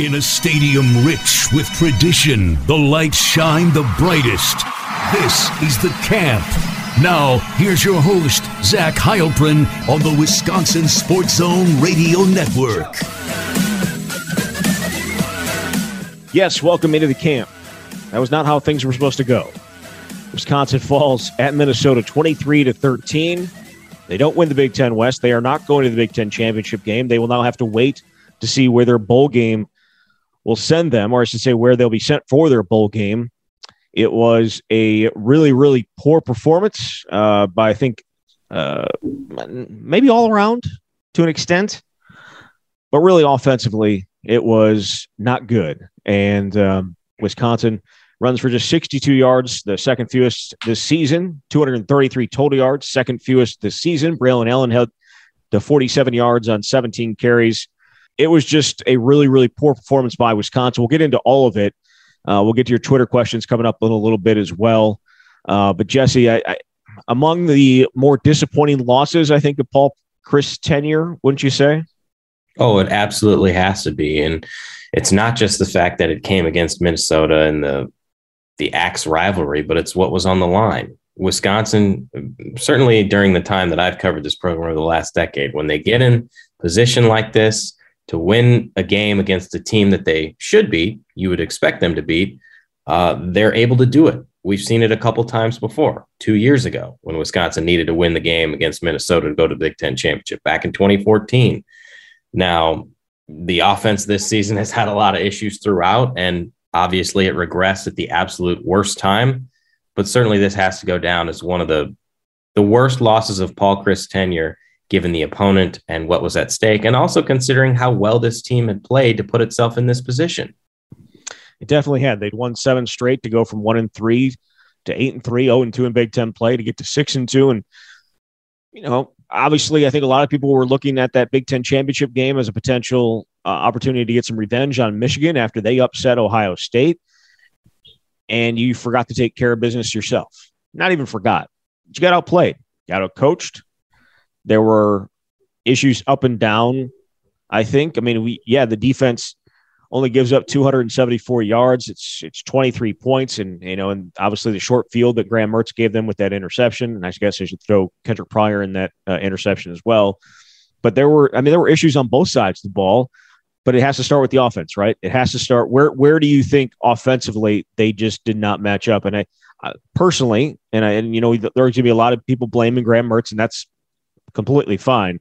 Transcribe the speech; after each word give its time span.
In 0.00 0.14
a 0.14 0.22
stadium 0.22 1.04
rich 1.04 1.48
with 1.52 1.66
tradition, 1.70 2.54
the 2.66 2.76
lights 2.76 3.20
shine 3.20 3.72
the 3.72 3.82
brightest. 3.98 4.58
This 5.10 5.50
is 5.60 5.76
the 5.82 5.88
camp. 6.06 6.44
Now, 7.02 7.38
here's 7.56 7.84
your 7.84 8.00
host, 8.00 8.44
Zach 8.62 8.94
Heilprin 8.94 9.66
on 9.88 9.98
the 9.98 10.16
Wisconsin 10.16 10.86
Sports 10.86 11.38
Zone 11.38 11.80
Radio 11.80 12.22
Network. 12.22 12.94
Yes, 16.32 16.62
welcome 16.62 16.94
into 16.94 17.08
the 17.08 17.14
camp. 17.14 17.48
That 18.12 18.20
was 18.20 18.30
not 18.30 18.46
how 18.46 18.60
things 18.60 18.84
were 18.84 18.92
supposed 18.92 19.16
to 19.16 19.24
go. 19.24 19.50
Wisconsin 20.32 20.78
falls 20.78 21.32
at 21.40 21.54
Minnesota 21.54 22.02
23 22.02 22.62
to 22.62 22.72
13. 22.72 23.50
They 24.06 24.16
don't 24.16 24.36
win 24.36 24.48
the 24.48 24.54
Big 24.54 24.74
Ten 24.74 24.94
West. 24.94 25.22
They 25.22 25.32
are 25.32 25.40
not 25.40 25.66
going 25.66 25.82
to 25.82 25.90
the 25.90 25.96
Big 25.96 26.12
Ten 26.12 26.30
championship 26.30 26.84
game. 26.84 27.08
They 27.08 27.18
will 27.18 27.26
now 27.26 27.42
have 27.42 27.56
to 27.56 27.64
wait 27.64 28.04
to 28.38 28.46
see 28.46 28.68
where 28.68 28.84
their 28.84 28.98
bowl 28.98 29.26
game 29.26 29.66
will 30.48 30.56
send 30.56 30.90
them, 30.90 31.12
or 31.12 31.20
I 31.20 31.24
should 31.24 31.42
say, 31.42 31.52
where 31.52 31.76
they'll 31.76 31.90
be 31.90 31.98
sent 31.98 32.22
for 32.26 32.48
their 32.48 32.62
bowl 32.62 32.88
game. 32.88 33.30
It 33.92 34.10
was 34.10 34.62
a 34.70 35.10
really, 35.14 35.52
really 35.52 35.86
poor 36.00 36.22
performance 36.22 37.04
uh, 37.12 37.48
by, 37.48 37.68
I 37.68 37.74
think, 37.74 38.02
uh, 38.50 38.86
maybe 39.02 40.08
all 40.08 40.30
around 40.30 40.62
to 41.12 41.22
an 41.22 41.28
extent, 41.28 41.82
but 42.90 43.00
really 43.00 43.24
offensively, 43.24 44.08
it 44.24 44.42
was 44.42 45.06
not 45.18 45.48
good. 45.48 45.86
And 46.06 46.56
um, 46.56 46.96
Wisconsin 47.20 47.82
runs 48.18 48.40
for 48.40 48.48
just 48.48 48.70
62 48.70 49.12
yards, 49.12 49.62
the 49.64 49.76
second 49.76 50.06
fewest 50.10 50.54
this 50.64 50.82
season, 50.82 51.42
233 51.50 52.26
total 52.26 52.58
yards, 52.58 52.88
second 52.88 53.20
fewest 53.20 53.60
this 53.60 53.76
season. 53.76 54.16
Braylon 54.16 54.50
Allen 54.50 54.70
had 54.70 54.88
the 55.50 55.60
47 55.60 56.14
yards 56.14 56.48
on 56.48 56.62
17 56.62 57.16
carries 57.16 57.68
it 58.18 58.26
was 58.26 58.44
just 58.44 58.82
a 58.86 58.96
really, 58.96 59.28
really 59.28 59.48
poor 59.48 59.74
performance 59.74 60.16
by 60.16 60.34
Wisconsin. 60.34 60.82
We'll 60.82 60.88
get 60.88 61.00
into 61.00 61.18
all 61.18 61.46
of 61.46 61.56
it. 61.56 61.74
Uh, 62.26 62.42
we'll 62.42 62.52
get 62.52 62.66
to 62.66 62.70
your 62.70 62.80
Twitter 62.80 63.06
questions 63.06 63.46
coming 63.46 63.64
up 63.64 63.78
in 63.80 63.90
a 63.90 63.96
little 63.96 64.18
bit 64.18 64.36
as 64.36 64.52
well. 64.52 65.00
Uh, 65.48 65.72
but 65.72 65.86
Jesse, 65.86 66.28
I, 66.28 66.42
I, 66.46 66.56
among 67.06 67.46
the 67.46 67.88
more 67.94 68.18
disappointing 68.18 68.84
losses, 68.84 69.30
I 69.30 69.38
think 69.38 69.58
of 69.60 69.70
Paul 69.70 69.96
Chryst 70.26 70.60
tenure, 70.60 71.16
wouldn't 71.22 71.42
you 71.42 71.50
say? 71.50 71.84
Oh, 72.58 72.78
it 72.80 72.88
absolutely 72.88 73.52
has 73.52 73.84
to 73.84 73.92
be, 73.92 74.20
and 74.20 74.44
it's 74.92 75.12
not 75.12 75.36
just 75.36 75.60
the 75.60 75.64
fact 75.64 75.98
that 75.98 76.10
it 76.10 76.24
came 76.24 76.44
against 76.44 76.82
Minnesota 76.82 77.42
and 77.42 77.62
the 77.62 77.92
the 78.58 78.74
Axe 78.74 79.06
rivalry, 79.06 79.62
but 79.62 79.76
it's 79.76 79.94
what 79.94 80.10
was 80.10 80.26
on 80.26 80.40
the 80.40 80.46
line. 80.46 80.98
Wisconsin, 81.16 82.10
certainly 82.56 83.04
during 83.04 83.32
the 83.32 83.40
time 83.40 83.70
that 83.70 83.78
I've 83.78 83.98
covered 83.98 84.24
this 84.24 84.34
program 84.34 84.66
over 84.66 84.74
the 84.74 84.80
last 84.80 85.14
decade, 85.14 85.54
when 85.54 85.68
they 85.68 85.78
get 85.78 86.02
in 86.02 86.28
position 86.60 87.06
like 87.06 87.32
this, 87.32 87.77
to 88.08 88.18
win 88.18 88.72
a 88.76 88.82
game 88.82 89.20
against 89.20 89.54
a 89.54 89.60
team 89.60 89.90
that 89.90 90.04
they 90.04 90.34
should 90.38 90.70
beat, 90.70 91.00
you 91.14 91.30
would 91.30 91.40
expect 91.40 91.80
them 91.80 91.94
to 91.94 92.02
beat, 92.02 92.40
uh, 92.86 93.18
they're 93.20 93.54
able 93.54 93.76
to 93.76 93.86
do 93.86 94.08
it. 94.08 94.24
We've 94.42 94.60
seen 94.60 94.82
it 94.82 94.92
a 94.92 94.96
couple 94.96 95.24
times 95.24 95.58
before. 95.58 96.06
Two 96.18 96.34
years 96.34 96.64
ago, 96.64 96.98
when 97.02 97.18
Wisconsin 97.18 97.64
needed 97.64 97.86
to 97.88 97.94
win 97.94 98.14
the 98.14 98.20
game 98.20 98.54
against 98.54 98.82
Minnesota 98.82 99.28
to 99.28 99.34
go 99.34 99.46
to 99.46 99.54
the 99.54 99.58
Big 99.58 99.76
Ten 99.76 99.94
championship 99.94 100.42
back 100.42 100.64
in 100.64 100.72
2014. 100.72 101.64
Now, 102.32 102.88
the 103.28 103.60
offense 103.60 104.06
this 104.06 104.26
season 104.26 104.56
has 104.56 104.70
had 104.70 104.88
a 104.88 104.94
lot 104.94 105.14
of 105.14 105.20
issues 105.20 105.60
throughout, 105.62 106.14
and 106.16 106.52
obviously 106.72 107.26
it 107.26 107.34
regressed 107.34 107.86
at 107.86 107.96
the 107.96 108.10
absolute 108.10 108.64
worst 108.64 108.96
time. 108.96 109.50
But 109.94 110.08
certainly, 110.08 110.38
this 110.38 110.54
has 110.54 110.80
to 110.80 110.86
go 110.86 110.98
down 110.98 111.28
as 111.28 111.42
one 111.42 111.60
of 111.60 111.68
the 111.68 111.94
the 112.54 112.62
worst 112.62 113.00
losses 113.00 113.38
of 113.40 113.54
Paul 113.54 113.84
Chryst 113.84 114.08
tenure 114.08 114.58
given 114.88 115.12
the 115.12 115.22
opponent 115.22 115.80
and 115.88 116.08
what 116.08 116.22
was 116.22 116.36
at 116.36 116.50
stake, 116.50 116.84
and 116.84 116.96
also 116.96 117.22
considering 117.22 117.74
how 117.74 117.90
well 117.92 118.18
this 118.18 118.42
team 118.42 118.68
had 118.68 118.82
played 118.82 119.16
to 119.16 119.24
put 119.24 119.42
itself 119.42 119.76
in 119.76 119.86
this 119.86 120.00
position. 120.00 120.54
It 121.60 121.68
definitely 121.68 122.00
had. 122.00 122.20
They'd 122.20 122.34
won 122.34 122.56
seven 122.56 122.86
straight 122.86 123.22
to 123.24 123.30
go 123.30 123.44
from 123.44 123.62
one 123.62 123.76
and 123.76 123.92
three 123.92 124.34
to 124.84 124.94
eight 124.94 125.12
and 125.12 125.22
three, 125.22 125.48
and 125.48 125.74
two 125.74 125.86
in 125.86 125.92
Big 125.92 126.12
Ten 126.12 126.32
play 126.32 126.56
to 126.56 126.62
get 126.62 126.76
to 126.78 126.84
six 126.84 127.16
and 127.16 127.28
two. 127.28 127.50
And, 127.50 127.64
you 128.72 128.82
know, 128.82 129.12
obviously, 129.28 129.86
I 129.86 129.90
think 129.90 130.04
a 130.04 130.08
lot 130.08 130.22
of 130.22 130.30
people 130.30 130.50
were 130.50 130.66
looking 130.66 130.98
at 130.98 131.12
that 131.14 131.30
Big 131.30 131.46
Ten 131.46 131.62
championship 131.62 132.12
game 132.12 132.38
as 132.38 132.48
a 132.48 132.52
potential 132.52 133.26
uh, 133.44 133.48
opportunity 133.48 134.04
to 134.04 134.12
get 134.12 134.24
some 134.24 134.36
revenge 134.36 134.78
on 134.78 134.98
Michigan 134.98 135.36
after 135.36 135.60
they 135.60 135.80
upset 135.80 136.18
Ohio 136.18 136.54
State. 136.54 137.00
And 138.28 138.58
you 138.58 138.74
forgot 138.74 139.08
to 139.08 139.14
take 139.14 139.34
care 139.34 139.52
of 139.52 139.60
business 139.60 139.94
yourself. 139.94 140.50
Not 140.74 140.92
even 140.92 141.06
forgot. 141.06 141.50
You 141.88 142.00
got 142.00 142.12
outplayed, 142.12 142.56
got 142.88 143.02
outcoached, 143.02 143.62
there 144.48 144.62
were 144.62 145.08
issues 145.64 146.02
up 146.06 146.24
and 146.24 146.38
down. 146.38 146.90
I 147.50 147.64
think. 147.64 147.96
I 147.96 148.00
mean, 148.02 148.22
we 148.22 148.42
yeah, 148.46 148.66
the 148.66 148.76
defense 148.76 149.34
only 149.90 150.10
gives 150.10 150.32
up 150.32 150.46
274 150.46 151.42
yards. 151.42 151.88
It's 151.88 152.20
it's 152.22 152.42
23 152.42 152.92
points, 152.94 153.38
and 153.38 153.62
you 153.62 153.76
know, 153.76 153.90
and 153.90 154.12
obviously 154.18 154.52
the 154.52 154.58
short 154.58 154.90
field 154.90 155.16
that 155.16 155.28
Graham 155.28 155.50
Mertz 155.50 155.74
gave 155.74 155.92
them 155.92 156.06
with 156.06 156.18
that 156.18 156.32
interception. 156.32 156.94
And 156.94 157.06
I 157.06 157.10
guess 157.12 157.40
I 157.40 157.46
should 157.46 157.62
throw 157.62 157.90
Kendrick 158.04 158.28
Pryor 158.28 158.62
in 158.62 158.74
that 158.74 158.92
uh, 159.06 159.18
interception 159.20 159.72
as 159.72 159.80
well. 159.84 160.18
But 160.82 160.94
there 160.94 161.08
were, 161.08 161.34
I 161.34 161.40
mean, 161.40 161.50
there 161.50 161.60
were 161.60 161.68
issues 161.68 161.96
on 161.96 162.08
both 162.08 162.28
sides 162.28 162.60
of 162.60 162.70
the 162.70 162.74
ball. 162.74 163.10
But 163.64 163.74
it 163.74 163.82
has 163.82 163.96
to 163.96 164.04
start 164.04 164.22
with 164.22 164.30
the 164.30 164.42
offense, 164.42 164.78
right? 164.78 164.96
It 165.02 165.12
has 165.12 165.32
to 165.32 165.38
start. 165.38 165.68
Where 165.68 165.90
where 165.90 166.18
do 166.20 166.26
you 166.26 166.42
think 166.42 166.72
offensively 166.82 167.66
they 167.76 167.92
just 167.92 168.24
did 168.24 168.36
not 168.36 168.62
match 168.62 168.88
up? 168.88 169.04
And 169.04 169.14
I, 169.14 169.26
I 169.62 169.74
personally, 169.94 170.58
and 170.72 170.86
I, 170.86 170.92
and 170.92 171.14
you 171.14 171.20
know, 171.20 171.36
there's 171.36 171.50
going 171.54 171.72
to 171.72 171.82
be 171.82 171.90
a 171.90 171.94
lot 171.94 172.14
of 172.14 172.24
people 172.24 172.46
blaming 172.46 172.82
Graham 172.82 173.10
Mertz, 173.10 173.30
and 173.30 173.38
that's 173.38 173.66
completely 174.34 174.76
fine. 174.76 175.20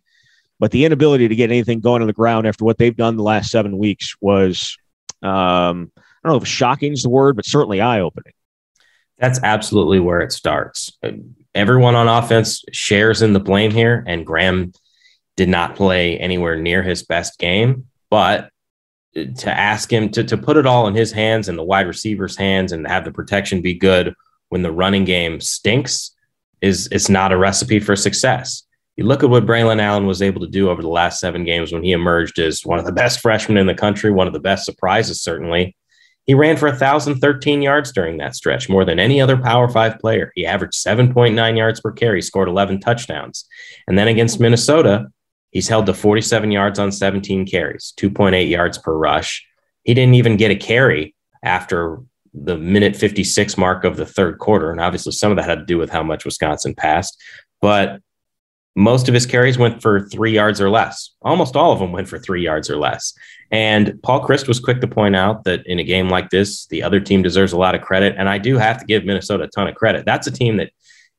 But 0.60 0.72
the 0.72 0.86
inability 0.86 1.28
to 1.28 1.36
get 1.36 1.52
anything 1.52 1.80
going 1.80 2.02
on 2.02 2.08
the 2.08 2.14
ground 2.14 2.48
after 2.48 2.66
what 2.66 2.78
they've 2.78 2.96
done 2.96 3.16
the 3.16 3.24
last 3.24 3.52
seven 3.52 3.78
weeks 3.78 4.16
was, 4.20 4.78
um, 5.22 5.92
I 5.96 6.02
don't 6.24 6.34
know 6.34 6.42
if 6.42 6.48
shocking 6.48 6.94
is 6.94 7.04
the 7.04 7.10
word, 7.10 7.36
but 7.36 7.46
certainly 7.46 7.80
eye 7.80 8.00
opening. 8.00 8.34
That's 9.20 9.40
absolutely 9.44 10.00
where 10.00 10.22
it 10.22 10.32
starts. 10.32 10.92
Everyone 11.54 11.96
on 11.96 12.08
offense 12.08 12.64
shares 12.72 13.22
in 13.22 13.34
the 13.34 13.40
blame 13.40 13.72
here, 13.72 14.04
and 14.08 14.26
Graham 14.26 14.74
did 15.36 15.50
not 15.50 15.76
play 15.76 16.18
anywhere 16.18 16.56
near 16.56 16.84
his 16.84 17.04
best 17.04 17.40
game. 17.40 17.88
But 18.10 18.50
to 19.38 19.50
ask 19.50 19.92
him 19.92 20.10
to, 20.10 20.24
to 20.24 20.38
put 20.38 20.58
it 20.58 20.66
all 20.66 20.88
in 20.88 20.96
his 20.96 21.12
hands 21.12 21.50
and 21.50 21.58
the 21.58 21.64
wide 21.64 21.88
receiver's 21.88 22.38
hands 22.38 22.72
and 22.72 22.88
have 22.88 23.06
the 23.06 23.12
protection 23.12 23.62
be 23.62 23.74
good 23.74 24.14
when 24.50 24.62
the 24.62 24.72
running 24.72 25.06
game 25.06 25.42
stinks 25.42 26.12
is 26.62 26.88
it's 26.92 27.10
not 27.10 27.32
a 27.32 27.38
recipe 27.38 27.80
for 27.80 27.96
success 27.96 28.64
you 28.98 29.06
look 29.06 29.24
at 29.24 29.30
what 29.30 29.46
Braylon 29.46 29.80
Allen 29.80 30.08
was 30.08 30.24
able 30.24 30.42
to 30.42 30.48
do 30.48 30.70
over 30.70 30.82
the 30.82 30.90
last 30.90 31.20
seven 31.20 31.46
games 31.46 31.72
when 31.72 31.84
he 31.84 31.92
emerged 31.92 32.40
as 32.40 32.66
one 32.66 32.80
of 32.80 32.86
the 32.86 32.92
best 32.92 33.20
freshmen 33.20 33.58
in 33.58 33.68
the 33.68 33.76
country, 33.76 34.12
one 34.12 34.26
of 34.26 34.34
the 34.34 34.40
best 34.40 34.66
surprises, 34.66 35.22
certainly. 35.22 35.76
He 36.26 36.34
ran 36.34 36.58
for 36.58 36.68
1,013 36.68 37.62
yards 37.62 37.92
during 37.92 38.18
that 38.18 38.36
stretch, 38.36 38.68
more 38.68 38.84
than 38.84 39.00
any 39.00 39.22
other 39.22 39.38
Power 39.38 39.70
Five 39.70 40.00
player. 40.00 40.32
He 40.36 40.46
averaged 40.46 40.74
7.9 40.74 41.58
yards 41.58 41.80
per 41.80 41.92
carry, 41.92 42.22
scored 42.22 42.50
11 42.50 42.82
touchdowns. 42.82 43.46
And 43.88 43.98
then 43.98 44.10
against 44.10 44.40
Minnesota, 44.40 45.08
he's 45.52 45.70
held 45.70 45.86
to 45.86 45.94
47 45.94 46.52
yards 46.52 46.80
on 46.80 46.92
17 46.92 47.46
carries, 47.46 47.94
2.8 47.98 48.50
yards 48.50 48.80
per 48.80 48.98
rush. 48.98 49.46
He 49.84 49.94
didn't 49.94 50.16
even 50.16 50.38
get 50.38 50.52
a 50.52 50.56
carry 50.56 51.16
after 51.44 52.00
the 52.34 52.58
minute 52.58 52.96
56 52.96 53.58
mark 53.58 53.84
of 53.84 53.96
the 53.96 54.06
third 54.06 54.40
quarter. 54.40 54.72
And 54.72 54.82
obviously, 54.82 55.12
some 55.12 55.32
of 55.32 55.38
that 55.38 55.48
had 55.48 55.60
to 55.60 55.66
do 55.66 55.78
with 55.78 55.92
how 55.92 56.04
much 56.04 56.26
Wisconsin 56.26 56.74
passed. 56.76 57.18
But 57.62 58.02
most 58.78 59.08
of 59.08 59.16
his 59.16 59.26
carries 59.26 59.58
went 59.58 59.82
for 59.82 60.08
three 60.08 60.32
yards 60.32 60.62
or 60.62 60.70
less. 60.70 61.10
Almost 61.24 61.56
all 61.56 61.72
of 61.72 61.80
them 61.80 61.92
went 61.92 62.08
for 62.08 62.20
three 62.20 62.44
yards 62.44 62.70
or 62.70 62.78
less. 62.78 63.12
And 63.50 64.00
Paul 64.04 64.24
Chryst 64.24 64.48
was 64.48 64.60
quick 64.60 64.82
to 64.82 64.88
point 64.88 65.16
out 65.16 65.46
that 65.46 65.66
in 65.66 65.80
a 65.80 65.84
game 65.84 66.10
like 66.10 66.30
this, 66.30 66.68
the 66.68 66.84
other 66.84 67.00
team 67.00 67.24
deserves 67.24 67.54
a 67.54 67.58
lot 67.58 67.74
of 67.74 67.82
credit. 67.82 68.14
And 68.20 68.30
I 68.30 68.38
do 68.38 68.56
have 68.60 68.80
to 68.80 68.86
give 68.86 69.04
Minnesota 69.04 69.46
a 69.46 69.48
ton 69.48 69.68
of 69.68 69.74
credit. 69.74 70.06
That's 70.06 70.28
a 70.28 70.32
team 70.32 70.58
that 70.58 70.70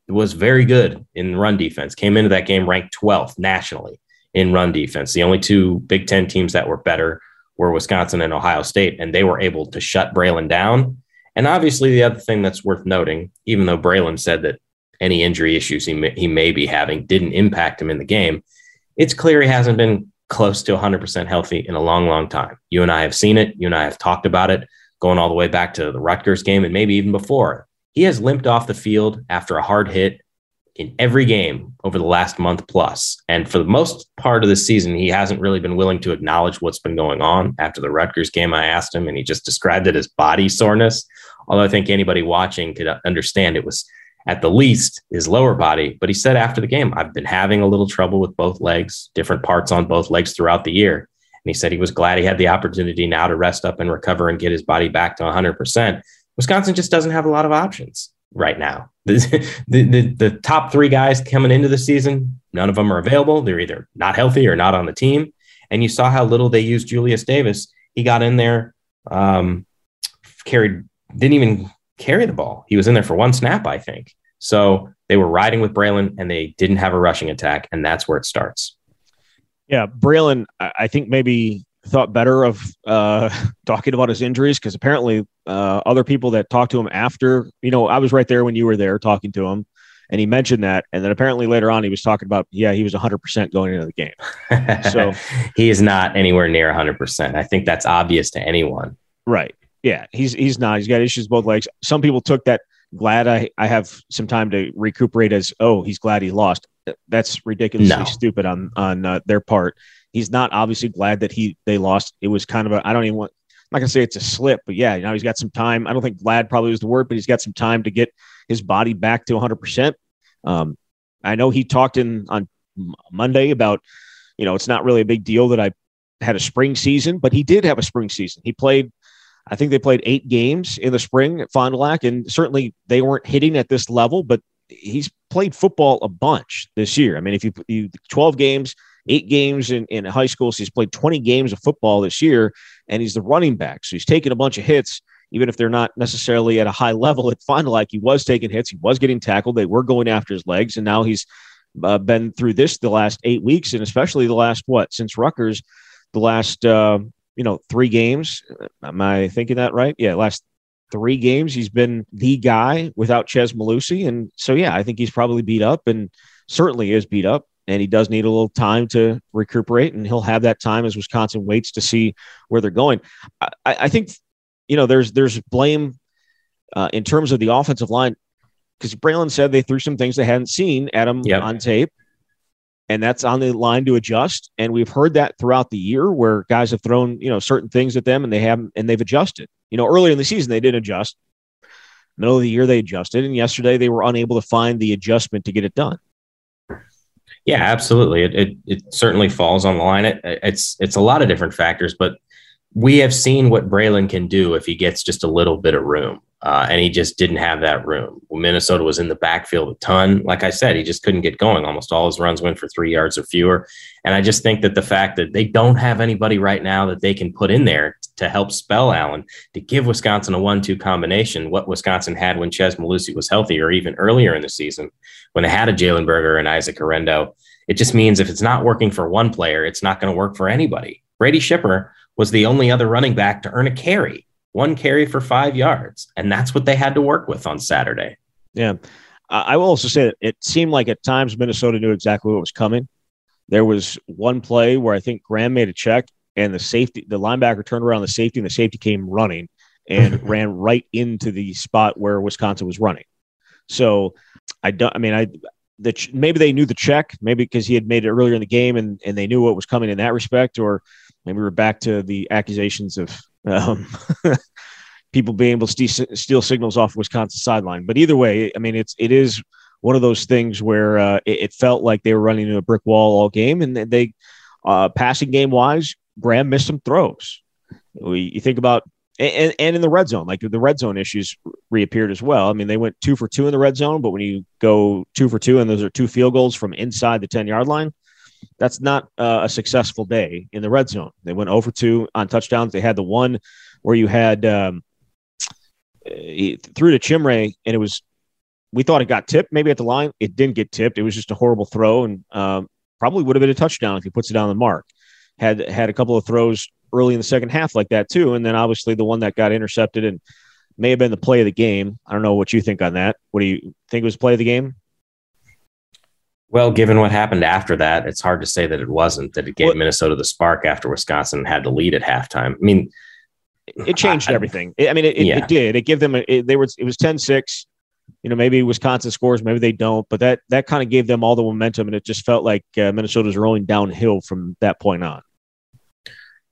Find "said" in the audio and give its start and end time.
14.17-14.43, 46.13-46.35, 51.55-51.71, 179.31-179.51, 210.51-210.77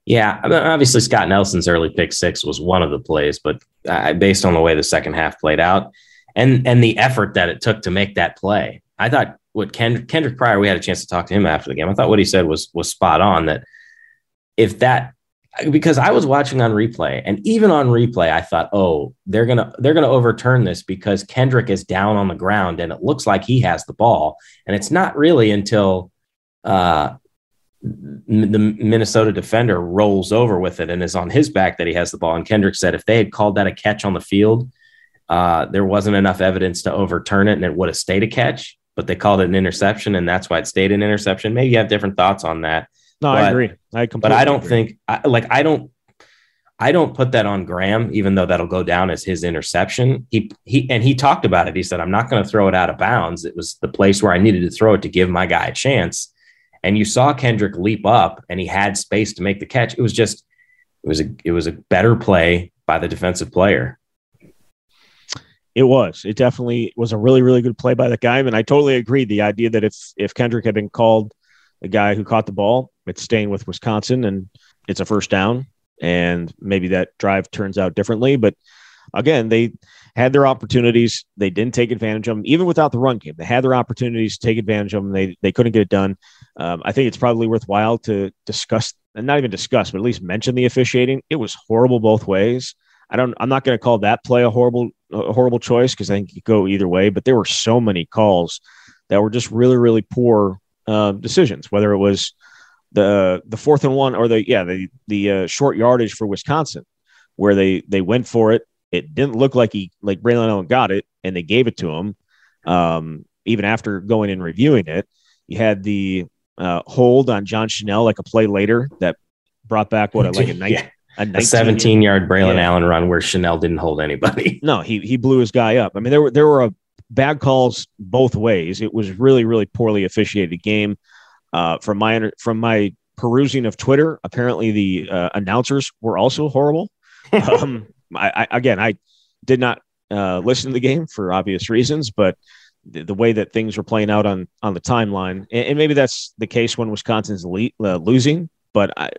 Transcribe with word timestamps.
Yeah, 0.05 0.39
obviously 0.43 1.01
Scott 1.01 1.27
Nelson's 1.27 1.67
early 1.67 1.89
pick 1.89 2.13
six 2.13 2.45
was 2.45 2.61
one 2.61 2.81
of 2.81 2.91
the 2.91 2.99
plays, 2.99 3.39
but 3.39 3.61
uh, 3.89 4.13
based 4.13 4.45
on 4.45 4.53
the 4.53 4.61
way 4.61 4.73
the 4.73 4.83
second 4.83 5.15
half 5.15 5.37
played 5.37 5.59
out 5.59 5.91
and 6.33 6.65
and 6.65 6.81
the 6.81 6.97
effort 6.97 7.33
that 7.33 7.49
it 7.49 7.59
took 7.59 7.81
to 7.81 7.91
make 7.91 8.15
that 8.15 8.37
play, 8.37 8.83
I 8.97 9.09
thought 9.09 9.35
what 9.57 9.73
Ken, 9.73 10.05
Kendrick 10.05 10.37
Pryor, 10.37 10.59
we 10.59 10.67
had 10.67 10.77
a 10.77 10.79
chance 10.79 11.01
to 11.01 11.07
talk 11.07 11.25
to 11.25 11.33
him 11.33 11.47
after 11.47 11.71
the 11.71 11.75
game. 11.75 11.89
I 11.89 11.95
thought 11.95 12.09
what 12.09 12.19
he 12.19 12.25
said 12.25 12.45
was 12.45 12.69
was 12.75 12.91
spot 12.91 13.21
on. 13.21 13.47
That 13.47 13.63
if 14.55 14.77
that 14.79 15.15
because 15.71 15.97
I 15.97 16.11
was 16.11 16.27
watching 16.27 16.61
on 16.61 16.73
replay 16.73 17.23
and 17.25 17.39
even 17.45 17.71
on 17.71 17.87
replay 17.87 18.31
I 18.31 18.41
thought, 18.41 18.69
"Oh, 18.71 19.15
they're 19.25 19.47
going 19.47 19.57
to 19.57 19.73
they're 19.79 19.95
going 19.95 20.03
to 20.03 20.11
overturn 20.11 20.63
this 20.63 20.83
because 20.83 21.23
Kendrick 21.23 21.71
is 21.71 21.83
down 21.83 22.17
on 22.17 22.27
the 22.27 22.35
ground 22.35 22.79
and 22.79 22.91
it 22.91 23.01
looks 23.01 23.25
like 23.25 23.43
he 23.43 23.59
has 23.61 23.83
the 23.85 23.93
ball." 23.93 24.37
And 24.67 24.75
it's 24.75 24.91
not 24.91 25.17
really 25.17 25.49
until 25.49 26.11
uh, 26.63 27.15
the 27.81 28.75
Minnesota 28.77 29.31
defender 29.31 29.81
rolls 29.81 30.31
over 30.31 30.59
with 30.59 30.79
it 30.79 30.91
and 30.91 31.01
is 31.01 31.15
on 31.15 31.31
his 31.31 31.49
back 31.49 31.79
that 31.79 31.87
he 31.87 31.95
has 31.95 32.11
the 32.11 32.19
ball. 32.19 32.35
And 32.35 32.45
Kendrick 32.45 32.75
said 32.75 32.93
if 32.93 33.05
they 33.05 33.17
had 33.17 33.31
called 33.31 33.55
that 33.55 33.65
a 33.65 33.73
catch 33.73 34.05
on 34.05 34.13
the 34.13 34.21
field, 34.21 34.69
uh, 35.29 35.65
there 35.65 35.85
wasn't 35.85 36.15
enough 36.15 36.41
evidence 36.41 36.83
to 36.83 36.93
overturn 36.93 37.47
it 37.47 37.53
and 37.53 37.65
it 37.65 37.75
would 37.75 37.89
have 37.89 37.97
stayed 37.97 38.21
a 38.21 38.27
catch, 38.27 38.77
but 38.97 39.05
they 39.07 39.15
called 39.15 39.39
it 39.39 39.45
an 39.45 39.55
interception 39.55 40.15
and 40.15 40.27
that's 40.27 40.49
why 40.49 40.57
it 40.57 40.67
stayed 40.67 40.91
an 40.91 41.03
interception. 41.03 41.53
Maybe 41.53 41.69
you 41.69 41.77
have 41.77 41.87
different 41.87 42.17
thoughts 42.17 42.43
on 42.43 42.61
that. 42.61 42.89
No, 43.21 43.31
but, 43.31 43.43
I 43.43 43.49
agree. 43.49 43.71
I 43.93 44.07
completely 44.07 44.19
but 44.19 44.31
I 44.33 44.43
don't 44.43 44.57
agree. 44.57 44.69
think 44.69 44.99
I, 45.07 45.25
like 45.25 45.45
I 45.51 45.63
don't 45.63 45.91
I 46.79 46.91
don't 46.91 47.15
put 47.15 47.31
that 47.31 47.45
on 47.45 47.65
Graham, 47.65 48.09
even 48.13 48.35
though 48.35 48.45
that'll 48.45 48.67
go 48.67 48.83
down 48.83 49.09
as 49.09 49.23
his 49.23 49.43
interception. 49.43 50.27
He 50.29 50.51
he 50.65 50.89
and 50.89 51.03
he 51.03 51.15
talked 51.15 51.45
about 51.45 51.67
it. 51.67 51.75
He 51.75 51.83
said, 51.83 51.99
"I'm 51.99 52.11
not 52.11 52.29
going 52.29 52.43
to 52.43 52.49
throw 52.49 52.67
it 52.67 52.75
out 52.75 52.89
of 52.89 52.97
bounds. 52.97 53.45
It 53.45 53.55
was 53.55 53.77
the 53.81 53.87
place 53.87 54.21
where 54.21 54.31
I 54.31 54.37
needed 54.37 54.61
to 54.61 54.69
throw 54.69 54.93
it 54.93 55.01
to 55.03 55.09
give 55.09 55.29
my 55.29 55.47
guy 55.47 55.67
a 55.67 55.73
chance." 55.73 56.31
And 56.83 56.95
you 56.95 57.03
saw 57.03 57.33
Kendrick 57.33 57.75
leap 57.75 58.05
up, 58.05 58.43
and 58.47 58.59
he 58.59 58.67
had 58.67 58.95
space 58.95 59.33
to 59.33 59.41
make 59.41 59.59
the 59.59 59.65
catch. 59.65 59.97
It 59.97 60.01
was 60.01 60.13
just 60.13 60.43
it 61.03 61.07
was 61.07 61.19
a 61.19 61.29
it 61.43 61.51
was 61.51 61.65
a 61.65 61.71
better 61.71 62.15
play 62.15 62.71
by 62.85 62.99
the 62.99 63.07
defensive 63.07 63.51
player. 63.51 63.97
It 65.77 65.83
was. 65.83 66.25
It 66.25 66.37
definitely 66.37 66.91
was 66.97 67.11
a 67.11 67.17
really, 67.19 67.43
really 67.43 67.61
good 67.61 67.77
play 67.77 67.93
by 67.93 68.09
the 68.09 68.17
guy. 68.17 68.39
And 68.39 68.55
I 68.55 68.63
totally 68.63 68.95
agree. 68.95 69.25
The 69.25 69.43
idea 69.43 69.69
that 69.69 69.83
if 69.83 69.93
if 70.17 70.33
Kendrick 70.33 70.65
had 70.65 70.73
been 70.73 70.89
called 70.89 71.33
the 71.81 71.87
guy 71.87 72.15
who 72.15 72.23
caught 72.23 72.47
the 72.47 72.51
ball, 72.51 72.89
it's 73.05 73.21
staying 73.21 73.51
with 73.51 73.67
Wisconsin 73.67 74.23
and 74.25 74.49
it's 74.87 75.01
a 75.01 75.05
first 75.05 75.29
down. 75.29 75.67
And 76.01 76.51
maybe 76.59 76.87
that 76.87 77.09
drive 77.19 77.51
turns 77.51 77.77
out 77.77 77.93
differently. 77.93 78.37
But 78.37 78.55
again, 79.13 79.49
they 79.49 79.73
had 80.15 80.33
their 80.33 80.47
opportunities. 80.47 81.25
They 81.37 81.51
didn't 81.51 81.75
take 81.75 81.91
advantage 81.91 82.27
of 82.27 82.37
them, 82.37 82.45
even 82.47 82.65
without 82.65 82.91
the 82.91 82.97
run 82.97 83.19
game. 83.19 83.35
They 83.37 83.45
had 83.45 83.63
their 83.63 83.75
opportunities 83.75 84.39
to 84.39 84.47
take 84.47 84.57
advantage 84.57 84.95
of 84.95 85.03
them. 85.03 85.13
They 85.13 85.37
they 85.43 85.51
couldn't 85.51 85.73
get 85.73 85.83
it 85.83 85.89
done. 85.89 86.17
Um, 86.55 86.81
I 86.85 86.91
think 86.91 87.07
it's 87.07 87.17
probably 87.17 87.45
worthwhile 87.45 87.99
to 87.99 88.31
discuss 88.47 88.95
and 89.13 89.27
not 89.27 89.37
even 89.37 89.51
discuss, 89.51 89.91
but 89.91 89.99
at 89.99 90.03
least 90.03 90.23
mention 90.23 90.55
the 90.55 90.65
officiating. 90.65 91.21
It 91.29 91.35
was 91.35 91.55
horrible 91.67 91.99
both 91.99 92.25
ways. 92.25 92.73
I 93.09 93.15
don't. 93.15 93.33
I'm 93.39 93.49
not 93.49 93.63
going 93.63 93.77
to 93.77 93.81
call 93.81 93.99
that 93.99 94.23
play 94.23 94.43
a 94.43 94.49
horrible, 94.49 94.89
a 95.11 95.33
horrible 95.33 95.59
choice 95.59 95.93
because 95.93 96.11
I 96.11 96.15
think 96.15 96.33
you 96.33 96.41
go 96.41 96.67
either 96.67 96.87
way. 96.87 97.09
But 97.09 97.25
there 97.25 97.35
were 97.35 97.45
so 97.45 97.79
many 97.79 98.05
calls 98.05 98.61
that 99.09 99.21
were 99.21 99.29
just 99.29 99.49
really, 99.51 99.77
really 99.77 100.01
poor 100.01 100.59
uh, 100.87 101.13
decisions. 101.13 101.71
Whether 101.71 101.91
it 101.91 101.97
was 101.97 102.33
the 102.91 103.41
the 103.45 103.57
fourth 103.57 103.83
and 103.83 103.95
one 103.95 104.15
or 104.15 104.27
the 104.27 104.47
yeah 104.47 104.63
the 104.63 104.89
the 105.07 105.31
uh, 105.31 105.47
short 105.47 105.77
yardage 105.77 106.13
for 106.13 106.27
Wisconsin, 106.27 106.85
where 107.35 107.55
they 107.55 107.83
they 107.87 108.01
went 108.01 108.27
for 108.27 108.51
it. 108.51 108.63
It 108.91 109.13
didn't 109.13 109.35
look 109.35 109.55
like 109.55 109.73
he 109.73 109.91
like 110.01 110.21
Braylon 110.21 110.49
Allen 110.49 110.67
got 110.67 110.91
it, 110.91 111.05
and 111.23 111.35
they 111.35 111.43
gave 111.43 111.67
it 111.67 111.77
to 111.77 111.89
him. 111.89 112.15
Um, 112.65 113.25
even 113.45 113.65
after 113.65 114.01
going 114.01 114.29
and 114.29 114.43
reviewing 114.43 114.87
it, 114.87 115.07
you 115.47 115.57
had 115.57 115.83
the 115.83 116.25
uh, 116.57 116.81
hold 116.85 117.29
on 117.29 117.45
John 117.45 117.69
Chenal 117.69 118.03
like 118.03 118.19
a 118.19 118.23
play 118.23 118.47
later 118.47 118.89
that 118.99 119.15
brought 119.65 119.89
back 119.89 120.13
what 120.13 120.25
like 120.35 120.49
a 120.49 120.53
19, 120.53 120.69
Yeah. 120.71 120.89
A 121.17 121.23
a 121.23 121.25
19 121.25 121.41
17 121.41 122.01
yard 122.01 122.29
Braylon 122.29 122.55
Yeah. 122.55 122.61
Allen 122.67 122.83
run 122.83 123.09
where 123.09 123.19
Chenal 123.19 123.59
didn't 123.59 123.77
hold 123.77 124.01
anybody. 124.01 124.59
No, 124.63 124.81
he 124.81 124.99
he 124.99 125.17
blew 125.17 125.39
his 125.39 125.51
guy 125.51 125.77
up. 125.77 125.93
I 125.95 125.99
mean, 125.99 126.11
there 126.11 126.21
were 126.21 126.31
there 126.31 126.47
were 126.47 126.63
uh 126.63 126.69
bad 127.09 127.39
calls 127.39 127.87
both 127.99 128.35
ways. 128.35 128.81
It 128.81 128.93
was 128.93 129.11
really 129.11 129.45
really 129.45 129.65
poorly 129.65 130.03
officiated 130.03 130.61
game. 130.61 130.97
Uh, 131.53 131.77
from 131.79 131.97
my 131.97 132.31
from 132.37 132.59
my 132.59 132.93
perusing 133.15 133.65
of 133.65 133.77
Twitter, 133.77 134.19
apparently 134.23 134.71
the 134.71 135.09
uh, 135.09 135.29
announcers 135.33 135.91
were 136.01 136.17
also 136.17 136.49
horrible. 136.49 136.89
um, 137.31 137.87
I, 138.15 138.45
I 138.51 138.57
again, 138.57 138.79
I 138.79 138.95
did 139.45 139.59
not 139.59 139.81
uh, 140.11 140.39
listen 140.39 140.69
to 140.71 140.73
the 140.73 140.79
game 140.79 141.07
for 141.07 141.33
obvious 141.33 141.69
reasons, 141.69 142.11
but 142.11 142.37
the, 142.85 143.03
the 143.03 143.13
way 143.13 143.31
that 143.33 143.53
things 143.53 143.77
were 143.77 143.83
playing 143.83 144.09
out 144.09 144.25
on 144.25 144.47
on 144.61 144.73
the 144.73 144.81
timeline, 144.81 145.45
and, 145.51 145.67
and 145.67 145.77
maybe 145.77 145.93
that's 145.93 146.33
the 146.37 146.47
case 146.47 146.77
when 146.77 146.91
Wisconsin's 146.91 147.45
le- 147.45 147.69
uh, 147.83 147.95
losing, 147.95 148.49
but 148.73 148.91
I, 148.97 149.09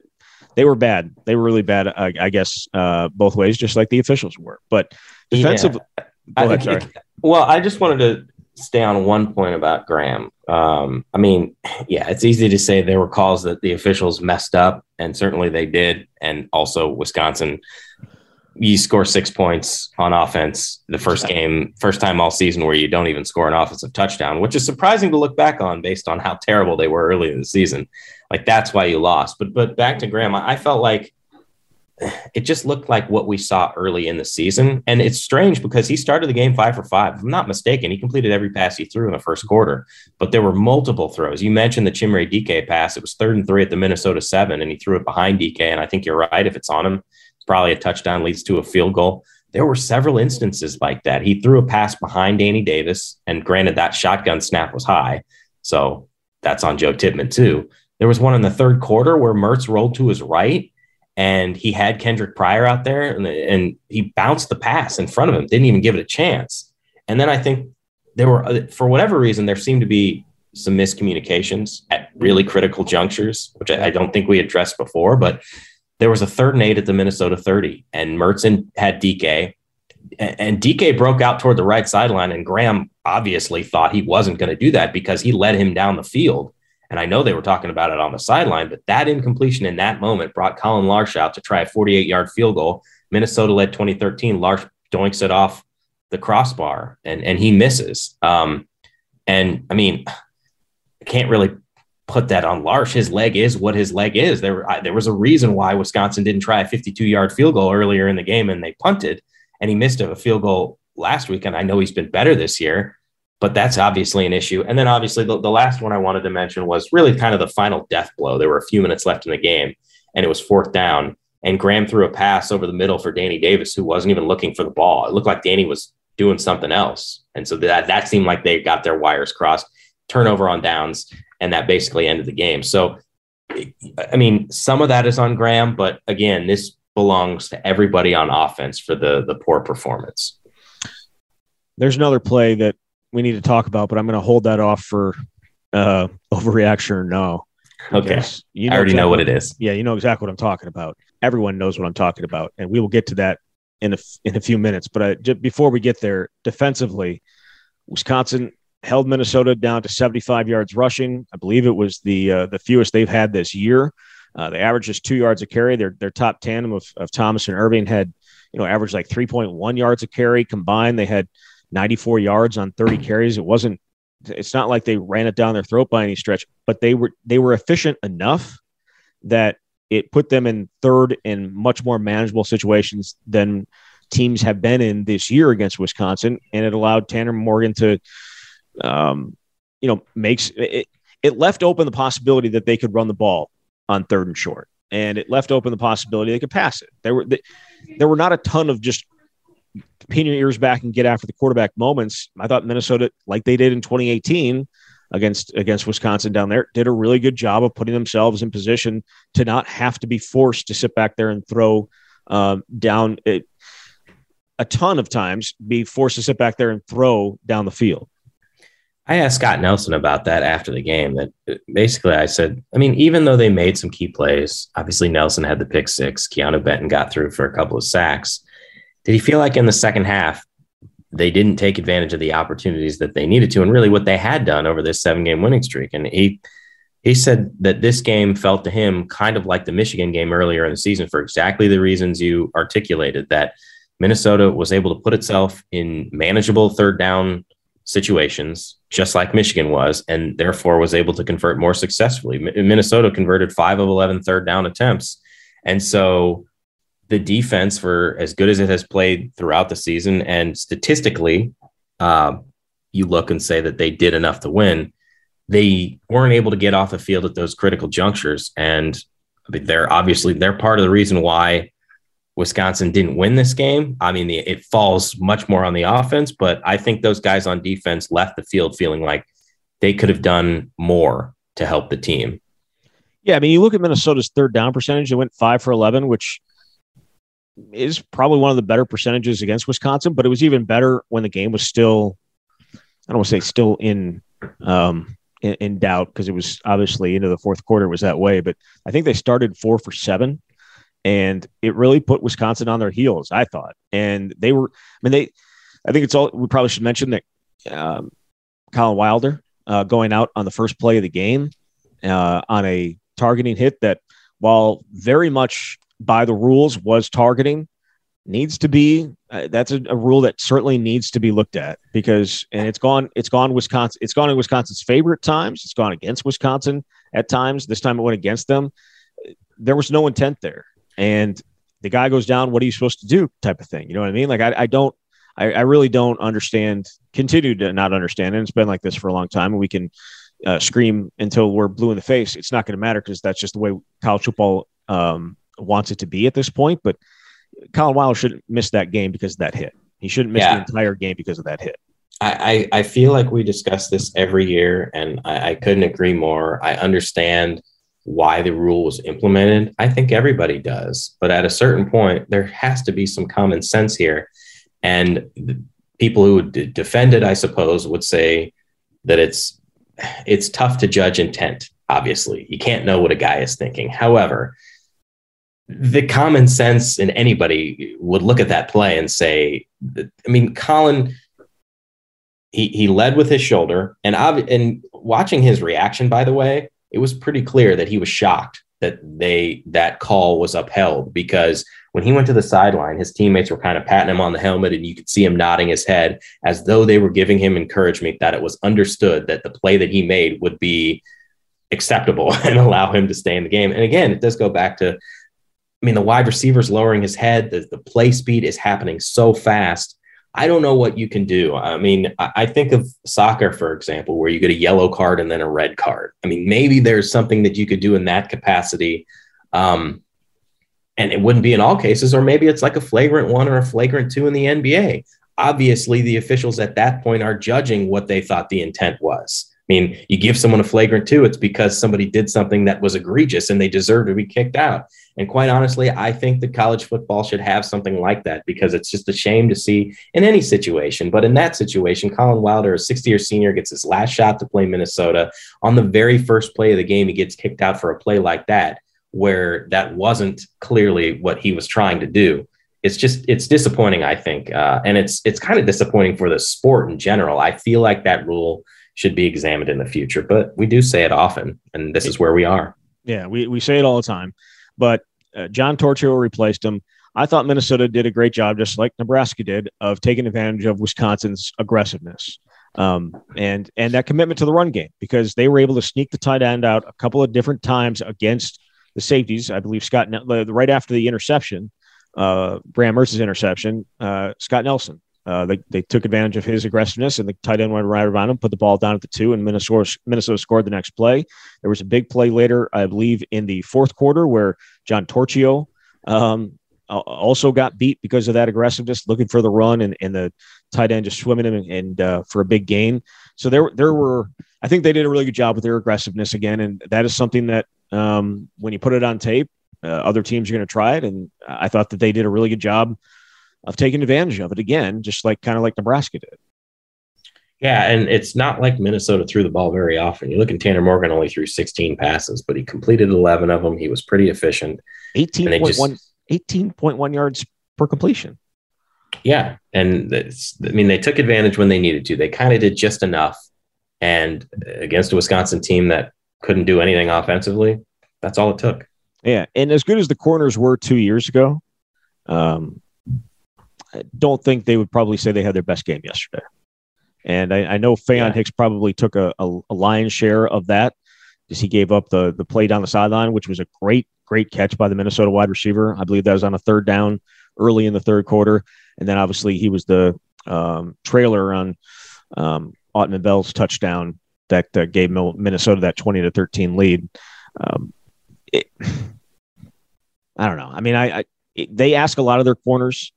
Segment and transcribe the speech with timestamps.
[0.58, 1.14] they were bad.
[1.24, 4.58] They were really bad, I, I guess, uh, both ways, just like the officials were.
[4.70, 4.92] But
[5.30, 6.04] defensive, Yeah.
[6.36, 6.92] I ahead, think- sorry.
[7.22, 8.26] well, I just wanted to
[8.60, 10.30] stay on one point about Graham.
[10.48, 11.54] Um, I mean,
[11.86, 15.48] yeah, it's easy to say there were calls that the officials messed up, and certainly
[15.48, 16.08] they did.
[16.20, 17.60] And also, Wisconsin,
[18.56, 22.88] you score six points on offense the first game, first time all season where you
[22.88, 26.18] don't even score an offensive touchdown, which is surprising to look back on based on
[26.18, 27.86] how terrible they were early in the season.
[28.30, 29.36] Like that's why you lost.
[29.38, 31.14] But but back to Graham, I felt like
[32.32, 34.84] it just looked like what we saw early in the season.
[34.86, 37.14] And it's strange because he started the game five for five.
[37.14, 39.84] If I'm not mistaken, he completed every pass he threw in the first quarter,
[40.18, 41.42] but there were multiple throws.
[41.42, 42.96] You mentioned the Chimere Dike pass.
[42.96, 45.60] It was third and three at the Minnesota seven, and he threw it behind Dike.
[45.60, 46.46] And I think you're right.
[46.46, 47.02] If it's on him,
[47.36, 49.24] it's probably a touchdown leads to a field goal.
[49.52, 51.22] There were several instances like that.
[51.22, 55.24] He threw a pass behind Danny Davis, and granted, that shotgun snap was high.
[55.62, 56.08] So
[56.42, 57.70] that's on Joe Tippmann, too.
[57.98, 60.72] There was one in the third quarter where Mertz rolled to his right
[61.16, 65.30] and he had Kendrick Pryor out there and, and he bounced the pass in front
[65.30, 66.72] of him, didn't even give it a chance.
[67.08, 67.70] And then I think
[68.14, 70.24] there were, for whatever reason, there seemed to be
[70.54, 75.42] some miscommunications at really critical junctures, which I, I don't think we addressed before, but
[75.98, 79.56] there was a third and eight at the Minnesota 30 and Mertzen had Dike
[80.18, 84.50] and Dike broke out toward the right sideline and Graham obviously thought he wasn't going
[84.50, 86.52] to do that because he led him down the field.
[86.90, 89.76] And I know they were talking about it on the sideline, but that incompletion in
[89.76, 92.82] that moment brought Collin Larsh out to try a 48 yard field goal.
[93.10, 94.38] Minnesota led 2013.
[94.38, 95.64] Larsh doinks it off
[96.10, 98.16] the crossbar and, and he misses.
[98.22, 98.66] Um,
[99.26, 101.54] and I mean, I can't really
[102.06, 102.92] put that on Larsh.
[102.92, 104.40] His leg is what his leg is.
[104.40, 107.72] There, I, there was a reason why Wisconsin didn't try a 52 yard field goal
[107.72, 109.22] earlier in the game and they punted
[109.60, 111.44] and he missed a field goal last week.
[111.44, 112.97] And I know he's been better this year
[113.40, 114.64] but that's obviously an issue.
[114.66, 117.40] And then obviously the, the last one I wanted to mention was really kind of
[117.40, 118.36] the final death blow.
[118.36, 119.74] There were a few minutes left in the game
[120.14, 121.16] and it was fourth down.
[121.44, 124.54] And Graham threw a pass over the middle for Danny Davis, who wasn't even looking
[124.54, 125.06] for the ball.
[125.06, 127.22] It looked like Danny was doing something else.
[127.36, 129.66] And so that, that seemed like they got their wires crossed,
[130.08, 132.64] turnover on downs, and that basically ended the game.
[132.64, 132.98] So,
[133.52, 138.28] I mean, some of that is on Graham, but again, this belongs to everybody on
[138.30, 140.40] offense for the, the poor performance.
[141.76, 142.74] there's another play that
[143.12, 145.14] we need to talk about, but I'm going to hold that off for
[145.72, 147.44] uh, overreaction or no.
[147.92, 148.22] Okay.
[148.52, 149.54] You I already know what it is.
[149.58, 150.98] Yeah, you know exactly what I'm talking about.
[151.22, 153.38] Everyone knows what I'm talking about, and we will get to that
[153.80, 154.88] in a in a few minutes.
[154.88, 157.22] But I, just before we get there, defensively,
[157.86, 161.26] Wisconsin held Minnesota down to 75 yards rushing.
[161.32, 163.92] I believe it was the uh, the fewest they've had this year.
[164.34, 165.76] Uh, they averaged just two yards a carry.
[165.76, 168.12] Their their top tandem of, of Thomas and Irving had,
[168.52, 170.98] you know, averaged like 3.1 yards a carry combined.
[170.98, 171.28] They had
[171.70, 173.38] 94 yards on 30 carries.
[173.38, 173.80] It wasn't.
[174.26, 177.12] It's not like they ran it down their throat by any stretch, but they were
[177.24, 178.58] they were efficient enough
[179.24, 179.58] that
[179.90, 183.66] it put them in third in much more manageable situations than
[184.10, 187.98] teams have been in this year against Wisconsin, and it allowed Tanner Morgan to,
[188.82, 189.36] um,
[189.80, 190.88] you know, makes it.
[191.22, 193.50] It left open the possibility that they could run the ball
[193.88, 196.90] on third and short, and it left open the possibility they could pass it.
[197.02, 197.26] There were
[197.98, 199.04] there were not a ton of just
[200.08, 202.30] pin your ears back and get after the quarterback moments.
[202.38, 204.66] I thought Minnesota, like they did in 2018
[205.10, 209.02] against against Wisconsin down there, did a really good job of putting themselves in position
[209.34, 211.88] to not have to be forced to sit back there and throw
[212.26, 213.18] um, down.
[213.24, 213.46] It,
[214.58, 218.08] a ton of times be forced to sit back there and throw down the field.
[219.08, 221.14] I asked Scott Nelson about that after the game.
[221.14, 225.08] That uh, basically I said, I mean, even though they made some key plays, obviously
[225.08, 228.44] Nelson had the pick six, Keanu Benton got through for a couple of sacks.
[229.04, 230.44] Did he feel like in the second half
[231.10, 234.18] they didn't take advantage of the opportunities that they needed to, and really what they
[234.18, 235.90] had done over this seven game winning streak?
[235.92, 236.40] And he
[237.02, 240.64] he said that this game felt to him kind of like the Michigan game earlier
[240.64, 243.54] in the season for exactly the reasons you articulated that
[244.00, 247.44] Minnesota was able to put itself in manageable third down
[247.84, 252.38] situations, just like Michigan was, and therefore was able to convert more successfully.
[252.38, 255.20] Minnesota converted five of 11 third down attempts.
[255.64, 256.46] And so
[257.08, 261.54] the defense, for as good as it has played throughout the season, and statistically,
[262.00, 262.38] uh,
[262.92, 264.92] you look and say that they did enough to win.
[265.48, 269.02] They weren't able to get off the field at those critical junctures, and
[269.48, 271.70] they're obviously they're part of the reason why
[272.36, 273.96] Wisconsin didn't win this game.
[274.00, 277.62] I mean, it falls much more on the offense, but I think those guys on
[277.62, 279.24] defense left the field feeling like
[279.80, 282.40] they could have done more to help the team.
[283.22, 286.08] Yeah, I mean, you look at Minnesota's third down percentage; they went five for eleven,
[286.08, 286.40] which
[287.72, 290.14] is probably one of the better percentages against Wisconsin.
[290.14, 292.16] But it was even better when the game was still,
[292.74, 292.78] I
[293.08, 294.22] don't want to say still in
[294.60, 298.40] um, in, in doubt because it was obviously into the fourth quarter was that way.
[298.40, 298.56] But
[298.86, 300.40] I think they started four for seven
[301.04, 303.30] and it really put Wisconsin on their heels.
[303.30, 304.70] I thought, and they were.
[304.70, 305.32] I mean, they.
[305.86, 306.30] I think it's all.
[306.32, 307.24] We probably should mention that
[307.70, 308.10] um,
[308.72, 311.50] Collin Wilder uh, going out on the first play of the game
[312.02, 314.00] uh, on a targeting hit that,
[314.38, 317.68] while very much by the rules was targeting,
[318.26, 319.08] needs to be.
[319.30, 322.78] Uh, that's a, a, rule that certainly needs to be looked at because, and it's
[322.78, 323.10] gone.
[323.14, 323.98] It's gone Wisconsin.
[324.02, 325.62] It's gone in Wisconsin's favorite times.
[325.64, 326.84] It's gone against Wisconsin
[327.14, 327.66] at times.
[327.66, 328.70] This time it went against them.
[329.58, 330.64] There was no intent there
[330.98, 331.40] and
[331.80, 333.30] the guy goes down, what are you supposed to do?
[333.40, 333.88] Type of thing.
[333.88, 334.28] You know what I mean?
[334.28, 334.94] Like I, I don't,
[335.36, 338.34] I, I, really don't understand, continue to not understand.
[338.34, 339.52] And it's been like this for a long time.
[339.52, 339.92] And we can
[340.44, 342.34] uh, scream until we're blue in the face.
[342.34, 345.98] It's not going to matter because that's just the way college football um, wants it
[345.98, 346.80] to be at this point.
[346.82, 346.96] But
[347.72, 349.74] Collin Wilder shouldn't miss that game because of that hit.
[349.98, 350.54] He shouldn't miss yeah.
[350.54, 351.76] the entire game because of that hit.
[352.20, 356.14] I, I, I feel like we discuss this every year, and I, I couldn't agree
[356.14, 356.62] more.
[356.64, 357.62] I understand–
[358.08, 359.74] why the rule was implemented.
[359.78, 361.16] I think everybody does.
[361.20, 364.30] But at a certain point, there has to be some common sense here.
[364.82, 365.30] And
[365.98, 368.54] people who would defend it, I suppose, would say
[369.04, 369.60] that it's
[370.26, 371.70] it's tough to judge intent.
[371.88, 373.88] Obviously, you can't know what a guy is thinking.
[373.88, 374.56] However,
[375.68, 381.14] the common sense in anybody would look at that play and say, I mean, Collin,
[382.52, 386.98] he he led with his shoulder, and and watching his reaction, by the way, it
[386.98, 392.04] was pretty clear that he was shocked that they that call was upheld because when
[392.04, 394.72] he went to the sideline, his teammates were kind of patting him on the helmet
[394.72, 398.18] and you could see him nodding his head as though they were giving him encouragement
[398.20, 401.02] that it was understood that the play that he made would be
[401.72, 403.72] acceptable and allow him to stay in the game.
[403.72, 404.98] And again, it does go back to
[405.82, 409.32] I mean, the wide receiver's lowering his head, the, the play speed is happening so
[409.32, 409.98] fast
[410.34, 411.56] I don't know what you can do.
[411.56, 415.28] I mean, I think of soccer, for example, where you get a yellow card and
[415.28, 416.12] then a red card.
[416.24, 419.06] I mean, maybe there's something that you could do in that capacity.
[419.52, 420.02] Um,
[420.96, 423.56] and it wouldn't be in all cases, or maybe it's like a flagrant one or
[423.56, 425.04] a flagrant two in the NBA.
[425.38, 429.52] Obviously, the officials at that point are judging what they thought the intent was.
[429.68, 432.94] I mean, you give someone a flagrant two, it's because somebody did something that was
[432.94, 434.86] egregious and they deserve to be kicked out.
[435.18, 438.90] And quite honestly, I think that college football should have something like that because it's
[438.90, 441.10] just a shame to see in any situation.
[441.10, 444.46] But in that situation, Collin Wilder, a 60 year senior, gets his last shot to
[444.46, 445.30] play Minnesota.
[445.62, 448.18] On the very first play of the game, he gets kicked out for a play
[448.18, 448.78] like that,
[449.10, 452.48] where that wasn't clearly what he was trying to do.
[452.82, 456.38] It's just it's disappointing, I think, uh, and it's it's kind of disappointing for the
[456.38, 457.38] sport in general.
[457.38, 458.62] I feel like that rule
[458.98, 460.22] should be examined in the future.
[460.22, 462.76] But we do say it often, and this is where we are.
[463.04, 464.34] Yeah, we, we say it all the time.
[464.76, 465.02] But
[465.36, 466.82] uh, John Torchio replaced him.
[467.14, 470.80] I thought Minnesota did a great job, just like Nebraska did, of taking advantage of
[470.80, 472.38] Wisconsin's aggressiveness
[472.74, 476.10] um, and and that commitment to the run game because they were able to sneak
[476.10, 478.60] the tight end out a couple of different times against
[478.94, 479.50] the safeties.
[479.50, 481.70] I believe Scott right after the interception,
[482.16, 485.00] uh, Graham Mertz's interception, uh, Scott Nelson.
[485.28, 488.30] Uh, they, they took advantage of his aggressiveness and the tight end went right around
[488.30, 491.22] him, put the ball down at the two, and Minnesota, Minnesota scored the next play.
[491.60, 495.66] There was a big play later, I believe, in the fourth quarter where John Torchio
[496.06, 500.32] um, also got beat because of that aggressiveness, looking for the run and, and the
[500.72, 503.02] tight end just swimming him and, and uh, for a big gain.
[503.36, 504.30] So there, there were,
[504.62, 506.60] I think they did a really good job with their aggressiveness again.
[506.60, 509.50] And that is something that um, when you put it on tape,
[509.84, 511.04] uh, other teams are going to try it.
[511.04, 512.96] And I thought that they did a really good job
[513.68, 516.38] of taking advantage of it again, just like kind of like Nebraska did.
[517.60, 520.30] Yeah, and it's not like Minnesota threw the ball very often.
[520.30, 523.76] You look at Tanner Morgan only threw 16 passes, but he completed 11 of them.
[523.76, 524.80] He was pretty efficient.
[525.16, 525.98] 18.1
[526.30, 527.44] 18.1 yards
[527.76, 528.38] per completion.
[529.24, 529.56] Yeah.
[529.72, 532.16] And I mean, they took advantage when they needed to.
[532.16, 533.38] They kind of did just enough.
[534.00, 537.80] And against a Wisconsin team that couldn't do anything offensively,
[538.20, 538.86] that's all it took.
[539.22, 539.46] Yeah.
[539.54, 541.60] And as good as the corners were two years ago,
[542.26, 542.80] um,
[543.94, 546.42] I don't think they would probably say they had their best game yesterday.
[547.24, 548.32] And I, I know Faion yeah.
[548.32, 550.94] Hicks probably took a, a, a lion's share of that
[551.46, 554.50] because he gave up the the play down the sideline, which was a great great
[554.50, 555.96] catch by the Minnesota wide receiver.
[555.98, 557.20] I believe that was on a third down
[557.58, 558.64] early in the third quarter,
[558.98, 561.76] and then obviously he was the um, trailer on
[562.36, 567.08] um, Autman Bell's touchdown that uh, gave Minnesota that twenty to thirteen lead.
[567.58, 567.92] Um,
[568.52, 568.70] it,
[570.40, 570.70] I don't know.
[570.72, 571.24] I mean, I, I
[571.54, 573.12] it, they ask a lot of their corners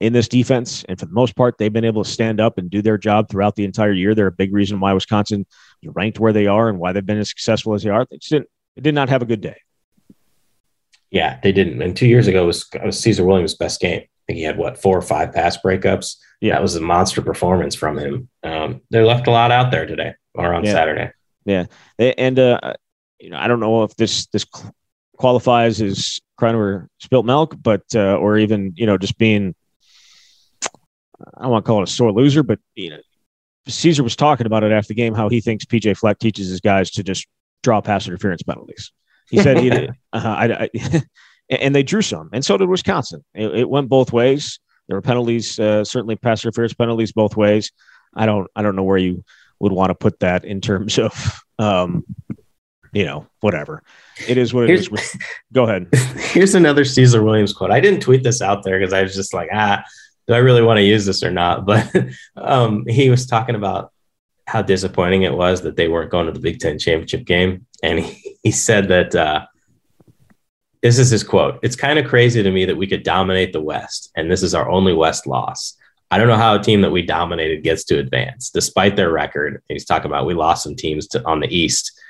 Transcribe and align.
in 0.00 0.12
this 0.12 0.28
defense. 0.28 0.84
And 0.88 0.98
for 0.98 1.06
the 1.06 1.12
most 1.12 1.36
part, 1.36 1.58
they've 1.58 1.72
been 1.72 1.84
able 1.84 2.04
to 2.04 2.10
stand 2.10 2.40
up 2.40 2.58
and 2.58 2.70
do 2.70 2.82
their 2.82 2.98
job 2.98 3.28
throughout 3.28 3.56
the 3.56 3.64
entire 3.64 3.92
year. 3.92 4.14
They're 4.14 4.26
a 4.26 4.32
big 4.32 4.52
reason 4.52 4.80
why 4.80 4.92
Wisconsin 4.92 5.46
is 5.82 5.90
ranked 5.94 6.18
where 6.18 6.32
they 6.32 6.46
are 6.46 6.68
and 6.68 6.78
why 6.78 6.92
they've 6.92 7.04
been 7.04 7.18
as 7.18 7.28
successful 7.28 7.74
as 7.74 7.82
they 7.82 7.90
are. 7.90 8.06
They 8.10 8.18
just 8.18 8.30
didn't, 8.30 8.48
they 8.74 8.82
did 8.82 8.94
not 8.94 9.08
have 9.08 9.22
a 9.22 9.26
good 9.26 9.40
day. 9.40 9.56
Yeah, 11.10 11.38
they 11.42 11.52
didn't. 11.52 11.80
And 11.80 11.96
two 11.96 12.06
years 12.06 12.26
ago 12.26 12.46
was, 12.46 12.66
was 12.84 13.00
Caesar 13.00 13.24
Williams' 13.24 13.54
best 13.54 13.80
game. 13.80 14.02
I 14.02 14.22
think 14.26 14.38
he 14.38 14.42
had 14.42 14.58
what 14.58 14.76
four 14.76 14.98
or 14.98 15.02
five 15.02 15.32
pass 15.32 15.56
breakups. 15.56 16.16
Yeah, 16.40 16.54
that 16.54 16.62
was 16.62 16.74
a 16.74 16.80
monster 16.80 17.22
performance 17.22 17.74
from 17.74 17.96
him. 17.96 18.28
Um, 18.42 18.82
they 18.90 19.02
left 19.02 19.28
a 19.28 19.30
lot 19.30 19.52
out 19.52 19.70
there 19.70 19.86
today 19.86 20.14
or 20.34 20.52
on 20.52 20.64
yeah. 20.64 20.72
Saturday. 20.72 21.12
Yeah, 21.44 21.66
and 21.98 22.38
uh, 22.38 22.74
you 23.20 23.30
know, 23.30 23.38
I 23.38 23.46
don't 23.46 23.60
know 23.60 23.84
if 23.84 23.94
this 23.94 24.26
this 24.26 24.44
qualifies 25.16 25.80
as 25.80 26.20
crying 26.36 26.56
over 26.56 26.88
spilt 26.98 27.24
milk, 27.24 27.54
but 27.62 27.84
uh, 27.94 28.16
or 28.16 28.36
even 28.36 28.72
you 28.76 28.84
know 28.84 28.98
just 28.98 29.16
being 29.16 29.54
I 31.36 31.42
don't 31.42 31.50
want 31.50 31.64
to 31.64 31.68
call 31.68 31.80
it 31.80 31.88
a 31.88 31.92
sore 31.92 32.12
loser, 32.12 32.42
but 32.42 32.58
you 32.74 32.90
know, 32.90 32.98
Caesar 33.68 34.02
was 34.02 34.16
talking 34.16 34.46
about 34.46 34.62
it 34.62 34.72
after 34.72 34.88
the 34.88 34.94
game 34.94 35.14
how 35.14 35.28
he 35.28 35.40
thinks 35.40 35.64
PJ 35.64 35.96
Fleck 35.96 36.18
teaches 36.18 36.48
his 36.48 36.60
guys 36.60 36.90
to 36.92 37.02
just 37.02 37.26
draw 37.62 37.80
pass 37.80 38.06
interference 38.06 38.42
penalties. 38.42 38.92
He 39.28 39.38
said 39.38 39.58
he 39.58 39.70
did, 39.70 39.90
uh, 39.90 39.92
I, 40.12 40.52
I, 40.64 41.02
and 41.50 41.74
they 41.74 41.82
drew 41.82 42.02
some, 42.02 42.30
and 42.32 42.44
so 42.44 42.56
did 42.56 42.68
Wisconsin. 42.68 43.24
It, 43.34 43.54
it 43.54 43.68
went 43.68 43.88
both 43.88 44.12
ways. 44.12 44.60
There 44.88 44.96
were 44.96 45.02
penalties, 45.02 45.58
uh, 45.58 45.84
certainly 45.84 46.14
pass 46.16 46.44
interference 46.44 46.74
penalties 46.74 47.12
both 47.12 47.36
ways. 47.36 47.72
I 48.14 48.26
don't, 48.26 48.48
I 48.54 48.62
don't 48.62 48.76
know 48.76 48.84
where 48.84 48.98
you 48.98 49.24
would 49.58 49.72
want 49.72 49.90
to 49.90 49.94
put 49.94 50.20
that 50.20 50.44
in 50.44 50.60
terms 50.60 50.98
of, 50.98 51.40
um, 51.58 52.04
you 52.92 53.04
know, 53.04 53.26
whatever. 53.40 53.82
It 54.28 54.38
is 54.38 54.54
what 54.54 54.64
it 54.64 54.68
here's, 54.68 54.88
is. 54.88 55.18
Go 55.52 55.64
ahead. 55.64 55.88
Here's 56.32 56.54
another 56.54 56.84
Caesar 56.84 57.22
Williams 57.22 57.52
quote. 57.52 57.70
I 57.70 57.80
didn't 57.80 58.00
tweet 58.00 58.22
this 58.22 58.40
out 58.40 58.62
there 58.62 58.78
because 58.78 58.94
I 58.94 59.02
was 59.02 59.14
just 59.14 59.34
like, 59.34 59.50
ah, 59.52 59.82
do 60.26 60.34
I 60.34 60.38
really 60.38 60.62
want 60.62 60.78
to 60.78 60.84
use 60.84 61.06
this 61.06 61.22
or 61.22 61.30
not? 61.30 61.66
But 61.66 61.92
um, 62.36 62.84
he 62.86 63.10
was 63.10 63.26
talking 63.26 63.54
about 63.54 63.92
how 64.46 64.62
disappointing 64.62 65.22
it 65.22 65.34
was 65.34 65.62
that 65.62 65.76
they 65.76 65.88
weren't 65.88 66.10
going 66.10 66.26
to 66.26 66.32
the 66.32 66.40
Big 66.40 66.60
Ten 66.60 66.78
championship 66.78 67.24
game. 67.24 67.66
And 67.82 68.00
he, 68.00 68.36
he 68.42 68.50
said 68.50 68.88
that 68.88 69.14
uh, 69.14 69.46
this 70.82 70.98
is 70.98 71.10
his 71.10 71.24
quote 71.24 71.58
It's 71.62 71.76
kind 71.76 71.98
of 71.98 72.06
crazy 72.06 72.42
to 72.42 72.50
me 72.50 72.64
that 72.64 72.76
we 72.76 72.86
could 72.86 73.02
dominate 73.02 73.52
the 73.52 73.60
West, 73.60 74.10
and 74.16 74.30
this 74.30 74.42
is 74.42 74.54
our 74.54 74.68
only 74.68 74.92
West 74.92 75.26
loss. 75.26 75.76
I 76.10 76.18
don't 76.18 76.28
know 76.28 76.36
how 76.36 76.54
a 76.54 76.62
team 76.62 76.82
that 76.82 76.92
we 76.92 77.02
dominated 77.02 77.64
gets 77.64 77.82
to 77.84 77.98
advance 77.98 78.50
despite 78.50 78.94
their 78.94 79.10
record. 79.10 79.60
He's 79.68 79.84
talking 79.84 80.06
about 80.06 80.26
we 80.26 80.34
lost 80.34 80.62
some 80.62 80.76
teams 80.76 81.08
to, 81.08 81.26
on 81.26 81.40
the 81.40 81.48
East. 81.48 82.00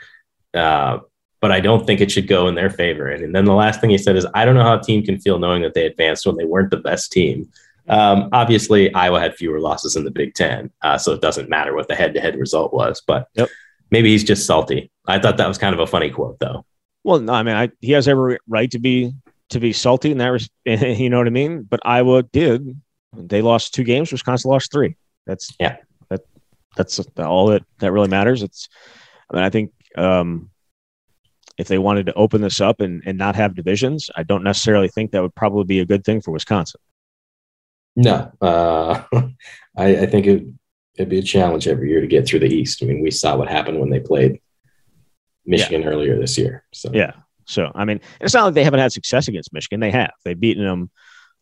Uh, 0.53 0.99
but 1.41 1.53
I 1.53 1.61
don't 1.61 1.87
think 1.87 2.01
it 2.01 2.11
should 2.11 2.29
go 2.29 2.49
in 2.49 2.55
their 2.55 2.71
favor. 2.71 3.09
And 3.09 3.35
then 3.35 3.45
the 3.45 3.55
last 3.55 3.81
thing 3.81 3.91
he 3.91 3.99
said 3.99 4.17
is, 4.17 4.27
I 4.35 4.45
don't 4.45 4.55
know 4.55 4.63
how 4.63 4.79
a 4.79 4.83
team 4.83 5.03
can 5.03 5.21
feel 5.21 5.39
knowing 5.39 5.63
that 5.63 5.75
they 5.75 5.87
advanced 5.87 6.27
when 6.27 6.37
they 6.37 6.45
weren't 6.45 6.71
the 6.71 6.79
best 6.79 7.13
team. 7.13 7.51
Um, 7.89 8.29
obviously, 8.33 8.93
Iowa 8.95 9.21
had 9.21 9.35
fewer 9.35 9.61
losses 9.61 9.97
in 9.97 10.05
the 10.05 10.11
Big 10.11 10.35
Ten, 10.35 10.71
uh, 10.83 10.99
so 10.99 11.13
it 11.13 11.21
doesn't 11.21 11.49
matter 11.49 11.75
what 11.75 11.89
the 11.89 11.95
head-to-head 11.95 12.37
result 12.37 12.73
was. 12.73 13.03
But 13.07 13.29
yep. 13.35 13.49
maybe 13.91 14.11
he's 14.11 14.25
just 14.25 14.47
salty. 14.47 14.91
I 15.07 15.19
thought 15.19 15.37
that 15.37 15.49
was 15.49 15.59
kind 15.59 15.75
of 15.75 15.81
a 15.81 15.87
funny 15.87 16.11
quote, 16.11 16.39
though. 16.41 16.65
Well, 17.05 17.21
no, 17.21 17.33
I 17.33 17.43
mean, 17.43 17.55
I, 17.55 17.71
he 17.81 17.93
has 17.93 18.09
every 18.09 18.39
right 18.49 18.71
to 18.73 18.79
be 18.79 19.13
to 19.51 19.61
be 19.61 19.73
salty, 19.73 20.11
and 20.11 20.21
that 20.21 20.31
was, 20.31 20.51
you 20.65 21.09
know 21.09 21.19
what 21.19 21.27
I 21.27 21.31
mean. 21.31 21.63
But 21.63 21.81
Iowa 21.85 22.25
did; 22.25 22.81
they 23.13 23.43
lost 23.43 23.75
two 23.75 23.85
games. 23.85 24.11
Wisconsin 24.11 24.51
lost 24.51 24.73
three. 24.73 24.97
That's 25.27 25.55
yeah. 25.61 25.77
That 26.09 26.23
that's 26.77 26.99
all 27.19 27.47
that 27.49 27.65
that 27.79 27.93
really 27.93 28.09
matters. 28.09 28.43
It's. 28.43 28.69
I 29.31 29.37
mean, 29.37 29.45
I 29.45 29.51
think 29.51 29.73
um, 29.97 30.51
if 31.59 31.69
they 31.69 31.79
wanted 31.79 32.07
to 32.07 32.15
open 32.15 32.43
this 32.43 32.61
up 32.61 32.81
and, 32.81 33.03
and 33.07 33.19
not 33.19 33.37
have 33.37 33.55
divisions, 33.55 34.11
I 34.17 34.23
don't 34.23 34.45
necessarily 34.45 34.89
think 34.89 35.11
that 35.13 35.23
would 35.23 35.35
probably 35.35 35.65
be 35.65 35.81
a 35.81 35.87
good 35.87 36.05
thing 36.05 36.21
for 36.21 36.31
Wisconsin. 36.31 36.81
No, 37.97 38.31
uh, 38.41 39.03
I, 39.77 39.97
I, 39.97 40.07
think 40.07 40.27
it, 40.27 40.47
would 40.99 41.09
be 41.09 41.19
a 41.19 41.23
challenge 41.23 41.67
every 41.67 41.91
year 41.91 42.01
to 42.01 42.07
get 42.07 42.27
through 42.27 42.41
the 42.41 42.55
East. 42.55 42.83
I 42.83 42.87
mean, 42.87 43.03
we 43.03 43.11
saw 43.11 43.37
what 43.37 43.49
happened 43.49 43.81
when 43.81 43.91
they 43.91 44.01
played 44.01 44.41
Michigan 45.47 45.83
yeah. 45.83 45.89
earlier 45.89 46.19
this 46.19 46.37
year. 46.37 46.65
So 46.73 46.91
yeah, 46.93 47.13
so 47.47 47.71
I 47.75 47.85
mean, 47.85 48.01
it's 48.21 48.35
not 48.35 48.45
like 48.45 48.55
they 48.55 48.65
haven't 48.65 48.81
had 48.81 48.93
success 48.93 49.29
against 49.29 49.53
Michigan. 49.53 49.81
They 49.81 49.91
have. 49.91 50.13
They've 50.25 50.39
beaten 50.39 50.65
them 50.65 50.91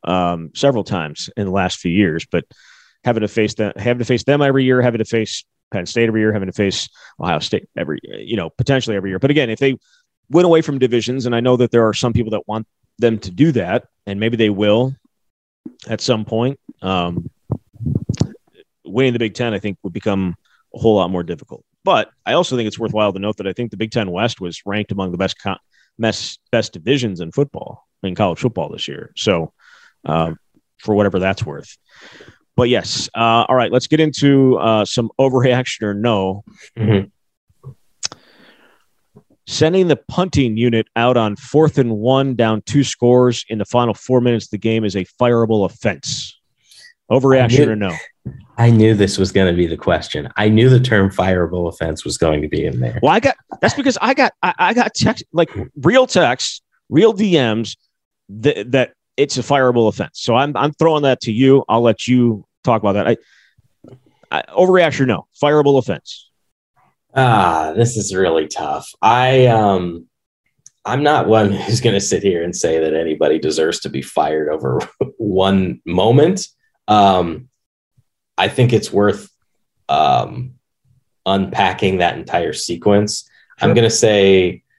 um, 0.04 0.50
several 0.54 0.84
times 0.84 1.30
in 1.36 1.46
the 1.46 1.52
last 1.52 1.78
few 1.78 1.90
years, 1.90 2.26
but 2.30 2.44
having 3.04 3.22
to 3.22 3.28
face 3.28 3.54
them, 3.54 3.72
having 3.76 3.98
to 3.98 4.04
face 4.04 4.24
them 4.24 4.42
every 4.42 4.64
year, 4.64 4.80
having 4.80 4.98
to 4.98 5.04
face 5.04 5.44
Penn 5.72 5.86
State 5.86 6.08
every 6.08 6.20
year, 6.20 6.32
having 6.32 6.48
to 6.48 6.52
face 6.52 6.88
Ohio 7.20 7.38
State 7.38 7.68
every, 7.76 7.98
you 8.02 8.36
know, 8.36 8.50
potentially 8.50 8.96
every 8.96 9.10
year. 9.10 9.18
But 9.18 9.30
again, 9.30 9.50
if 9.50 9.58
they 9.58 9.76
went 10.30 10.46
away 10.46 10.62
from 10.62 10.78
divisions, 10.78 11.26
and 11.26 11.34
I 11.34 11.40
know 11.40 11.56
that 11.56 11.70
there 11.70 11.86
are 11.86 11.94
some 11.94 12.12
people 12.12 12.30
that 12.32 12.46
want 12.46 12.66
them 12.98 13.18
to 13.18 13.30
do 13.30 13.52
that, 13.52 13.86
and 14.06 14.20
maybe 14.20 14.36
they 14.36 14.50
will 14.50 14.94
at 15.88 16.00
some 16.00 16.24
point. 16.24 16.58
Um, 16.82 17.30
winning 18.84 19.12
the 19.12 19.18
Big 19.18 19.34
Ten, 19.34 19.54
I 19.54 19.58
think, 19.58 19.78
would 19.82 19.92
become 19.92 20.34
a 20.74 20.78
whole 20.78 20.96
lot 20.96 21.10
more 21.10 21.22
difficult. 21.22 21.64
But 21.84 22.10
I 22.24 22.32
also 22.32 22.56
think 22.56 22.66
it's 22.66 22.78
worthwhile 22.78 23.12
to 23.12 23.18
note 23.18 23.36
that 23.38 23.46
I 23.46 23.52
think 23.52 23.70
the 23.70 23.76
Big 23.76 23.90
Ten 23.90 24.10
West 24.10 24.40
was 24.40 24.62
ranked 24.64 24.92
among 24.92 25.12
the 25.12 25.18
best 25.18 25.40
co- 25.42 25.56
best, 25.98 26.40
best 26.50 26.72
divisions 26.72 27.20
in 27.20 27.32
football 27.32 27.86
in 28.02 28.14
college 28.14 28.38
football 28.38 28.70
this 28.70 28.88
year. 28.88 29.12
So, 29.16 29.52
um, 30.04 30.38
for 30.78 30.94
whatever 30.94 31.18
that's 31.18 31.44
worth. 31.44 31.76
But 32.56 32.68
yes, 32.68 33.08
uh, 33.14 33.46
all 33.48 33.56
right. 33.56 33.72
Let's 33.72 33.86
get 33.86 34.00
into 34.00 34.56
uh, 34.58 34.84
some 34.84 35.10
overreaction 35.18 35.82
or 35.82 35.94
no. 35.94 36.44
Mm-hmm. 36.78 37.08
Sending 39.46 39.88
the 39.88 39.96
punting 39.96 40.56
unit 40.56 40.86
out 40.96 41.16
on 41.16 41.36
fourth 41.36 41.76
and 41.76 41.98
one, 41.98 42.34
down 42.34 42.62
two 42.62 42.82
scores 42.82 43.44
in 43.48 43.58
the 43.58 43.64
final 43.64 43.92
four 43.92 44.20
minutes 44.20 44.46
of 44.46 44.52
the 44.52 44.58
game 44.58 44.84
is 44.84 44.96
a 44.96 45.04
fireable 45.20 45.66
offense. 45.66 46.40
Overreaction 47.10 47.68
or 47.68 47.76
no? 47.76 47.94
I 48.56 48.70
knew 48.70 48.94
this 48.94 49.18
was 49.18 49.32
going 49.32 49.52
to 49.52 49.56
be 49.56 49.66
the 49.66 49.76
question. 49.76 50.28
I 50.36 50.48
knew 50.48 50.70
the 50.70 50.80
term 50.80 51.10
fireable 51.10 51.68
offense 51.68 52.04
was 52.04 52.16
going 52.16 52.40
to 52.40 52.48
be 52.48 52.64
in 52.64 52.80
there. 52.80 52.98
Well, 53.02 53.12
I 53.12 53.20
got 53.20 53.36
that's 53.60 53.74
because 53.74 53.98
I 54.00 54.14
got 54.14 54.32
I, 54.42 54.54
I 54.58 54.74
got 54.74 54.94
text 54.94 55.24
like 55.32 55.50
real 55.82 56.06
text, 56.06 56.62
real 56.88 57.12
DMs 57.12 57.76
that 58.30 58.72
that 58.72 58.94
it's 59.16 59.36
a 59.36 59.42
fireable 59.42 59.88
offense. 59.88 60.20
So 60.20 60.34
I'm 60.34 60.56
I'm 60.56 60.72
throwing 60.72 61.02
that 61.02 61.20
to 61.22 61.32
you. 61.32 61.64
I'll 61.68 61.82
let 61.82 62.08
you 62.08 62.46
talk 62.62 62.80
about 62.80 62.92
that. 62.92 63.06
I, 63.06 63.16
I 64.30 64.42
overreaction, 64.52 65.06
no 65.06 65.26
fireable 65.40 65.78
offense. 65.78 66.30
Ah, 67.14 67.72
this 67.76 67.96
is 67.96 68.14
really 68.14 68.48
tough. 68.48 68.90
I 69.00 69.46
um 69.46 70.06
I'm 70.84 71.02
not 71.02 71.26
one 71.26 71.52
who's 71.52 71.80
going 71.80 71.94
to 71.94 72.00
sit 72.00 72.22
here 72.22 72.42
and 72.42 72.54
say 72.54 72.80
that 72.80 72.94
anybody 72.94 73.38
deserves 73.38 73.80
to 73.80 73.88
be 73.88 74.02
fired 74.02 74.48
over 74.48 74.80
one 75.16 75.80
moment. 75.84 76.48
Um, 76.88 77.48
I 78.36 78.48
think 78.48 78.72
it's 78.72 78.92
worth 78.92 79.30
um, 79.88 80.54
unpacking 81.24 81.98
that 81.98 82.18
entire 82.18 82.52
sequence. 82.52 83.28
Sure. 83.58 83.68
I'm 83.68 83.74
going 83.74 83.88
to 83.88 83.90
say 83.90 84.62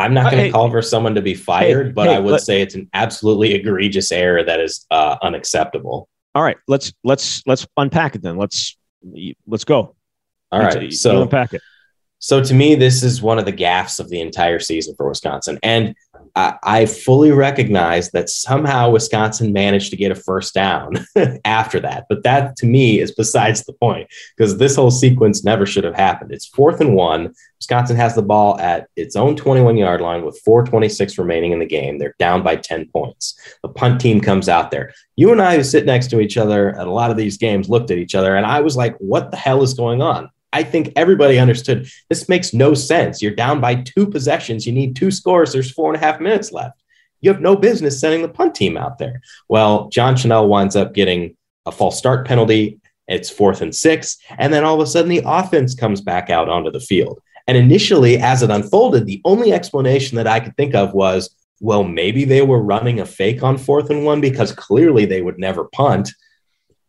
I'm 0.00 0.14
not 0.14 0.30
going 0.30 0.44
to 0.44 0.50
call 0.52 0.70
for 0.70 0.80
someone 0.80 1.16
to 1.16 1.22
be 1.22 1.34
fired, 1.34 1.86
hey, 1.88 1.92
but 1.92 2.08
hey, 2.08 2.14
I 2.14 2.18
would 2.20 2.30
let, 2.30 2.42
say 2.42 2.62
it's 2.62 2.76
an 2.76 2.88
absolutely 2.94 3.54
egregious 3.54 4.12
error 4.12 4.44
that 4.44 4.60
is 4.60 4.86
uh, 4.92 5.16
unacceptable. 5.22 6.08
All 6.36 6.42
right, 6.42 6.56
let's 6.68 6.92
let's 7.02 7.42
let's 7.46 7.66
unpack 7.76 8.14
it 8.14 8.22
then. 8.22 8.36
Let's 8.36 8.78
let's 9.44 9.64
go. 9.64 9.96
All 10.50 10.60
right, 10.60 10.92
so 10.92 11.22
unpack 11.22 11.54
it. 11.54 11.62
So 12.20 12.42
to 12.42 12.54
me, 12.54 12.74
this 12.74 13.02
is 13.04 13.22
one 13.22 13.38
of 13.38 13.44
the 13.44 13.52
gaffes 13.52 14.00
of 14.00 14.08
the 14.08 14.20
entire 14.20 14.58
season 14.58 14.94
for 14.96 15.08
Wisconsin. 15.08 15.58
And 15.62 15.94
I, 16.34 16.54
I 16.64 16.86
fully 16.86 17.30
recognize 17.30 18.10
that 18.10 18.28
somehow 18.28 18.90
Wisconsin 18.90 19.52
managed 19.52 19.90
to 19.90 19.96
get 19.96 20.10
a 20.10 20.16
first 20.16 20.52
down 20.52 21.06
after 21.44 21.78
that. 21.80 22.06
But 22.08 22.24
that 22.24 22.56
to 22.56 22.66
me 22.66 22.98
is 22.98 23.12
besides 23.12 23.64
the 23.64 23.72
point 23.72 24.08
because 24.36 24.58
this 24.58 24.74
whole 24.74 24.90
sequence 24.90 25.44
never 25.44 25.64
should 25.64 25.84
have 25.84 25.94
happened. 25.94 26.32
It's 26.32 26.46
fourth 26.46 26.80
and 26.80 26.94
one. 26.94 27.34
Wisconsin 27.60 27.96
has 27.96 28.16
the 28.16 28.22
ball 28.22 28.58
at 28.58 28.88
its 28.96 29.14
own 29.14 29.36
21 29.36 29.76
yard 29.76 30.00
line 30.00 30.24
with 30.24 30.40
426 30.44 31.18
remaining 31.18 31.52
in 31.52 31.60
the 31.60 31.66
game. 31.66 31.98
They're 31.98 32.16
down 32.18 32.42
by 32.42 32.56
10 32.56 32.88
points. 32.88 33.38
The 33.62 33.68
punt 33.68 34.00
team 34.00 34.20
comes 34.20 34.48
out 34.48 34.72
there. 34.72 34.92
You 35.14 35.30
and 35.30 35.40
I 35.40 35.56
who 35.56 35.62
sit 35.62 35.86
next 35.86 36.08
to 36.08 36.20
each 36.20 36.36
other 36.36 36.70
at 36.76 36.86
a 36.86 36.92
lot 36.92 37.12
of 37.12 37.16
these 37.16 37.36
games 37.36 37.68
looked 37.68 37.92
at 37.92 37.98
each 37.98 38.16
other 38.16 38.34
and 38.34 38.44
I 38.44 38.60
was 38.60 38.76
like, 38.76 38.96
what 38.98 39.30
the 39.30 39.36
hell 39.36 39.62
is 39.62 39.74
going 39.74 40.02
on? 40.02 40.30
I 40.52 40.62
think 40.62 40.92
everybody 40.96 41.38
understood 41.38 41.88
this 42.08 42.28
makes 42.28 42.54
no 42.54 42.74
sense. 42.74 43.20
You're 43.20 43.34
down 43.34 43.60
by 43.60 43.76
two 43.76 44.06
possessions. 44.06 44.66
You 44.66 44.72
need 44.72 44.96
two 44.96 45.10
scores. 45.10 45.52
There's 45.52 45.70
four 45.70 45.92
and 45.92 46.02
a 46.02 46.04
half 46.04 46.20
minutes 46.20 46.52
left. 46.52 46.82
You 47.20 47.30
have 47.32 47.40
no 47.40 47.56
business 47.56 48.00
sending 48.00 48.22
the 48.22 48.28
punt 48.28 48.54
team 48.54 48.76
out 48.76 48.98
there. 48.98 49.20
Well, 49.48 49.88
John 49.88 50.14
Chenal 50.14 50.48
winds 50.48 50.76
up 50.76 50.94
getting 50.94 51.36
a 51.66 51.72
false 51.72 51.98
start 51.98 52.26
penalty. 52.26 52.80
It's 53.08 53.30
fourth 53.30 53.60
and 53.60 53.74
six. 53.74 54.18
And 54.38 54.52
then 54.52 54.64
all 54.64 54.74
of 54.74 54.80
a 54.80 54.86
sudden, 54.86 55.08
the 55.08 55.22
offense 55.24 55.74
comes 55.74 56.00
back 56.00 56.30
out 56.30 56.48
onto 56.48 56.70
the 56.70 56.80
field. 56.80 57.20
And 57.46 57.56
initially, 57.56 58.18
as 58.18 58.42
it 58.42 58.50
unfolded, 58.50 59.06
the 59.06 59.22
only 59.24 59.52
explanation 59.52 60.16
that 60.16 60.26
I 60.26 60.38
could 60.38 60.56
think 60.56 60.74
of 60.74 60.92
was, 60.92 61.34
well, 61.60 61.82
maybe 61.82 62.24
they 62.24 62.42
were 62.42 62.62
running 62.62 63.00
a 63.00 63.06
fake 63.06 63.42
on 63.42 63.58
fourth 63.58 63.90
and 63.90 64.04
one 64.04 64.20
because 64.20 64.52
clearly 64.52 65.06
they 65.06 65.22
would 65.22 65.38
never 65.38 65.64
punt, 65.64 66.10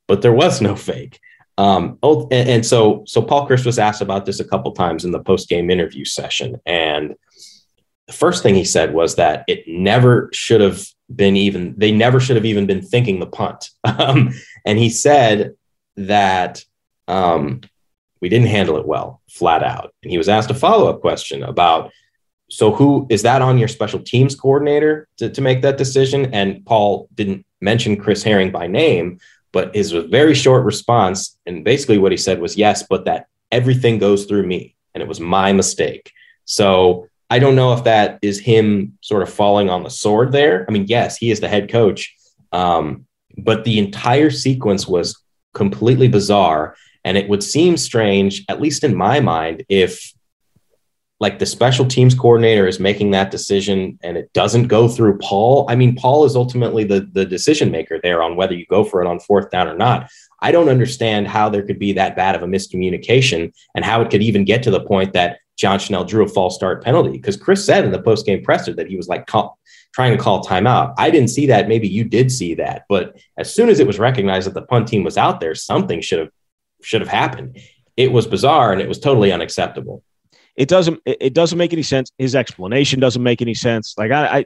but 0.07 0.21
there 0.21 0.33
was 0.33 0.61
no 0.61 0.75
fake. 0.75 1.19
Um, 1.59 1.99
oh, 2.01 2.29
and, 2.31 2.49
and, 2.49 2.65
so 2.65 3.03
so 3.05 3.21
Paul 3.21 3.45
Chryst 3.45 3.65
was 3.65 3.77
asked 3.77 4.01
about 4.01 4.25
this 4.25 4.39
a 4.39 4.45
couple 4.45 4.71
times 4.71 5.03
in 5.03 5.11
the 5.11 5.19
post 5.19 5.49
game 5.49 5.69
interview 5.69 6.05
session, 6.05 6.55
and 6.65 7.15
the 8.07 8.13
first 8.13 8.43
thing 8.43 8.55
he 8.55 8.63
said 8.63 8.93
was 8.93 9.15
that 9.17 9.43
it 9.49 9.65
never 9.67 10.29
should 10.31 10.61
have 10.61 10.85
been 11.13 11.35
even 11.35 11.73
they 11.77 11.91
never 11.91 12.21
should 12.21 12.37
have 12.37 12.45
even 12.45 12.65
been 12.65 12.81
thinking 12.81 13.19
the 13.19 13.27
punt, 13.27 13.71
um, 13.83 14.33
and 14.65 14.79
he 14.79 14.89
said 14.89 15.55
that 15.97 16.63
um, 17.09 17.59
we 18.21 18.29
didn't 18.29 18.47
handle 18.47 18.77
it 18.77 18.87
well, 18.87 19.21
flat 19.29 19.61
out. 19.61 19.93
And 20.01 20.11
he 20.11 20.17
was 20.17 20.29
asked 20.29 20.51
a 20.51 20.53
follow 20.53 20.89
up 20.89 21.01
question 21.01 21.43
about 21.43 21.91
so 22.49 22.71
who 22.71 23.05
is 23.09 23.21
that 23.23 23.41
on 23.41 23.57
your 23.57 23.67
special 23.67 23.99
teams 23.99 24.33
coordinator 24.33 25.09
to, 25.17 25.29
to 25.29 25.41
make 25.41 25.61
that 25.63 25.77
decision? 25.77 26.33
And 26.33 26.65
Paul 26.65 27.09
didn't 27.13 27.45
mention 27.59 27.97
Chris 27.97 28.23
Haering 28.23 28.53
by 28.53 28.65
name, 28.65 29.19
but 29.51 29.75
his 29.75 29.91
very 29.91 30.35
short 30.35 30.63
response, 30.63 31.37
and 31.45 31.63
basically 31.63 31.97
what 31.97 32.11
he 32.11 32.17
said 32.17 32.39
was 32.39 32.57
yes, 32.57 32.83
but 32.87 33.05
that 33.05 33.27
everything 33.51 33.97
goes 33.97 34.25
through 34.25 34.45
me 34.45 34.75
and 34.93 35.01
it 35.01 35.07
was 35.09 35.19
my 35.19 35.51
mistake. 35.53 36.11
So 36.45 37.07
I 37.29 37.39
don't 37.39 37.55
know 37.55 37.73
if 37.73 37.83
that 37.83 38.19
is 38.21 38.39
him 38.39 38.97
sort 39.01 39.21
of 39.21 39.33
falling 39.33 39.69
on 39.69 39.83
the 39.83 39.89
sword 39.89 40.31
there. 40.31 40.65
I 40.67 40.71
mean, 40.71 40.85
yes, 40.87 41.17
he 41.17 41.31
is 41.31 41.39
the 41.39 41.47
head 41.47 41.69
coach, 41.69 42.15
um, 42.51 43.05
but 43.37 43.63
the 43.63 43.79
entire 43.79 44.31
sequence 44.31 44.87
was 44.87 45.21
completely 45.53 46.07
bizarre. 46.07 46.75
And 47.05 47.17
it 47.17 47.29
would 47.29 47.43
seem 47.43 47.77
strange, 47.77 48.43
at 48.49 48.61
least 48.61 48.83
in 48.83 48.95
my 48.95 49.19
mind, 49.19 49.63
if 49.69 50.13
like 51.19 51.39
the 51.39 51.45
special 51.45 51.85
teams 51.85 52.15
coordinator 52.15 52.65
is 52.65 52.79
making 52.79 53.11
that 53.11 53.29
decision 53.29 53.99
and 54.01 54.17
it 54.17 54.31
doesn't 54.33 54.67
go 54.67 54.87
through 54.87 55.17
Paul. 55.17 55.65
I 55.69 55.75
mean, 55.75 55.95
Paul 55.95 56.23
is 56.23 56.35
ultimately 56.35 56.85
the, 56.85 57.09
the 57.11 57.25
decision 57.25 57.71
maker 57.71 57.99
there 58.01 58.23
on 58.23 58.37
whether 58.37 58.53
you 58.53 58.65
go 58.67 58.85
for 58.85 59.01
it 59.01 59.07
on 59.07 59.19
fourth 59.19 59.49
down 59.51 59.67
or 59.67 59.75
not. 59.75 60.09
I 60.41 60.51
don't 60.51 60.69
understand 60.69 61.27
how 61.27 61.49
there 61.49 61.63
could 61.63 61.79
be 61.79 61.91
that 61.93 62.15
bad 62.15 62.35
of 62.35 62.43
a 62.43 62.47
miscommunication 62.47 63.51
and 63.75 63.83
how 63.83 64.01
it 64.01 64.09
could 64.09 64.23
even 64.23 64.45
get 64.45 64.63
to 64.63 64.71
the 64.71 64.79
point 64.79 65.11
that 65.13 65.39
John 65.57 65.77
Chenal 65.77 66.07
drew 66.07 66.23
a 66.23 66.29
false 66.29 66.55
start 66.55 66.85
penalty. 66.85 67.11
Because 67.11 67.35
Chris 67.35 67.65
said 67.65 67.83
in 67.83 67.91
the 67.91 68.01
post 68.01 68.25
game 68.25 68.41
presser 68.41 68.73
that 68.75 68.87
he 68.87 68.95
was 68.95 69.09
like 69.09 69.27
call, 69.27 69.59
trying 69.93 70.15
to 70.15 70.23
call 70.23 70.41
timeout. 70.41 70.93
I 70.97 71.11
didn't 71.11 71.31
see 71.31 71.47
that. 71.47 71.67
Maybe 71.67 71.89
you 71.89 72.05
did 72.05 72.31
see 72.31 72.53
that. 72.55 72.85
But 72.87 73.19
as 73.37 73.53
soon 73.53 73.67
as 73.67 73.81
it 73.81 73.87
was 73.87 73.99
recognized 73.99 74.47
that 74.47 74.53
the 74.53 74.61
punt 74.61 74.87
team 74.87 75.03
was 75.03 75.17
out 75.17 75.41
there, 75.41 75.53
something 75.53 75.99
should 75.99 76.19
have 76.19 76.29
should 76.81 77.01
have 77.01 77.09
happened. 77.09 77.59
It 77.97 78.13
was 78.13 78.25
bizarre 78.25 78.71
and 78.71 78.81
it 78.81 78.87
was 78.87 78.99
totally 78.99 79.33
unacceptable 79.33 80.01
it 80.59 80.67
doesn't 80.67 81.01
it 81.05 81.33
doesn't 81.33 81.57
make 81.57 81.71
any 81.71 81.81
sense. 81.81 82.11
His 82.17 82.35
explanation 82.35 82.99
doesn't 82.99 83.23
make 83.23 83.41
any 83.41 83.53
sense. 83.55 83.95
Like 83.97 84.11
I, 84.11 84.39
I 84.39 84.45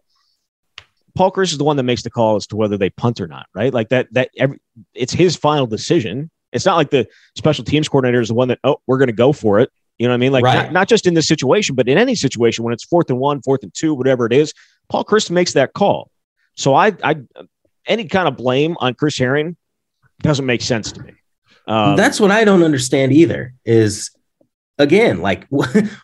Paul 1.16 1.32
Chryst 1.32 1.52
is 1.52 1.58
the 1.58 1.64
one 1.64 1.76
that 1.78 1.84
makes 1.84 2.04
the 2.04 2.12
call 2.12 2.36
as 2.36 2.46
to 2.48 2.56
whether 2.56 2.78
they 2.78 2.92
punt 2.92 3.20
or 3.20 3.28
not, 3.28 3.48
right? 3.56 3.74
Like 3.74 3.90
that 3.90 4.08
that 4.14 4.30
every 4.38 4.60
it's 4.94 5.12
his 5.12 5.36
final 5.36 5.66
decision. 5.66 6.30
It's 6.52 6.68
not 6.68 6.76
like 6.76 6.92
the 6.92 7.08
special 7.36 7.66
teams 7.66 7.90
coordinator 7.90 8.22
is 8.22 8.28
the 8.28 8.36
one 8.36 8.48
that 8.50 8.60
oh 8.64 8.78
we're 8.86 9.00
going 9.00 9.08
to 9.08 9.12
go 9.12 9.34
for 9.34 9.60
it. 9.60 9.72
You 9.98 10.08
know 10.08 10.12
what 10.12 10.18
I 10.18 10.20
mean? 10.20 10.32
Like 10.32 10.44
right. 10.44 10.64
not, 10.66 10.72
not, 10.72 10.88
just 10.88 11.08
in 11.08 11.16
this 11.16 11.28
situation, 11.28 11.76
but 11.76 11.88
in 11.88 11.98
any 11.98 12.14
situation 12.14 12.64
when 12.64 12.74
it's 12.74 12.84
fourth 12.84 13.10
and 13.10 13.20
one, 13.20 13.42
fourth 13.42 13.64
and 13.64 13.74
two, 13.74 13.94
whatever 13.94 14.26
it 14.26 14.34
is, 14.34 14.54
Paul 14.90 15.06
Chryst 15.06 15.32
makes 15.32 15.54
that 15.54 15.74
call. 15.74 16.12
So 16.56 16.76
I 16.76 16.94
I 17.04 17.22
any 17.88 18.06
kind 18.06 18.28
of 18.28 18.38
blame 18.38 18.76
on 18.80 18.94
Chris 18.94 19.18
Haering 19.18 19.56
doesn't 20.22 20.46
make 20.46 20.62
sense 20.62 20.92
to 20.92 21.02
me. 21.02 21.14
Um, 21.68 21.96
That's 21.96 22.20
what 22.20 22.30
I 22.30 22.44
don't 22.44 22.62
understand 22.62 23.14
either. 23.14 23.56
Is 23.66 24.12
again, 24.78 25.22
like 25.22 25.48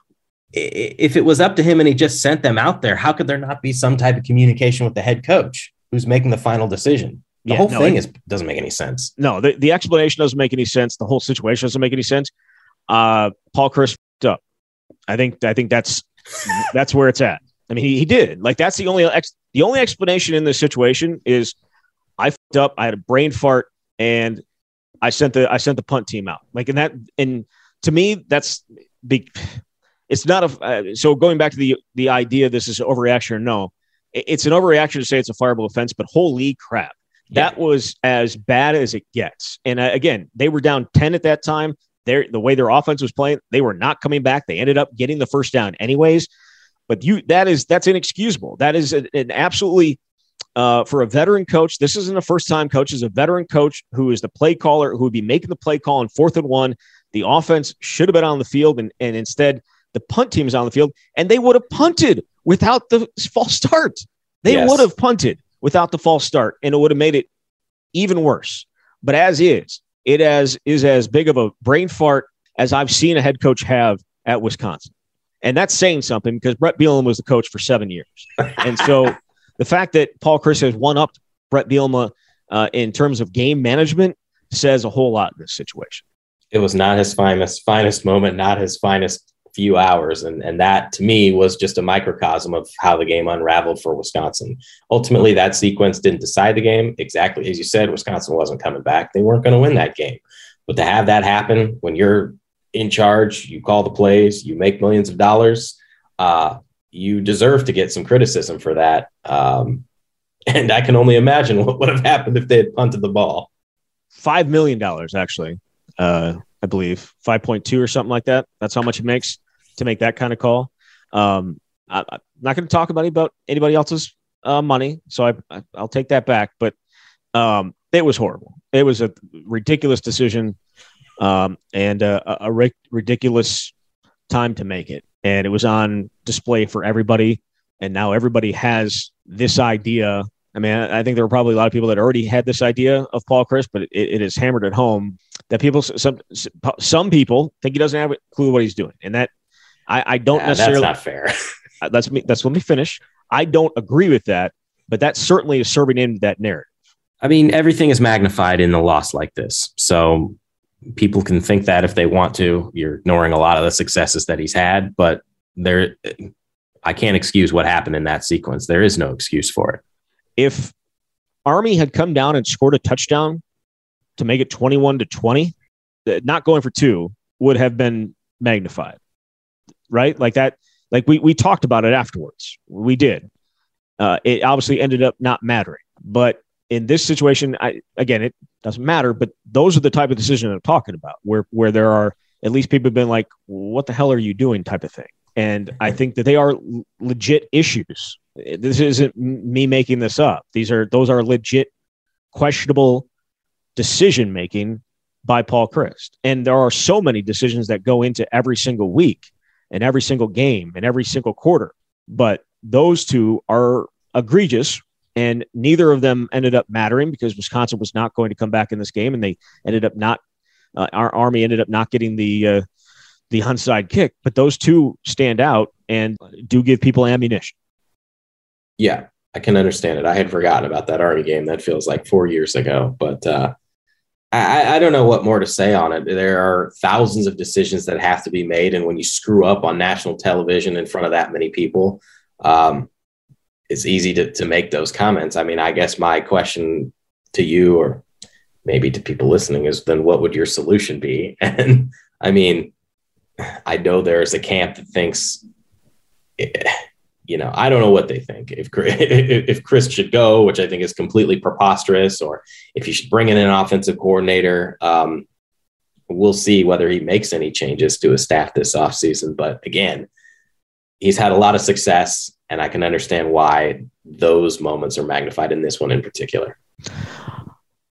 if 0.51 1.15
it 1.15 1.21
was 1.21 1.39
up 1.39 1.55
to 1.57 1.63
him 1.63 1.79
and 1.79 1.87
he 1.87 1.93
just 1.93 2.21
sent 2.21 2.43
them 2.43 2.57
out 2.57 2.81
there, 2.81 2.95
how 2.95 3.13
could 3.13 3.27
there 3.27 3.37
not 3.37 3.61
be 3.61 3.73
some 3.73 3.97
type 3.97 4.17
of 4.17 4.23
communication 4.23 4.85
with 4.85 4.95
the 4.95 5.01
head 5.01 5.25
coach 5.25 5.73
who's 5.91 6.07
making 6.07 6.31
the 6.31 6.37
final 6.37 6.67
decision? 6.67 7.23
The 7.45 7.51
yeah, 7.51 7.57
whole 7.57 7.69
no, 7.69 7.79
thing 7.79 7.95
it, 7.95 7.99
is 7.99 8.07
doesn't 8.27 8.47
make 8.47 8.57
any 8.57 8.69
sense. 8.69 9.13
No, 9.17 9.39
the, 9.39 9.53
the 9.53 9.71
explanation 9.71 10.21
doesn't 10.21 10.37
make 10.37 10.53
any 10.53 10.65
sense. 10.65 10.97
The 10.97 11.05
whole 11.05 11.19
situation 11.19 11.67
doesn't 11.67 11.79
make 11.79 11.93
any 11.93 12.03
sense. 12.03 12.29
Uh, 12.87 13.31
Paul 13.53 13.69
Chryst 13.69 13.95
up. 14.25 14.41
I 15.07 15.15
think 15.15 15.43
I 15.43 15.53
think 15.53 15.69
that's 15.69 16.03
that's 16.73 16.93
where 16.93 17.07
it's 17.07 17.21
at. 17.21 17.41
I 17.69 17.73
mean, 17.73 17.85
he, 17.85 17.99
he 17.99 18.05
did. 18.05 18.41
Like 18.41 18.57
that's 18.57 18.77
the 18.77 18.87
only 18.87 19.05
ex, 19.05 19.33
the 19.53 19.61
only 19.61 19.79
explanation 19.79 20.35
in 20.35 20.43
this 20.43 20.59
situation 20.59 21.21
is 21.25 21.55
I 22.17 22.31
fucked 22.31 22.57
up. 22.57 22.73
I 22.77 22.85
had 22.85 22.93
a 22.93 22.97
brain 22.97 23.31
fart 23.31 23.67
and 23.97 24.41
I 25.01 25.11
sent 25.11 25.33
the 25.33 25.51
I 25.51 25.57
sent 25.57 25.77
the 25.77 25.83
punt 25.83 26.07
team 26.07 26.27
out. 26.27 26.41
Like 26.53 26.69
in 26.69 26.75
that 26.75 26.93
and 27.17 27.45
to 27.83 27.91
me, 27.91 28.25
that's 28.27 28.63
big. 29.05 29.29
It's 30.09 30.25
not 30.25 30.43
a 30.43 30.63
uh, 30.63 30.83
so 30.95 31.15
going 31.15 31.37
back 31.37 31.51
to 31.51 31.57
the 31.57 31.77
the 31.95 32.09
idea. 32.09 32.49
This 32.49 32.67
is 32.67 32.79
overreaction 32.79 33.31
or 33.31 33.39
no? 33.39 33.71
It's 34.11 34.45
an 34.45 34.53
overreaction 34.53 34.99
to 34.99 35.05
say 35.05 35.19
it's 35.19 35.29
a 35.29 35.33
fireable 35.33 35.69
offense, 35.69 35.93
but 35.93 36.07
holy 36.09 36.55
crap, 36.55 36.93
that 37.31 37.57
yeah. 37.57 37.63
was 37.63 37.95
as 38.03 38.35
bad 38.35 38.73
as 38.75 38.95
it 38.95 39.03
gets. 39.13 39.59
And 39.65 39.79
uh, 39.79 39.91
again, 39.93 40.31
they 40.35 40.49
were 40.49 40.61
down 40.61 40.87
ten 40.93 41.13
at 41.13 41.23
that 41.23 41.43
time. 41.43 41.75
Their 42.05 42.25
the 42.29 42.39
way 42.39 42.55
their 42.55 42.69
offense 42.69 43.01
was 43.01 43.11
playing, 43.11 43.39
they 43.51 43.61
were 43.61 43.73
not 43.75 44.01
coming 44.01 44.23
back. 44.23 44.47
They 44.47 44.57
ended 44.57 44.77
up 44.77 44.95
getting 44.95 45.19
the 45.19 45.27
first 45.27 45.53
down 45.53 45.75
anyways. 45.75 46.27
But 46.87 47.03
you 47.03 47.21
that 47.27 47.47
is 47.47 47.65
that's 47.65 47.85
inexcusable. 47.85 48.57
That 48.57 48.75
is 48.75 48.93
an, 48.93 49.07
an 49.13 49.29
absolutely 49.29 49.99
uh, 50.55 50.83
for 50.85 51.01
a 51.01 51.07
veteran 51.07 51.45
coach, 51.45 51.77
this 51.77 51.95
isn't 51.95 52.17
a 52.17 52.21
first 52.21 52.47
time 52.47 52.67
coach, 52.67 52.91
is 52.91 53.03
a 53.03 53.09
veteran 53.09 53.45
coach 53.45 53.83
who 53.93 54.11
is 54.11 54.21
the 54.21 54.29
play 54.29 54.55
caller 54.55 54.91
who 54.91 55.03
would 55.03 55.13
be 55.13 55.21
making 55.21 55.49
the 55.49 55.55
play 55.55 55.77
call 55.77 55.99
on 55.99 56.09
fourth 56.09 56.35
and 56.35 56.47
one. 56.47 56.75
The 57.13 57.23
offense 57.25 57.75
should 57.79 58.09
have 58.09 58.13
been 58.13 58.23
on 58.23 58.39
the 58.39 58.45
field, 58.45 58.79
and, 58.79 58.91
and 58.99 59.15
instead 59.15 59.61
the 59.93 59.99
punt 59.99 60.31
team 60.31 60.47
is 60.47 60.55
on 60.55 60.65
the 60.65 60.71
field, 60.71 60.91
and 61.17 61.29
they 61.29 61.39
would 61.39 61.55
have 61.55 61.69
punted 61.69 62.23
without 62.45 62.89
the 62.89 63.07
false 63.31 63.53
start. 63.53 63.99
They 64.43 64.53
yes. 64.53 64.69
would 64.69 64.79
have 64.79 64.95
punted 64.95 65.39
without 65.61 65.91
the 65.91 65.97
false 65.97 66.23
start, 66.23 66.57
and 66.63 66.73
it 66.73 66.77
would 66.77 66.91
have 66.91 66.97
made 66.97 67.15
it 67.15 67.27
even 67.93 68.23
worse. 68.23 68.65
But 69.03 69.15
as 69.15 69.39
is, 69.39 69.81
it 70.05 70.21
as 70.21 70.57
is 70.65 70.83
as 70.83 71.07
big 71.07 71.27
of 71.27 71.37
a 71.37 71.51
brain 71.61 71.87
fart 71.87 72.27
as 72.57 72.73
I've 72.73 72.91
seen 72.91 73.17
a 73.17 73.21
head 73.21 73.41
coach 73.41 73.61
have 73.63 73.99
at 74.25 74.41
Wisconsin. 74.41 74.93
And 75.41 75.55
that's 75.55 75.73
saying 75.73 76.01
something 76.01 76.35
because 76.35 76.55
Brett 76.55 76.77
Bielema 76.77 77.05
was 77.05 77.17
the 77.17 77.23
coach 77.23 77.47
for 77.47 77.59
seven 77.59 77.89
years. 77.89 78.07
And 78.57 78.77
so 78.79 79.15
the 79.57 79.65
fact 79.65 79.93
that 79.93 80.09
Paul 80.19 80.39
Chryst 80.39 80.61
has 80.61 80.75
one 80.75 80.97
up 80.97 81.11
Brett 81.49 81.69
Bielema 81.69 82.11
uh, 82.51 82.69
in 82.73 82.91
terms 82.91 83.21
of 83.21 83.31
game 83.31 83.61
management 83.61 84.17
says 84.51 84.83
a 84.83 84.89
whole 84.89 85.11
lot 85.11 85.33
in 85.33 85.41
this 85.41 85.55
situation. 85.55 86.05
It 86.51 86.59
was 86.59 86.73
not 86.73 86.97
his 86.97 87.13
finest 87.13 87.63
finest 87.63 88.05
moment, 88.05 88.35
not 88.35 88.59
his 88.59 88.77
finest 88.77 89.33
few 89.53 89.77
hours, 89.77 90.23
and 90.23 90.43
and 90.43 90.59
that 90.59 90.91
to 90.93 91.03
me 91.03 91.31
was 91.31 91.55
just 91.55 91.77
a 91.77 91.81
microcosm 91.81 92.53
of 92.53 92.69
how 92.79 92.97
the 92.97 93.05
game 93.05 93.27
unraveled 93.27 93.81
for 93.81 93.95
Wisconsin. 93.95 94.57
Ultimately, 94.89 95.33
that 95.33 95.55
sequence 95.55 95.99
didn't 95.99 96.21
decide 96.21 96.55
the 96.55 96.61
game 96.61 96.95
exactly 96.97 97.49
as 97.49 97.57
you 97.57 97.63
said. 97.63 97.89
Wisconsin 97.89 98.35
wasn't 98.35 98.61
coming 98.61 98.81
back; 98.81 99.13
they 99.13 99.21
weren't 99.21 99.43
going 99.43 99.53
to 99.53 99.59
win 99.59 99.75
that 99.75 99.95
game. 99.95 100.19
But 100.67 100.77
to 100.77 100.83
have 100.83 101.07
that 101.07 101.23
happen 101.23 101.77
when 101.81 101.95
you're 101.95 102.35
in 102.73 102.89
charge, 102.89 103.45
you 103.45 103.61
call 103.61 103.83
the 103.83 103.89
plays, 103.89 104.45
you 104.45 104.55
make 104.55 104.81
millions 104.81 105.09
of 105.09 105.17
dollars. 105.17 105.79
Uh, 106.17 106.59
you 106.91 107.21
deserve 107.21 107.65
to 107.65 107.71
get 107.71 107.91
some 107.91 108.03
criticism 108.03 108.59
for 108.59 108.75
that. 108.75 109.09
Um, 109.25 109.85
and 110.47 110.71
I 110.71 110.81
can 110.81 110.95
only 110.95 111.15
imagine 111.15 111.65
what 111.65 111.79
would 111.79 111.89
have 111.89 112.01
happened 112.01 112.37
if 112.37 112.47
they 112.47 112.57
had 112.57 112.73
punted 112.73 113.01
the 113.01 113.09
ball. 113.09 113.51
Five 114.09 114.47
million 114.47 114.79
dollars, 114.79 115.13
actually, 115.13 115.59
uh, 115.97 116.35
I 116.61 116.67
believe 116.67 117.13
five 117.21 117.43
point 117.43 117.65
two 117.65 117.81
or 117.81 117.87
something 117.87 118.09
like 118.09 118.25
that. 118.25 118.45
That's 118.59 118.75
how 118.75 118.81
much 118.81 118.99
it 118.99 119.05
makes 119.05 119.39
to 119.77 119.85
make 119.85 119.99
that 119.99 120.15
kind 120.15 120.33
of 120.33 120.39
call. 120.39 120.71
Um, 121.13 121.59
I, 121.89 121.99
am 121.99 122.19
not 122.41 122.55
going 122.55 122.67
to 122.67 122.71
talk 122.71 122.89
about, 122.89 123.05
about 123.05 123.33
anybody 123.47 123.75
else's 123.75 124.15
uh, 124.43 124.61
money, 124.61 125.01
so 125.07 125.25
I, 125.25 125.33
I, 125.49 125.63
will 125.73 125.87
take 125.87 126.09
that 126.09 126.25
back. 126.25 126.51
But 126.59 126.75
um, 127.33 127.73
it 127.91 128.05
was 128.05 128.17
horrible. 128.17 128.55
It 128.71 128.83
was 128.83 129.01
a 129.01 129.11
ridiculous 129.45 130.01
decision 130.01 130.55
um, 131.19 131.57
and 131.73 132.01
a, 132.01 132.45
a 132.45 132.51
ri- 132.51 132.73
ridiculous 132.91 133.73
time 134.29 134.55
to 134.55 134.63
make 134.63 134.89
it. 134.89 135.03
And 135.23 135.45
it 135.45 135.49
was 135.49 135.65
on 135.65 136.09
display 136.23 136.65
for 136.65 136.83
everybody. 136.83 137.41
And 137.81 137.93
now 137.93 138.11
everybody 138.11 138.51
has 138.53 139.11
this 139.25 139.59
idea. 139.59 140.23
I 140.55 140.59
mean, 140.59 140.75
I 140.75 141.03
think 141.03 141.15
there 141.15 141.23
were 141.23 141.29
probably 141.29 141.53
a 141.53 141.57
lot 141.57 141.67
of 141.67 141.73
people 141.73 141.89
that 141.89 141.97
already 141.97 142.25
had 142.25 142.45
this 142.45 142.61
idea 142.61 143.03
of 143.03 143.23
Paul 143.27 143.45
Chryst, 143.45 143.69
but 143.71 143.83
it, 143.83 143.89
it 143.91 144.21
is 144.21 144.35
hammered 144.35 144.65
at 144.65 144.73
home 144.73 145.17
that 145.49 145.59
people, 145.59 145.81
some 145.81 146.19
some 146.79 147.09
people 147.09 147.53
think 147.61 147.75
he 147.75 147.79
doesn't 147.79 147.99
have 147.99 148.11
a 148.11 148.17
clue 148.33 148.51
what 148.51 148.61
he's 148.61 148.75
doing, 148.75 148.93
and 149.01 149.15
that 149.15 149.29
I, 149.87 150.03
I 150.05 150.17
don't 150.17 150.39
yeah, 150.39 150.47
necessarily. 150.47 150.81
That's 150.81 150.97
not 150.97 151.03
fair. 151.03 151.33
that's 151.91 152.11
me. 152.11 152.23
That's 152.25 152.45
let 152.45 152.53
me 152.53 152.59
finish. 152.59 152.99
I 153.31 153.45
don't 153.45 153.73
agree 153.75 154.09
with 154.09 154.25
that, 154.25 154.53
but 154.87 154.99
that 154.99 155.17
certainly 155.17 155.59
is 155.59 155.69
serving 155.69 155.97
into 155.97 156.19
that 156.21 156.39
narrative. 156.39 156.65
I 157.21 157.27
mean, 157.27 157.53
everything 157.53 157.89
is 157.89 157.99
magnified 157.99 158.61
in 158.61 158.73
a 158.73 158.81
loss 158.81 159.13
like 159.13 159.33
this. 159.33 159.73
So 159.77 160.35
people 160.95 161.21
can 161.21 161.41
think 161.41 161.65
that 161.65 161.83
if 161.83 161.95
they 161.95 162.05
want 162.05 162.35
to. 162.35 162.71
You're 162.73 162.95
ignoring 162.95 163.33
a 163.33 163.39
lot 163.39 163.57
of 163.57 163.63
the 163.63 163.71
successes 163.71 164.25
that 164.27 164.39
he's 164.39 164.53
had, 164.53 164.95
but 164.95 165.21
there, 165.55 165.97
I 166.83 166.93
can't 166.93 167.17
excuse 167.17 167.51
what 167.51 167.65
happened 167.65 167.95
in 167.95 168.05
that 168.05 168.23
sequence. 168.23 168.67
There 168.67 168.81
is 168.81 168.97
no 168.97 169.11
excuse 169.11 169.51
for 169.51 169.71
it. 169.71 169.81
If 170.37 170.73
Army 171.45 171.75
had 171.75 171.91
come 171.91 172.13
down 172.13 172.35
and 172.35 172.47
scored 172.47 172.75
a 172.75 172.79
touchdown 172.79 173.41
to 174.19 174.25
make 174.25 174.41
it 174.41 174.49
21 174.49 174.99
to 174.99 175.05
20, 175.05 175.53
not 176.23 176.43
going 176.43 176.61
for 176.61 176.69
two 176.69 177.11
would 177.39 177.57
have 177.57 177.77
been 177.77 178.15
magnified, 178.39 178.97
right? 179.89 180.17
Like 180.19 180.35
that, 180.35 180.57
like 180.91 181.07
we, 181.07 181.19
we 181.19 181.33
talked 181.33 181.65
about 181.65 181.85
it 181.85 181.93
afterwards. 181.93 182.57
We 182.67 182.95
did. 182.95 183.29
Uh, 183.97 184.19
it 184.23 184.43
obviously 184.43 184.79
ended 184.79 185.03
up 185.03 185.15
not 185.19 185.43
mattering, 185.43 185.81
but 186.03 186.41
in 186.69 186.85
this 186.85 187.03
situation, 187.03 187.57
I, 187.59 187.81
again, 187.97 188.21
it 188.21 188.35
doesn't 188.63 188.83
matter, 188.83 189.13
but 189.13 189.31
those 189.49 189.75
are 189.75 189.81
the 189.81 189.89
type 189.89 190.11
of 190.11 190.17
decisions 190.17 190.53
I'm 190.53 190.61
talking 190.61 190.95
about 190.95 191.15
where, 191.23 191.45
where 191.49 191.71
there 191.71 191.91
are 191.91 192.15
at 192.43 192.51
least 192.51 192.69
people 192.69 192.87
have 192.87 192.93
been 192.93 193.09
like, 193.09 193.27
what 193.47 193.85
the 193.85 193.93
hell 193.93 194.11
are 194.11 194.17
you 194.17 194.33
doing 194.33 194.63
type 194.63 194.83
of 194.83 194.91
thing. 194.91 195.07
And 195.35 195.75
I 195.79 195.91
think 195.91 196.15
that 196.15 196.23
they 196.23 196.35
are 196.35 196.55
legit 196.99 197.47
issues. 197.51 198.19
This 198.35 198.79
isn't 198.79 199.15
me 199.15 199.67
making 199.67 199.99
this 199.99 200.19
up. 200.19 200.45
These 200.53 200.71
are, 200.71 200.87
those 200.91 201.09
are 201.09 201.23
legit 201.23 201.69
questionable 202.31 203.08
decision 203.79 204.33
making 204.33 204.81
by 205.23 205.41
Paul 205.41 205.69
Chryst. 205.69 206.17
And 206.21 206.45
there 206.45 206.57
are 206.57 206.69
so 206.69 207.01
many 207.01 207.21
decisions 207.21 207.67
that 207.67 207.81
go 207.81 208.01
into 208.01 208.27
every 208.35 208.57
single 208.57 208.91
week 208.91 209.31
and 209.71 209.81
every 209.81 210.01
single 210.01 210.27
game 210.27 210.73
and 210.75 210.83
every 210.83 211.05
single 211.05 211.33
quarter. 211.33 211.73
But 212.05 212.43
those 212.61 213.05
two 213.05 213.41
are 213.47 213.87
egregious 214.13 214.81
and 215.15 215.45
neither 215.53 215.93
of 215.93 216.01
them 216.01 216.27
ended 216.33 216.55
up 216.55 216.65
mattering 216.67 217.09
because 217.09 217.37
Wisconsin 217.37 217.79
was 217.79 217.95
not 217.95 218.13
going 218.15 218.31
to 218.31 218.35
come 218.35 218.51
back 218.51 218.73
in 218.73 218.79
this 218.79 218.91
game, 218.91 219.13
and 219.13 219.23
they 219.23 219.37
ended 219.65 219.85
up 219.85 219.95
not. 219.95 220.19
Uh, 220.75 220.87
our 220.91 221.13
Army 221.15 221.45
ended 221.45 221.61
up 221.61 221.69
not 221.69 221.89
getting 221.89 222.17
the 222.17 222.47
uh, 222.47 222.61
the 223.29 223.39
onside 223.41 223.87
kick, 223.89 224.13
but 224.23 224.35
those 224.35 224.57
two 224.57 224.97
stand 225.05 225.39
out 225.39 225.73
and 225.87 226.17
do 226.47 226.61
give 226.61 226.81
people 226.81 227.05
ammunition. 227.05 227.55
Yeah, 228.77 229.07
I 229.33 229.39
can 229.39 229.57
understand 229.57 229.99
it. 229.99 230.05
I 230.05 230.15
had 230.15 230.31
forgotten 230.31 230.69
about 230.69 230.87
that 230.87 231.01
Army 231.01 231.23
game. 231.23 231.45
That 231.45 231.61
feels 231.61 231.87
like 231.87 232.07
four 232.07 232.27
years 232.27 232.55
ago, 232.55 232.95
but 232.99 233.25
uh, 233.25 233.55
I, 234.31 234.75
I 234.75 234.79
don't 234.79 234.93
know 234.93 235.05
what 235.05 235.23
more 235.23 235.39
to 235.39 235.47
say 235.47 235.73
on 235.73 235.91
it. 235.91 236.05
There 236.05 236.39
are 236.39 236.71
thousands 236.81 237.25
of 237.25 237.37
decisions 237.37 237.85
that 237.85 237.99
have 237.99 238.23
to 238.23 238.29
be 238.29 238.45
made, 238.45 238.73
and 238.73 238.85
when 238.85 238.97
you 238.97 239.03
screw 239.03 239.45
up 239.45 239.63
on 239.63 239.77
national 239.77 240.17
television 240.17 240.77
in 240.77 240.85
front 240.85 241.05
of 241.05 241.11
that 241.11 241.33
many 241.33 241.49
people, 241.49 242.01
um, 242.41 242.89
it's 243.69 243.85
easy 243.85 244.13
to, 244.15 244.31
to 244.33 244.45
make 244.45 244.71
those 244.71 244.91
comments. 244.91 245.35
I 245.35 245.43
mean, 245.43 245.59
I 245.59 245.71
guess 245.71 245.99
my 245.99 246.19
question 246.21 246.93
to 247.33 247.43
you 247.43 247.77
or 247.77 248.03
maybe 248.65 248.91
to 248.91 249.01
people 249.01 249.29
listening 249.29 249.65
is 249.65 249.83
then 249.83 250.03
what 250.03 250.21
would 250.21 250.35
your 250.35 250.45
solution 250.45 250.99
be? 250.99 251.37
And 251.41 251.91
I 252.21 252.31
mean, 252.31 252.73
I 253.65 253.77
know 253.77 254.01
there's 254.01 254.33
a 254.33 254.39
camp 254.39 254.75
that 254.75 254.87
thinks, 254.87 255.45
you 257.29 257.37
know, 257.37 257.51
I 257.53 257.69
don't 257.69 257.81
know 257.81 257.91
what 257.91 258.07
they 258.07 258.19
think. 258.19 258.51
If 258.51 258.69
if 258.75 259.63
Chryst 259.63 259.91
should 259.91 260.11
go, 260.11 260.43
which 260.43 260.59
I 260.59 260.67
think 260.67 260.81
is 260.81 260.93
completely 260.93 261.37
preposterous, 261.37 262.21
or 262.21 262.43
if 262.73 262.87
you 262.87 262.93
should 262.93 263.09
bring 263.09 263.29
in 263.29 263.37
an 263.37 263.51
offensive 263.51 263.99
coordinator, 263.99 264.77
um, 264.81 265.27
we'll 266.09 266.33
see 266.33 266.63
whether 266.63 266.89
he 266.89 266.99
makes 266.99 267.31
any 267.31 267.51
changes 267.51 267.99
to 267.99 268.11
his 268.11 268.23
staff 268.23 268.55
this 268.55 268.75
offseason. 268.75 269.37
But 269.37 269.59
again, 269.63 270.07
he's 270.99 271.19
had 271.19 271.31
a 271.31 271.37
lot 271.37 271.53
of 271.53 271.61
success 271.61 272.31
and 272.49 272.61
I 272.61 272.67
can 272.67 272.81
understand 272.81 273.29
why 273.29 273.83
those 274.03 274.59
moments 274.59 274.97
are 274.97 275.03
magnified 275.03 275.51
in 275.51 275.61
this 275.61 275.79
one 275.79 275.91
in 275.91 276.01
particular. 276.01 276.57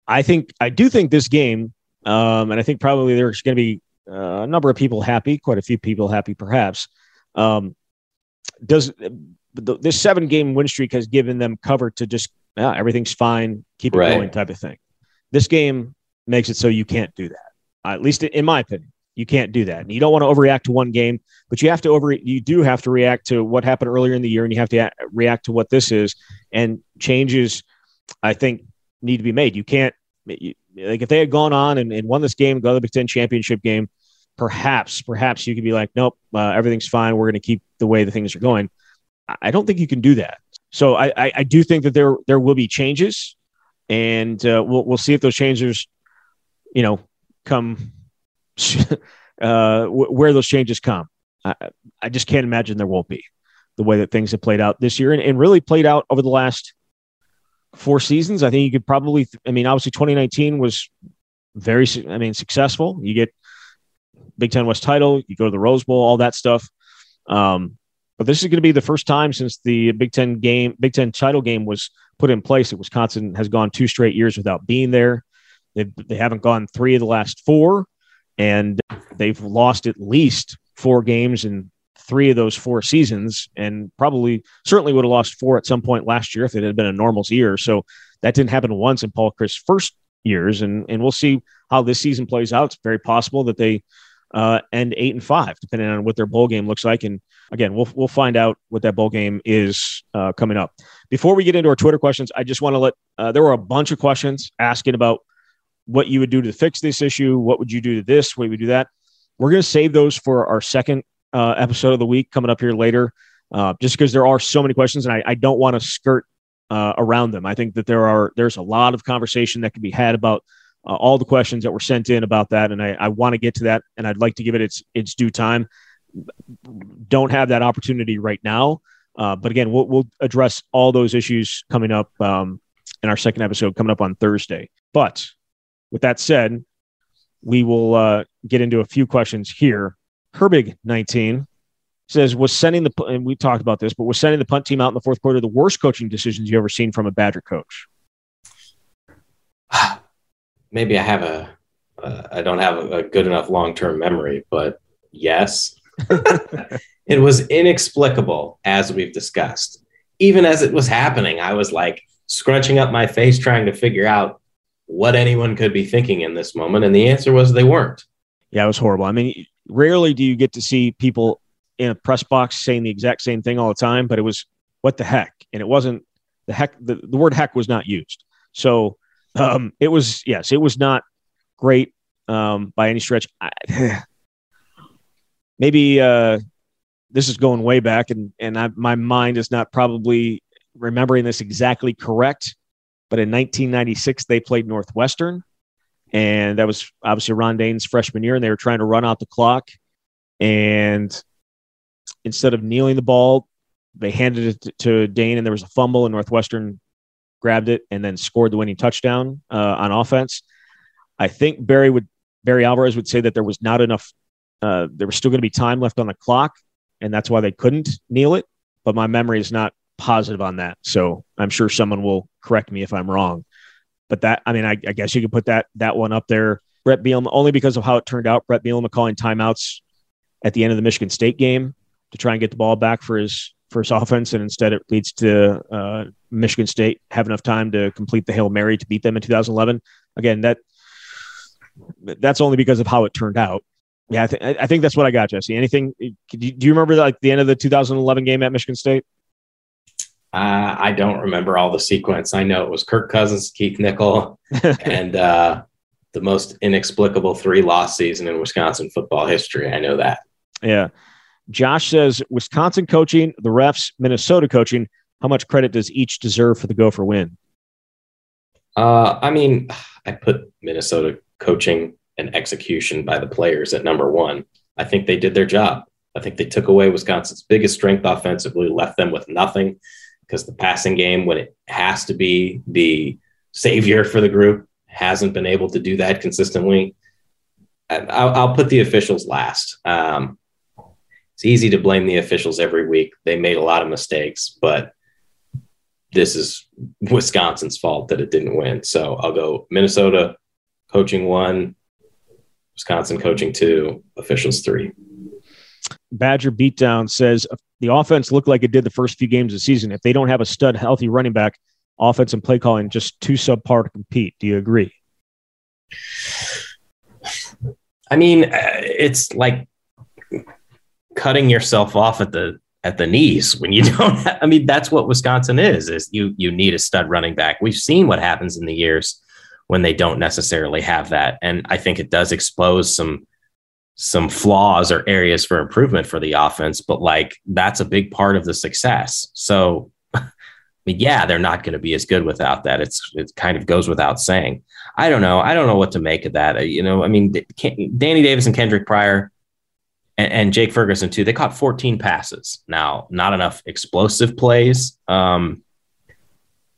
I 0.08 0.22
think 0.22 0.50
I 0.60 0.70
do 0.70 0.88
think 0.88 1.12
this 1.12 1.28
game, 1.28 1.72
um, 2.04 2.50
and 2.50 2.58
I 2.58 2.64
think 2.64 2.80
probably 2.80 3.14
there's 3.14 3.42
going 3.42 3.56
to 3.56 3.62
be 3.62 3.80
uh, 4.10 4.42
a 4.42 4.46
number 4.48 4.68
of 4.68 4.76
people 4.76 5.00
happy, 5.00 5.38
quite 5.38 5.58
a 5.58 5.62
few 5.62 5.78
people 5.78 6.08
happy, 6.08 6.34
perhaps. 6.34 6.88
Um, 7.36 7.76
does 8.64 8.92
the, 9.54 9.78
this 9.78 10.00
seven 10.00 10.26
game 10.26 10.54
win 10.54 10.68
streak 10.68 10.92
has 10.92 11.06
given 11.06 11.38
them 11.38 11.56
cover 11.62 11.90
to 11.92 12.06
just 12.06 12.30
yeah, 12.56 12.74
everything's 12.76 13.12
fine, 13.12 13.64
keep 13.78 13.94
it 13.94 13.98
right. 13.98 14.14
going 14.14 14.30
type 14.30 14.50
of 14.50 14.58
thing. 14.58 14.76
This 15.30 15.46
game 15.46 15.94
makes 16.26 16.48
it 16.48 16.56
so 16.56 16.68
you 16.68 16.84
can't 16.84 17.14
do 17.14 17.28
that, 17.28 17.52
uh, 17.84 17.88
at 17.88 18.02
least 18.02 18.22
in 18.22 18.44
my 18.44 18.60
opinion. 18.60 18.92
You 19.14 19.26
can't 19.26 19.50
do 19.50 19.64
that. 19.64 19.80
And 19.80 19.92
you 19.92 19.98
don't 19.98 20.12
want 20.12 20.22
to 20.22 20.26
overreact 20.26 20.62
to 20.64 20.72
one 20.72 20.92
game, 20.92 21.20
but 21.48 21.60
you 21.60 21.70
have 21.70 21.80
to 21.80 21.88
over 21.88 22.12
you 22.12 22.40
do 22.40 22.62
have 22.62 22.82
to 22.82 22.90
react 22.90 23.26
to 23.28 23.42
what 23.42 23.64
happened 23.64 23.90
earlier 23.90 24.14
in 24.14 24.22
the 24.22 24.30
year 24.30 24.44
and 24.44 24.52
you 24.52 24.60
have 24.60 24.68
to 24.68 24.90
react 25.12 25.46
to 25.46 25.52
what 25.52 25.70
this 25.70 25.90
is 25.90 26.14
and 26.52 26.80
changes 27.00 27.64
I 28.22 28.34
think 28.34 28.62
need 29.02 29.16
to 29.16 29.22
be 29.24 29.32
made. 29.32 29.56
You 29.56 29.64
can't 29.64 29.94
you, 30.26 30.54
like 30.76 31.02
if 31.02 31.08
they 31.08 31.18
had 31.18 31.30
gone 31.30 31.52
on 31.52 31.78
and, 31.78 31.92
and 31.92 32.06
won 32.06 32.20
this 32.22 32.34
game, 32.34 32.60
go 32.60 32.70
to 32.70 32.74
the 32.74 32.80
Big 32.80 32.92
Ten 32.92 33.06
championship 33.06 33.62
game, 33.62 33.88
perhaps, 34.38 35.02
perhaps 35.02 35.46
you 35.46 35.54
could 35.54 35.64
be 35.64 35.72
like, 35.72 35.90
nope, 35.94 36.16
uh, 36.34 36.50
everything's 36.50 36.88
fine. 36.88 37.16
We're 37.16 37.26
going 37.26 37.34
to 37.34 37.46
keep 37.46 37.62
the 37.78 37.86
way 37.86 38.04
the 38.04 38.10
things 38.10 38.34
are 38.34 38.40
going. 38.40 38.70
I 39.42 39.50
don't 39.50 39.66
think 39.66 39.78
you 39.78 39.86
can 39.86 40.00
do 40.00 40.14
that. 40.14 40.38
So 40.70 40.94
I, 40.94 41.12
I, 41.16 41.32
I 41.36 41.44
do 41.44 41.62
think 41.62 41.84
that 41.84 41.92
there 41.92 42.16
there 42.26 42.40
will 42.40 42.54
be 42.54 42.68
changes, 42.68 43.36
and 43.88 44.44
uh, 44.46 44.64
we'll 44.66 44.84
we'll 44.86 44.96
see 44.96 45.12
if 45.12 45.20
those 45.20 45.34
changes, 45.34 45.86
you 46.74 46.82
know, 46.82 47.00
come 47.44 47.92
uh, 49.42 49.86
where 49.86 50.32
those 50.32 50.46
changes 50.46 50.80
come. 50.80 51.08
I, 51.44 51.54
I, 52.02 52.08
just 52.08 52.26
can't 52.26 52.44
imagine 52.44 52.76
there 52.76 52.86
won't 52.86 53.08
be 53.08 53.24
the 53.76 53.84
way 53.84 53.98
that 53.98 54.10
things 54.10 54.32
have 54.32 54.40
played 54.40 54.60
out 54.60 54.80
this 54.80 54.98
year 54.98 55.12
and, 55.12 55.22
and 55.22 55.38
really 55.38 55.60
played 55.60 55.86
out 55.86 56.04
over 56.10 56.20
the 56.20 56.28
last 56.28 56.74
four 57.74 58.00
seasons. 58.00 58.42
I 58.42 58.50
think 58.50 58.64
you 58.64 58.72
could 58.72 58.86
probably, 58.86 59.28
I 59.46 59.52
mean, 59.52 59.66
obviously 59.66 59.92
2019 59.92 60.58
was 60.58 60.90
very, 61.54 61.86
I 62.08 62.18
mean, 62.18 62.34
successful. 62.34 62.98
You 63.02 63.14
get 63.14 63.32
Big 64.38 64.50
Ten 64.50 64.66
West 64.66 64.82
title, 64.82 65.22
you 65.26 65.36
go 65.36 65.46
to 65.46 65.50
the 65.50 65.58
Rose 65.58 65.84
Bowl, 65.84 66.02
all 66.02 66.18
that 66.18 66.34
stuff. 66.34 66.68
Um, 67.28 67.76
but 68.16 68.26
this 68.26 68.42
is 68.42 68.48
going 68.48 68.56
to 68.56 68.62
be 68.62 68.72
the 68.72 68.80
first 68.80 69.06
time 69.06 69.32
since 69.32 69.58
the 69.58 69.92
Big 69.92 70.12
Ten 70.12 70.38
game, 70.40 70.74
Big 70.78 70.92
Ten 70.92 71.12
title 71.12 71.42
game 71.42 71.64
was 71.64 71.90
put 72.18 72.30
in 72.30 72.42
place 72.42 72.70
that 72.70 72.76
Wisconsin 72.76 73.34
has 73.34 73.48
gone 73.48 73.70
two 73.70 73.86
straight 73.86 74.14
years 74.14 74.36
without 74.36 74.66
being 74.66 74.90
there. 74.90 75.24
They, 75.74 75.84
they 76.06 76.16
haven't 76.16 76.42
gone 76.42 76.66
three 76.66 76.94
of 76.94 77.00
the 77.00 77.06
last 77.06 77.44
four 77.44 77.86
and 78.38 78.80
they've 79.16 79.40
lost 79.40 79.86
at 79.86 80.00
least 80.00 80.56
four 80.76 81.02
games 81.02 81.44
in 81.44 81.70
three 81.98 82.30
of 82.30 82.36
those 82.36 82.54
four 82.54 82.80
seasons, 82.80 83.50
and 83.56 83.92
probably 83.98 84.42
certainly 84.64 84.92
would 84.92 85.04
have 85.04 85.10
lost 85.10 85.38
four 85.38 85.58
at 85.58 85.66
some 85.66 85.82
point 85.82 86.06
last 86.06 86.34
year 86.34 86.44
if 86.44 86.54
it 86.54 86.62
had 86.62 86.76
been 86.76 86.86
a 86.86 86.92
normal 86.92 87.24
year. 87.28 87.56
So 87.56 87.84
that 88.22 88.34
didn't 88.34 88.50
happen 88.50 88.72
once 88.72 89.02
in 89.02 89.10
Paul 89.10 89.32
Chryst's 89.32 89.62
first 89.66 89.94
years, 90.24 90.62
and 90.62 90.86
and 90.88 91.02
we'll 91.02 91.12
see 91.12 91.42
how 91.70 91.82
this 91.82 92.00
season 92.00 92.26
plays 92.26 92.52
out. 92.52 92.72
It's 92.72 92.82
very 92.82 92.98
possible 92.98 93.44
that 93.44 93.58
they 93.58 93.82
uh, 94.34 94.60
end 94.72 94.94
eight 94.96 95.14
and 95.14 95.24
five, 95.24 95.58
depending 95.60 95.88
on 95.88 96.04
what 96.04 96.16
their 96.16 96.26
bowl 96.26 96.48
game 96.48 96.66
looks 96.66 96.84
like, 96.84 97.02
and 97.02 97.20
again, 97.50 97.74
we'll 97.74 97.88
we'll 97.94 98.08
find 98.08 98.36
out 98.36 98.58
what 98.68 98.82
that 98.82 98.94
bowl 98.94 99.10
game 99.10 99.40
is 99.44 100.02
uh, 100.14 100.32
coming 100.32 100.56
up. 100.56 100.72
Before 101.10 101.34
we 101.34 101.44
get 101.44 101.56
into 101.56 101.68
our 101.68 101.76
Twitter 101.76 101.98
questions, 101.98 102.30
I 102.36 102.44
just 102.44 102.60
want 102.60 102.74
to 102.74 102.78
let 102.78 102.94
uh, 103.16 103.32
there 103.32 103.42
were 103.42 103.52
a 103.52 103.58
bunch 103.58 103.90
of 103.90 103.98
questions 103.98 104.50
asking 104.58 104.94
about 104.94 105.20
what 105.86 106.08
you 106.08 106.20
would 106.20 106.30
do 106.30 106.42
to 106.42 106.52
fix 106.52 106.80
this 106.80 107.00
issue. 107.00 107.38
What 107.38 107.58
would 107.58 107.72
you 107.72 107.80
do 107.80 107.96
to 107.96 108.02
this? 108.02 108.36
What 108.36 108.48
would 108.48 108.60
you 108.60 108.66
do 108.66 108.72
that? 108.72 108.88
We're 109.38 109.50
going 109.50 109.62
to 109.62 109.68
save 109.68 109.92
those 109.92 110.16
for 110.16 110.46
our 110.46 110.60
second 110.60 111.04
uh, 111.32 111.54
episode 111.56 111.92
of 111.92 111.98
the 111.98 112.06
week 112.06 112.30
coming 112.30 112.50
up 112.50 112.60
here 112.60 112.72
later, 112.72 113.12
uh, 113.52 113.74
just 113.80 113.96
because 113.96 114.12
there 114.12 114.26
are 114.26 114.38
so 114.38 114.62
many 114.62 114.74
questions, 114.74 115.06
and 115.06 115.14
I, 115.14 115.22
I 115.24 115.34
don't 115.34 115.58
want 115.58 115.74
to 115.74 115.80
skirt 115.80 116.26
uh, 116.70 116.92
around 116.98 117.30
them. 117.30 117.46
I 117.46 117.54
think 117.54 117.74
that 117.74 117.86
there 117.86 118.06
are 118.06 118.32
there's 118.36 118.56
a 118.56 118.62
lot 118.62 118.94
of 118.94 119.04
conversation 119.04 119.62
that 119.62 119.72
can 119.72 119.82
be 119.82 119.90
had 119.90 120.14
about 120.14 120.44
uh, 120.88 120.94
all 120.94 121.18
the 121.18 121.24
questions 121.24 121.64
that 121.64 121.72
were 121.72 121.80
sent 121.80 122.08
in 122.08 122.24
about 122.24 122.50
that, 122.50 122.72
and 122.72 122.82
I, 122.82 122.96
I 122.98 123.08
want 123.08 123.34
to 123.34 123.38
get 123.38 123.54
to 123.56 123.64
that, 123.64 123.82
and 123.96 124.06
I'd 124.06 124.16
like 124.16 124.36
to 124.36 124.42
give 124.42 124.54
it 124.54 124.60
its 124.60 124.82
its 124.94 125.14
due 125.14 125.30
time. 125.30 125.68
Don't 127.08 127.30
have 127.30 127.50
that 127.50 127.62
opportunity 127.62 128.18
right 128.18 128.40
now, 128.42 128.80
uh, 129.18 129.36
but 129.36 129.50
again, 129.50 129.70
we'll, 129.72 129.86
we'll 129.86 130.06
address 130.20 130.62
all 130.72 130.92
those 130.92 131.14
issues 131.14 131.64
coming 131.70 131.90
up 131.90 132.10
um, 132.20 132.60
in 133.02 133.10
our 133.10 133.16
second 133.16 133.42
episode 133.42 133.76
coming 133.76 133.90
up 133.90 134.00
on 134.00 134.14
Thursday. 134.14 134.70
But 134.94 135.26
with 135.90 136.02
that 136.02 136.20
said, 136.20 136.64
we 137.42 137.62
will 137.62 137.94
uh, 137.94 138.24
get 138.46 138.60
into 138.60 138.80
a 138.80 138.84
few 138.84 139.06
questions 139.06 139.50
here. 139.50 139.96
Herbig 140.34 140.76
19 140.84 141.46
says, 142.08 142.36
was 142.36 142.52
sending 142.52 142.84
the, 142.84 143.04
and 143.04 143.24
we 143.24 143.36
talked 143.36 143.60
about 143.60 143.80
this, 143.80 143.92
but 143.92 144.04
was 144.04 144.18
sending 144.18 144.38
the 144.38 144.44
punt 144.44 144.66
team 144.66 144.80
out 144.80 144.88
in 144.88 144.94
the 144.94 145.00
fourth 145.00 145.20
quarter 145.20 145.40
the 145.40 145.48
worst 145.48 145.80
coaching 145.80 146.08
decisions 146.08 146.50
you 146.50 146.56
ever 146.56 146.68
seen 146.68 146.92
from 146.92 147.06
a 147.06 147.10
Badger 147.10 147.42
coach? 147.42 147.86
Maybe 150.70 150.98
I 150.98 151.02
have 151.02 151.22
a, 151.22 151.50
uh, 152.02 152.22
I 152.30 152.42
don't 152.42 152.58
have 152.58 152.78
a, 152.78 152.98
a 152.98 153.02
good 153.02 153.26
enough 153.26 153.50
long 153.50 153.74
term 153.74 153.98
memory, 153.98 154.44
but 154.50 154.80
yes. 155.12 155.74
it 157.06 157.20
was 157.20 157.46
inexplicable, 157.48 158.60
as 158.64 158.92
we've 158.92 159.12
discussed. 159.12 159.84
Even 160.18 160.44
as 160.44 160.62
it 160.62 160.72
was 160.72 160.86
happening, 160.86 161.40
I 161.40 161.54
was 161.54 161.72
like 161.72 162.02
scrunching 162.26 162.78
up 162.78 162.92
my 162.92 163.06
face 163.06 163.38
trying 163.38 163.66
to 163.66 163.72
figure 163.72 164.06
out 164.06 164.40
what 164.86 165.14
anyone 165.14 165.56
could 165.56 165.72
be 165.72 165.84
thinking 165.84 166.22
in 166.22 166.34
this 166.34 166.54
moment. 166.54 166.84
And 166.84 166.94
the 166.94 167.08
answer 167.08 167.32
was 167.32 167.52
they 167.52 167.64
weren't. 167.64 168.04
Yeah, 168.50 168.64
it 168.64 168.68
was 168.68 168.78
horrible. 168.78 169.04
I 169.04 169.12
mean, 169.12 169.46
rarely 169.68 170.14
do 170.14 170.24
you 170.24 170.36
get 170.36 170.52
to 170.54 170.62
see 170.62 170.92
people 170.92 171.40
in 171.78 171.90
a 171.90 171.94
press 171.94 172.22
box 172.22 172.64
saying 172.64 172.82
the 172.82 172.90
exact 172.90 173.22
same 173.22 173.42
thing 173.42 173.58
all 173.58 173.68
the 173.68 173.74
time, 173.74 174.06
but 174.06 174.18
it 174.18 174.22
was 174.22 174.46
what 174.80 174.96
the 174.96 175.04
heck. 175.04 175.32
And 175.52 175.60
it 175.60 175.68
wasn't 175.68 176.04
the 176.46 176.52
heck, 176.52 176.74
the, 176.80 176.96
the 176.96 177.16
word 177.16 177.34
heck 177.34 177.54
was 177.54 177.68
not 177.68 177.86
used. 177.86 178.24
So 178.52 178.96
um, 179.38 179.72
it 179.80 179.88
was, 179.88 180.22
yes, 180.26 180.52
it 180.52 180.60
was 180.60 180.78
not 180.78 181.02
great 181.56 181.94
um, 182.28 182.72
by 182.76 182.90
any 182.90 183.00
stretch. 183.00 183.26
I, 183.40 183.50
maybe 185.58 186.00
uh, 186.00 186.38
this 187.10 187.28
is 187.28 187.36
going 187.36 187.62
way 187.62 187.80
back, 187.80 188.10
and, 188.10 188.32
and 188.38 188.58
I, 188.58 188.68
my 188.74 188.94
mind 188.94 189.38
is 189.38 189.50
not 189.50 189.72
probably 189.72 190.42
remembering 190.76 191.24
this 191.24 191.40
exactly 191.40 191.94
correct. 191.94 192.54
But 193.10 193.18
in 193.18 193.30
1996, 193.30 194.26
they 194.26 194.38
played 194.38 194.66
Northwestern, 194.66 195.42
and 196.12 196.58
that 196.58 196.66
was 196.66 196.90
obviously 197.02 197.34
Ron 197.34 197.56
Dayne's 197.56 197.86
freshman 197.86 198.22
year, 198.22 198.34
and 198.34 198.44
they 198.44 198.50
were 198.50 198.56
trying 198.56 198.80
to 198.80 198.84
run 198.84 199.04
out 199.04 199.18
the 199.18 199.26
clock. 199.26 199.68
And 200.40 201.10
instead 202.24 202.52
of 202.52 202.62
kneeling 202.62 202.96
the 202.96 203.02
ball, 203.02 203.48
they 203.94 204.10
handed 204.10 204.62
it 204.66 204.78
to 204.80 205.06
Dayne, 205.06 205.38
and 205.38 205.46
there 205.46 205.52
was 205.52 205.62
a 205.62 205.68
fumble, 205.68 206.04
and 206.04 206.12
Northwestern 206.12 206.80
grabbed 207.40 207.68
it 207.68 207.82
and 207.90 208.04
then 208.04 208.16
scored 208.16 208.52
the 208.52 208.56
winning 208.56 208.76
touchdown 208.76 209.42
uh, 209.50 209.76
on 209.78 209.92
offense. 209.92 210.42
I 211.18 211.28
think 211.28 211.64
Barry 211.64 211.90
would 211.90 212.08
Barry 212.44 212.64
Alvarez 212.64 212.96
would 212.96 213.08
say 213.08 213.20
that 213.20 213.34
there 213.34 213.44
was 213.44 213.60
not 213.60 213.80
enough. 213.80 214.12
Uh, 214.62 214.88
there 214.92 215.06
was 215.06 215.16
still 215.16 215.30
going 215.30 215.38
to 215.38 215.42
be 215.42 215.50
time 215.50 215.80
left 215.80 215.98
on 215.98 216.06
the 216.06 216.14
clock, 216.14 216.54
and 217.00 217.12
that's 217.12 217.30
why 217.30 217.40
they 217.40 217.52
couldn't 217.52 217.88
kneel 218.08 218.34
it. 218.34 218.46
But 218.84 218.94
my 218.94 219.06
memory 219.06 219.40
is 219.40 219.52
not 219.52 219.72
positive 219.98 220.40
on 220.40 220.56
that, 220.56 220.78
so 220.82 221.24
I'm 221.36 221.50
sure 221.50 221.68
someone 221.68 222.02
will 222.02 222.28
correct 222.40 222.70
me 222.72 222.82
if 222.82 222.92
I'm 222.92 223.10
wrong. 223.10 223.44
But 224.08 224.22
that, 224.22 224.42
I 224.46 224.52
mean, 224.52 224.64
I, 224.64 224.76
I 224.86 224.92
guess 224.92 225.14
you 225.14 225.20
could 225.20 225.32
put 225.32 225.46
that 225.46 225.66
that 225.76 225.96
one 225.96 226.12
up 226.12 226.26
there. 226.28 226.62
Bret 226.84 227.02
Bielema, 227.02 227.28
only 227.30 227.52
because 227.52 227.76
of 227.76 227.84
how 227.84 227.96
it 227.96 228.06
turned 228.06 228.26
out. 228.26 228.46
Bret 228.46 228.64
Bielema 228.64 228.90
calling 228.90 229.14
timeouts 229.14 229.80
at 230.44 230.54
the 230.54 230.64
end 230.64 230.72
of 230.72 230.76
the 230.76 230.82
Michigan 230.82 231.10
State 231.10 231.36
game 231.36 231.74
to 232.12 232.18
try 232.18 232.32
and 232.32 232.40
get 232.40 232.50
the 232.50 232.56
ball 232.56 232.76
back 232.76 233.02
for 233.02 233.18
his 233.18 233.52
for 233.70 233.82
his 233.82 233.90
offense, 233.90 234.32
and 234.32 234.42
instead 234.42 234.72
it 234.72 234.82
leads 234.90 235.12
to 235.14 235.62
uh, 235.72 236.04
Michigan 236.30 236.66
State 236.66 237.00
have 237.10 237.26
enough 237.26 237.42
time 237.42 237.72
to 237.72 237.90
complete 237.92 238.26
the 238.26 238.32
hail 238.32 238.48
mary 238.48 238.76
to 238.76 238.86
beat 238.86 239.02
them 239.02 239.16
in 239.16 239.22
2011. 239.22 239.80
Again, 240.16 240.40
that 240.42 240.58
that's 242.02 242.40
only 242.40 242.56
because 242.56 242.80
of 242.80 242.86
how 242.86 243.04
it 243.04 243.14
turned 243.14 243.36
out. 243.36 243.64
Yeah, 244.10 244.24
I, 244.24 244.26
th- 244.26 244.56
I 244.58 244.66
think 244.66 244.82
that's 244.82 244.96
what 244.96 245.06
I 245.06 245.10
got, 245.10 245.30
Jesse. 245.30 245.54
Anything? 245.54 245.94
Do 245.98 246.12
you 246.38 246.72
remember 246.72 246.96
like 246.96 247.20
the 247.20 247.30
end 247.30 247.40
of 247.40 247.46
the 247.46 247.54
2011 247.54 248.24
game 248.24 248.42
at 248.42 248.52
Michigan 248.52 248.74
State? 248.74 249.04
Uh, 250.32 250.76
I 250.78 250.92
don't 250.92 251.20
remember 251.20 251.56
all 251.56 251.70
the 251.70 251.80
sequence. 251.80 252.34
I 252.34 252.42
know 252.42 252.64
it 252.64 252.70
was 252.70 252.84
Kirk 252.84 253.10
Cousins, 253.10 253.50
Keith 253.50 253.78
Nichol, 253.78 254.38
and 254.82 255.14
uh, 255.16 255.62
the 256.12 256.20
most 256.20 256.56
inexplicable 256.60 257.34
three 257.34 257.62
loss 257.62 257.96
season 257.96 258.28
in 258.28 258.40
Wisconsin 258.40 258.90
football 258.90 259.26
history. 259.26 259.70
I 259.70 259.80
know 259.80 259.96
that. 259.98 260.20
Yeah. 260.62 260.88
Josh 261.50 261.90
says 261.90 262.22
Wisconsin 262.30 262.86
coaching, 262.86 263.32
the 263.38 263.50
refs, 263.50 263.92
Minnesota 263.98 264.48
coaching. 264.48 264.88
How 265.20 265.28
much 265.28 265.48
credit 265.48 265.72
does 265.72 265.90
each 265.90 266.18
deserve 266.18 266.58
for 266.58 266.66
the 266.66 266.74
Gopher 266.74 267.04
win? 267.04 267.36
Uh, 268.76 269.18
I 269.20 269.30
mean, 269.30 269.68
I 270.06 270.12
put 270.12 270.52
Minnesota 270.62 271.18
coaching 271.38 271.94
and 272.16 272.34
execution 272.34 273.04
by 273.04 273.18
the 273.18 273.26
players 273.26 273.74
at 273.74 273.84
number 273.84 274.10
one. 274.10 274.44
I 274.76 274.84
think 274.84 275.06
they 275.06 275.16
did 275.16 275.34
their 275.34 275.46
job. 275.46 275.84
I 276.14 276.20
think 276.20 276.36
they 276.36 276.44
took 276.44 276.68
away 276.68 276.90
Wisconsin's 276.90 277.42
biggest 277.42 277.74
strength 277.74 278.04
offensively, 278.04 278.68
left 278.68 278.96
them 278.96 279.10
with 279.10 279.28
nothing 279.28 279.80
because 280.20 280.44
the 280.44 280.52
passing 280.52 280.94
game, 280.94 281.26
when 281.26 281.38
it 281.38 281.56
has 281.68 282.04
to 282.06 282.14
be 282.14 282.62
the 282.66 283.18
savior 283.52 284.04
for 284.04 284.20
the 284.20 284.28
group, 284.28 284.68
hasn't 284.86 285.32
been 285.32 285.46
able 285.46 285.70
to 285.70 285.78
do 285.78 285.96
that 285.96 286.20
consistently. 286.20 286.94
I'll, 287.88 288.54
put 288.54 288.68
the 288.68 288.80
officials 288.80 289.26
last. 289.26 289.78
Um, 289.84 290.38
it's 291.38 291.44
easy 291.44 291.70
to 291.70 291.78
blame 291.78 292.04
the 292.04 292.16
officials 292.16 292.58
every 292.58 292.88
week. 292.88 293.12
They 293.24 293.38
made 293.38 293.58
a 293.58 293.62
lot 293.62 293.80
of 293.80 293.88
mistakes, 293.88 294.58
but 294.60 294.90
this 296.12 296.34
is 296.34 296.66
Wisconsin's 297.00 297.78
fault 297.78 298.08
that 298.08 298.20
it 298.20 298.32
didn't 298.32 298.56
win. 298.56 298.82
So 298.82 299.14
I'll 299.14 299.30
go 299.30 299.68
Minnesota 299.70 300.34
coaching 300.90 301.26
one, 301.26 301.76
Wisconsin 302.74 303.20
coaching 303.20 303.52
two, 303.52 304.02
officials 304.16 304.62
three. 304.62 304.90
Badger 306.10 306.50
Beatdown 306.50 307.08
says 307.08 307.46
the 307.78 307.92
offense 307.92 308.32
looked 308.32 308.48
like 308.48 308.64
it 308.64 308.72
did 308.72 308.82
the 308.82 308.90
first 308.90 309.16
few 309.16 309.28
games 309.28 309.52
of 309.52 309.58
the 309.58 309.60
season. 309.60 309.92
If 309.92 310.00
they 310.00 310.12
don't 310.12 310.26
have 310.26 310.40
a 310.40 310.44
stud, 310.44 310.74
healthy 310.74 311.08
running 311.08 311.34
back, 311.34 311.56
offense 312.00 312.32
and 312.32 312.42
play 312.42 312.58
calling 312.58 312.90
just 312.90 313.20
too 313.20 313.34
subpar 313.34 313.84
to 313.84 313.90
compete. 313.90 314.34
Do 314.40 314.48
you 314.48 314.58
agree? 314.58 314.92
I 318.10 318.16
mean, 318.16 318.52
uh, 318.52 318.80
it's 318.80 319.32
like 319.34 319.68
cutting 321.18 321.50
yourself 321.50 321.96
off 321.96 322.20
at 322.20 322.32
the 322.32 322.58
at 322.84 322.96
the 322.96 323.06
knees 323.06 323.58
when 323.60 323.72
you 323.72 323.82
don't. 323.96 324.16
Have, 324.18 324.38
I 324.40 324.46
mean, 324.46 324.64
that's 324.64 324.90
what 324.90 325.08
Wisconsin 325.08 325.58
is. 325.58 325.88
Is 325.88 326.08
you 326.12 326.34
you 326.36 326.50
need 326.50 326.74
a 326.74 326.78
stud 326.78 327.10
running 327.10 327.34
back. 327.34 327.60
We've 327.60 327.74
seen 327.74 328.06
what 328.06 328.20
happens 328.20 328.56
in 328.56 328.66
the 328.66 328.74
years 328.74 329.20
when 329.66 329.82
they 329.82 329.92
don't 329.92 330.18
necessarily 330.18 330.80
have 330.80 331.10
that, 331.10 331.38
and 331.42 331.66
I 331.68 331.76
think 331.76 331.98
it 331.98 332.10
does 332.10 332.32
expose 332.32 332.94
some 332.94 333.26
some 334.00 334.28
flaws 334.28 334.92
or 334.92 335.02
areas 335.08 335.44
for 335.44 335.58
improvement 335.58 336.06
for 336.06 336.20
the 336.20 336.32
offense, 336.32 336.80
but 336.80 337.02
like 337.02 337.36
that's 337.46 337.80
a 337.80 337.84
big 337.84 338.12
part 338.12 338.36
of 338.36 338.44
the 338.44 338.54
success. 338.54 339.26
So, 339.32 339.90
I 340.14 340.30
mean, 340.86 341.00
yeah, 341.00 341.26
they're 341.26 341.40
not 341.40 341.64
going 341.64 341.72
to 341.72 341.80
be 341.80 341.94
as 341.94 342.04
good 342.04 342.22
without 342.22 342.62
that. 342.62 342.80
It's 342.80 343.10
it 343.14 343.32
kind 343.34 343.56
of 343.56 343.66
goes 343.66 343.88
without 343.88 344.20
saying. 344.20 344.62
I 344.96 345.10
don't 345.10 345.20
know. 345.20 345.40
I 345.40 345.52
don't 345.52 345.66
know 345.66 345.76
what 345.76 345.92
to 345.92 346.00
make 346.00 346.24
of 346.24 346.34
that. 346.34 346.56
Uh, 346.56 346.60
you 346.60 346.82
know, 346.82 347.02
I 347.02 347.08
mean, 347.08 347.32
Danny 347.98 348.22
Davis 348.22 348.46
and 348.46 348.54
Kendrick 348.54 348.86
Pryor 348.86 349.32
and, 350.18 350.32
and 350.32 350.52
Jake 350.52 350.72
Ferguson 350.72 351.08
too. 351.08 351.24
They 351.24 351.32
caught 351.32 351.56
14 351.56 351.98
passes. 351.98 352.62
Now, 352.68 353.06
not 353.10 353.32
enough 353.32 353.62
explosive 353.64 354.36
plays. 354.36 354.98
Um, 355.08 355.62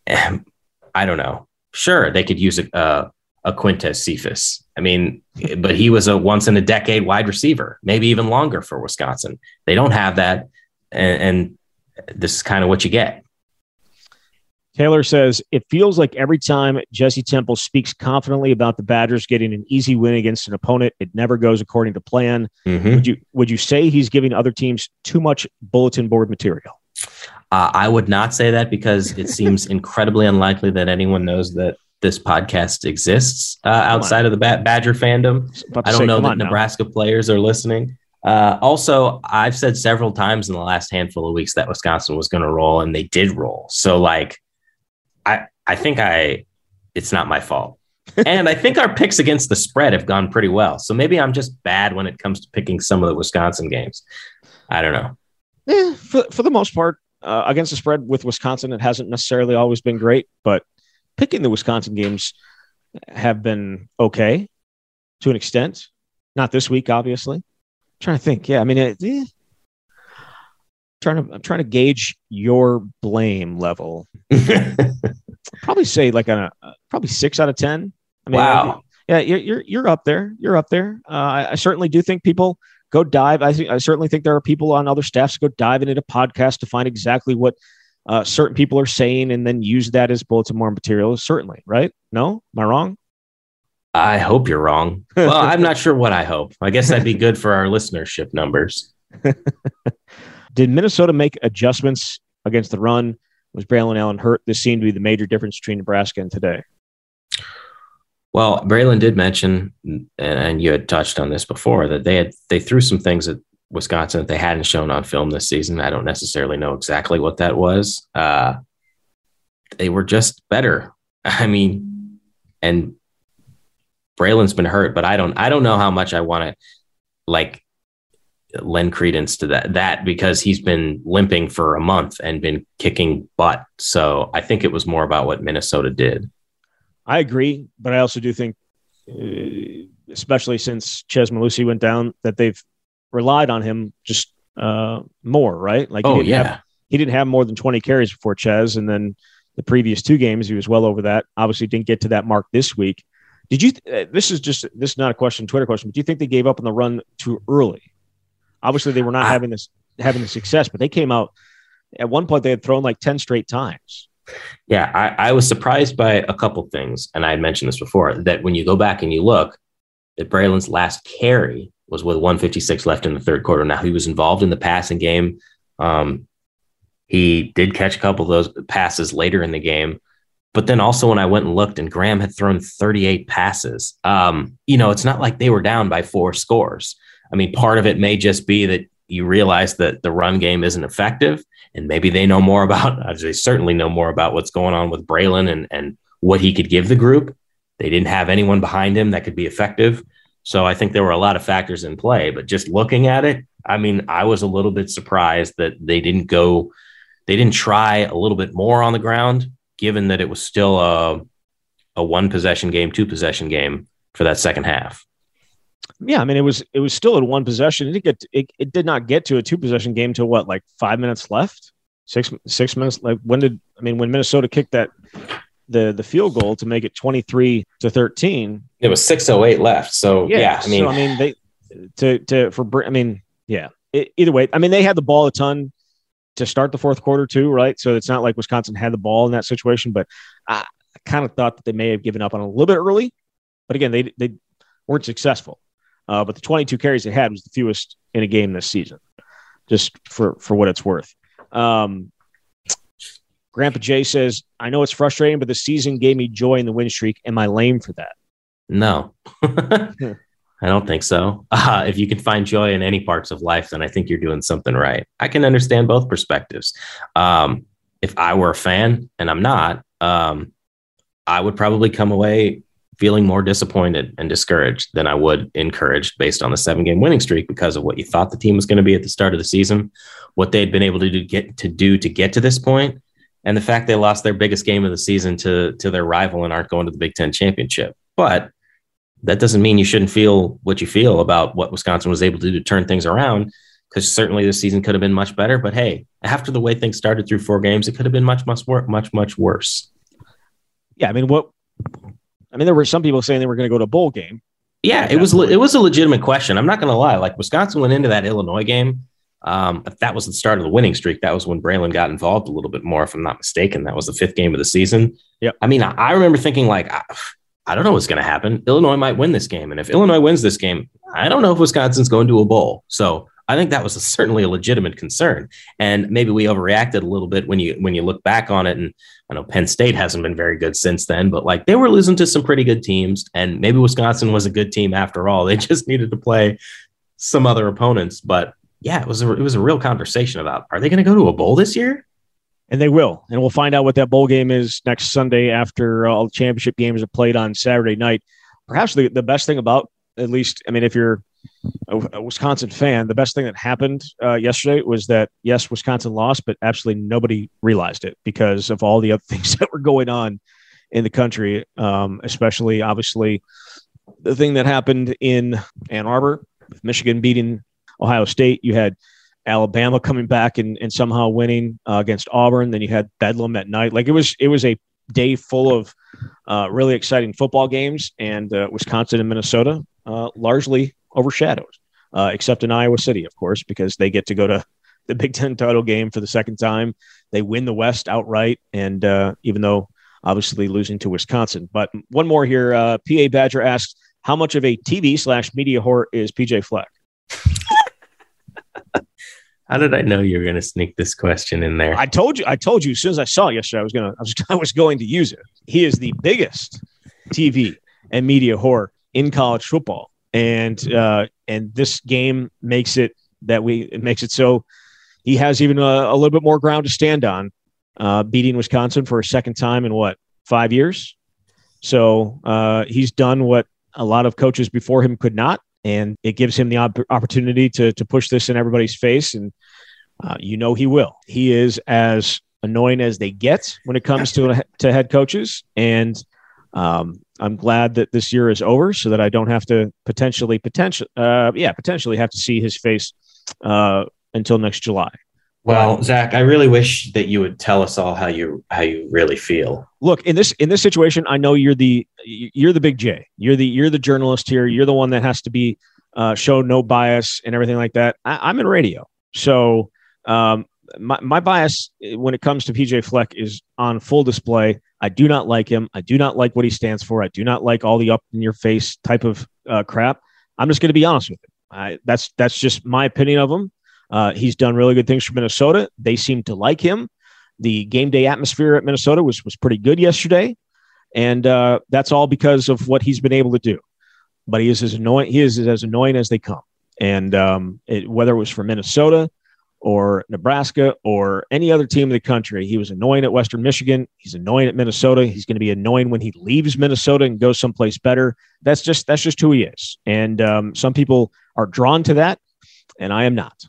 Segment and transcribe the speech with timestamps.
[0.06, 1.48] I don't know.
[1.72, 3.10] Sure, they could use a, a
[3.44, 4.62] a Quintez Cephus.
[4.76, 5.22] I mean,
[5.58, 9.38] but he was a once in a decade wide receiver, maybe even longer for Wisconsin.
[9.66, 10.48] They don't have that,
[10.92, 11.58] and, and
[12.14, 13.24] this is kind of what you get.
[14.80, 19.52] Taylor says it feels like every time Jesse Temple speaks confidently about the Badgers getting
[19.52, 22.48] an easy win against an opponent, it never goes according to plan.
[22.66, 22.94] Mm-hmm.
[22.94, 26.80] Would you would you say he's giving other teams too much bulletin board material?
[27.52, 31.76] Uh, I would not say that because it seems incredibly unlikely that anyone knows that
[32.00, 35.62] this podcast exists uh, outside of the Badger fandom.
[35.84, 36.90] I don't know that Nebraska now.
[36.90, 37.98] players are listening.
[38.24, 42.28] Uh, also, I've said several times in the last handful of weeks that Wisconsin was
[42.28, 43.66] going to roll, and they did roll.
[43.68, 44.38] So, like,
[45.30, 46.44] I I think I
[46.94, 47.78] it's not my fault,
[48.26, 50.78] and I think our picks against the spread have gone pretty well.
[50.78, 54.02] So maybe I'm just bad when it comes to picking some of the Wisconsin games.
[54.68, 55.16] I don't know.
[55.66, 59.54] Yeah, for for the most part, uh, against the spread with Wisconsin, it hasn't necessarily
[59.54, 60.64] always been great, but
[61.16, 62.34] picking the Wisconsin games
[63.08, 64.48] have been okay
[65.20, 65.86] to an extent.
[66.36, 67.36] Not this week, obviously.
[67.36, 67.42] I'm
[68.00, 68.48] trying to think.
[68.48, 69.24] Yeah, I mean, it, eh.
[71.00, 74.06] Trying to I'm trying to gauge your blame level.
[75.62, 76.50] probably say like a
[76.88, 77.92] probably six out of ten.
[78.26, 78.82] I mean, wow.
[79.08, 80.34] yeah, you're, you're you're up there.
[80.38, 81.00] You're up there.
[81.08, 82.58] Uh, I, I certainly do think people
[82.90, 83.42] go dive.
[83.42, 86.58] I think I certainly think there are people on other staffs go diving into podcasts
[86.58, 87.54] to find exactly what
[88.08, 91.16] uh, certain people are saying and then use that as bulletin board material.
[91.16, 91.92] Certainly, right?
[92.12, 92.96] No, am I wrong?
[93.92, 95.04] I hope you're wrong.
[95.16, 96.54] Well, I'm not sure what I hope.
[96.60, 98.92] I guess that'd be good for our listenership numbers.
[100.52, 103.16] Did Minnesota make adjustments against the run?
[103.52, 104.42] Was Braylon Allen hurt?
[104.46, 106.62] This seemed to be the major difference between Nebraska and today.
[108.32, 109.72] Well, Braylon did mention,
[110.18, 113.38] and you had touched on this before, that they had they threw some things at
[113.70, 115.80] Wisconsin that they hadn't shown on film this season.
[115.80, 118.06] I don't necessarily know exactly what that was.
[118.14, 118.54] Uh,
[119.78, 120.92] they were just better.
[121.24, 122.20] I mean,
[122.62, 122.94] and
[124.18, 126.56] Braylon's been hurt, but I don't I don't know how much I want to
[127.26, 127.64] like
[128.60, 133.28] lend credence to that that because he's been limping for a month and been kicking
[133.36, 133.64] butt.
[133.78, 136.30] So I think it was more about what Minnesota did.
[137.06, 138.56] I agree, but I also do think,
[139.08, 142.62] uh, especially since Chez Mellusi went down, that they've
[143.12, 145.90] relied on him just uh, more, right?
[145.90, 149.16] Like, oh yeah, have, he didn't have more than twenty carries before Chez, and then
[149.56, 151.24] the previous two games he was well over that.
[151.36, 153.04] Obviously, didn't get to that mark this week.
[153.48, 153.72] Did you?
[153.92, 155.90] Uh, this is just this is not a question, Twitter question.
[155.90, 157.82] But do you think they gave up on the run too early?
[158.62, 161.32] Obviously, they were not I, having this having the success, but they came out
[161.98, 162.42] at one point.
[162.42, 164.08] They had thrown like ten straight times.
[164.66, 168.14] Yeah, I, I was surprised by a couple things, and I had mentioned this before.
[168.14, 169.58] That when you go back and you look,
[170.16, 173.64] that Braylon's last carry was with 156 left in the third quarter.
[173.64, 175.38] Now he was involved in the passing game.
[175.78, 176.28] Um,
[177.06, 180.00] he did catch a couple of those passes later in the game.
[180.52, 183.98] But then also when I went and looked, and Graham had thrown 38 passes.
[184.04, 186.96] Um, you know, it's not like they were down by four scores.
[187.32, 190.64] I mean, part of it may just be that you realize that the run game
[190.64, 193.18] isn't effective, and maybe they know more about.
[193.20, 196.68] They certainly know more about what's going on with Braylon and and what he could
[196.68, 197.36] give the group.
[197.78, 200.02] They didn't have anyone behind him that could be effective,
[200.42, 202.30] so I think there were a lot of factors in play.
[202.30, 206.00] But just looking at it, I mean, I was a little bit surprised that they
[206.00, 206.72] didn't go,
[207.26, 210.78] they didn't try a little bit more on the ground, given that it was still
[210.78, 211.22] a
[211.96, 215.04] a one possession game, two possession game for that second half
[216.00, 217.88] yeah, I mean it was it was still at one possession.
[217.88, 220.48] It did get it, it did not get to a two possession game till what
[220.48, 221.72] like five minutes left,
[222.06, 223.02] six six minutes.
[223.02, 224.90] Like when did I mean when Minnesota kicked that
[225.68, 228.64] the the field goal to make it twenty three to thirteen?
[228.78, 229.92] It was six oh eight left.
[229.92, 231.34] So yeah, yeah I mean, so, I mean they
[231.96, 233.68] to to for I mean yeah.
[233.92, 235.72] It, either way, I mean they had the ball a ton
[236.36, 237.78] to start the fourth quarter too, right?
[237.78, 240.06] So it's not like Wisconsin had the ball in that situation, but
[240.48, 242.76] I, I kind of thought that they may have given up on a little bit
[242.76, 243.12] early.
[243.66, 244.34] But again, they they
[244.86, 245.60] weren't successful.
[246.08, 248.98] Uh, but the 22 carries they had was the fewest in a game this season,
[249.68, 251.14] just for for what it's worth.
[251.52, 252.10] Um,
[253.52, 256.72] Grandpa Jay says, "I know it's frustrating, but the season gave me joy in the
[256.72, 257.20] win streak.
[257.24, 258.12] Am I lame for that?"
[258.68, 261.46] No, I don't think so.
[261.50, 264.18] Uh, if you can find joy in any parts of life, then I think you're
[264.18, 265.06] doing something right.
[265.18, 266.74] I can understand both perspectives.
[267.16, 267.66] Um,
[268.02, 270.52] if I were a fan, and I'm not, um,
[271.26, 272.62] I would probably come away
[273.00, 277.18] feeling more disappointed and discouraged than I would encouraged based on the seven game winning
[277.18, 279.32] streak because of what you thought the team was going to be at the start
[279.32, 279.90] of the season,
[280.34, 283.02] what they'd been able to do, get to do to get to this point,
[283.42, 286.44] and the fact they lost their biggest game of the season to to their rival
[286.44, 287.96] and aren't going to the Big Ten championship.
[288.16, 288.50] But
[289.22, 292.50] that doesn't mean you shouldn't feel what you feel about what Wisconsin was able to
[292.50, 293.50] do to turn things around.
[293.90, 295.58] Because certainly this season could have been much better.
[295.58, 298.46] But hey, after the way things started through four games, it could have been much,
[298.46, 299.90] much, much, much worse.
[300.96, 301.50] Yeah, I mean, what
[302.52, 304.10] I mean, there were some people saying they were going to go to a bowl
[304.10, 304.42] game.
[304.82, 306.56] Yeah, it was it was a legitimate question.
[306.56, 307.16] I'm not going to lie.
[307.16, 309.06] Like Wisconsin went into that Illinois game.
[309.42, 312.10] Um, if that was the start of the winning streak, that was when Braylon got
[312.10, 313.84] involved a little bit more, if I'm not mistaken.
[313.84, 315.16] That was the fifth game of the season.
[315.40, 315.52] Yeah.
[315.60, 317.02] I mean, I, I remember thinking like, I,
[317.66, 318.62] I don't know what's going to happen.
[318.66, 321.58] Illinois might win this game, and if Illinois wins this game, I don't know if
[321.58, 322.84] Wisconsin's going to a bowl.
[322.88, 325.48] So I think that was a, certainly a legitimate concern,
[325.78, 328.78] and maybe we overreacted a little bit when you when you look back on it.
[328.78, 328.94] And
[329.28, 332.14] I know Penn State hasn't been very good since then, but like they were losing
[332.16, 335.44] to some pretty good teams, and maybe Wisconsin was a good team after all.
[335.50, 336.58] They just needed to play
[337.16, 338.20] some other opponents.
[338.20, 341.10] But yeah, it was a, it was a real conversation about are they going to
[341.10, 342.06] go to a bowl this year?
[342.68, 343.24] And they will.
[343.30, 346.76] And we'll find out what that bowl game is next Sunday after all the championship
[346.76, 348.22] games are played on Saturday night.
[348.68, 351.20] Perhaps the, the best thing about, at least, I mean, if you're
[351.88, 356.46] a, Wisconsin fan, the best thing that happened uh, yesterday was that, yes, Wisconsin lost,
[356.46, 360.40] but absolutely nobody realized it because of all the other things that were going on
[360.90, 363.42] in the country, um, especially, obviously,
[364.22, 367.62] the thing that happened in Ann Arbor with Michigan beating
[368.00, 368.60] Ohio State.
[368.62, 368.96] You had
[369.46, 372.70] Alabama coming back and, and somehow winning uh, against Auburn.
[372.70, 373.92] Then you had Bedlam at night.
[373.92, 374.78] Like it was it was a
[375.12, 375.94] day full of
[376.48, 381.74] uh, really exciting football games, and uh, Wisconsin and Minnesota uh, largely overshadowed,
[382.12, 384.64] uh, except in Iowa City, of course, because they get to go to
[385.06, 386.94] the Big Ten title game for the second time.
[387.32, 389.88] They win the West outright, and uh, even though
[390.22, 391.68] obviously losing to Wisconsin.
[391.72, 392.72] But one more here.
[392.72, 396.88] PA Badger asks, how much of a TV slash media whore is PJ Fleck?
[399.68, 401.96] How did I know you were going to sneak this question in there?
[401.96, 402.44] I told you.
[402.46, 403.80] I told you as soon as I saw it yesterday.
[403.80, 404.10] I was gonna.
[404.10, 404.34] I was.
[404.50, 405.38] I was going to use it.
[405.66, 406.82] He is the biggest
[407.28, 407.76] TV
[408.10, 413.12] and media whore in college football, and uh, and this game makes it
[413.42, 414.64] that we it makes it so
[415.24, 417.52] he has even a, a little bit more ground to stand on,
[417.98, 420.16] uh, beating Wisconsin for a second time in what
[420.46, 421.16] five years.
[421.82, 426.32] So uh, he's done what a lot of coaches before him could not, and it
[426.32, 429.52] gives him the op- opportunity to to push this in everybody's face, and
[430.22, 431.16] uh, you know he will.
[431.26, 436.22] He is as annoying as they get when it comes to to head coaches, and
[436.72, 440.58] um, I'm glad that this year is over, so that I don't have to potentially
[440.58, 443.12] potential uh, yeah potentially have to see his face
[443.64, 445.10] uh, until next July.
[445.62, 449.08] Well, Zach, I really wish that you would tell us all how you how you
[449.10, 449.86] really feel.
[450.00, 453.26] Look in this in this situation, I know you're the you're the big J.
[453.36, 454.66] You're the you're the journalist here.
[454.66, 455.78] You're the one that has to be
[456.16, 458.16] uh, show no bias and everything like that.
[458.24, 459.90] I, am in radio, so
[460.24, 460.64] um,
[460.98, 464.80] my my bias when it comes to PJ Fleck is on full display.
[465.00, 465.88] I do not like him.
[465.94, 467.22] I do not like what he stands for.
[467.22, 470.20] I do not like all the up in your face type of uh, crap.
[470.58, 471.50] I'm just going to be honest with him.
[471.70, 473.70] I, that's that's just my opinion of him.
[474.10, 475.88] Uh, he's done really good things for Minnesota.
[475.98, 477.08] They seem to like him.
[477.60, 480.56] The game day atmosphere at Minnesota was was pretty good yesterday,
[481.14, 483.78] and uh, that's all because of what he's been able to do.
[484.46, 485.30] But he is as annoying.
[485.30, 486.62] He is as annoying as they come.
[487.00, 489.30] And um, it, whether it was for Minnesota
[489.80, 494.06] or Nebraska or any other team in the country, he was annoying at Western Michigan.
[494.18, 495.26] He's annoying at Minnesota.
[495.26, 498.36] He's going to be annoying when he leaves Minnesota and goes someplace better.
[498.62, 499.98] That's just that's just who he is.
[500.06, 502.38] And um, some people are drawn to that,
[502.98, 503.64] and I am not.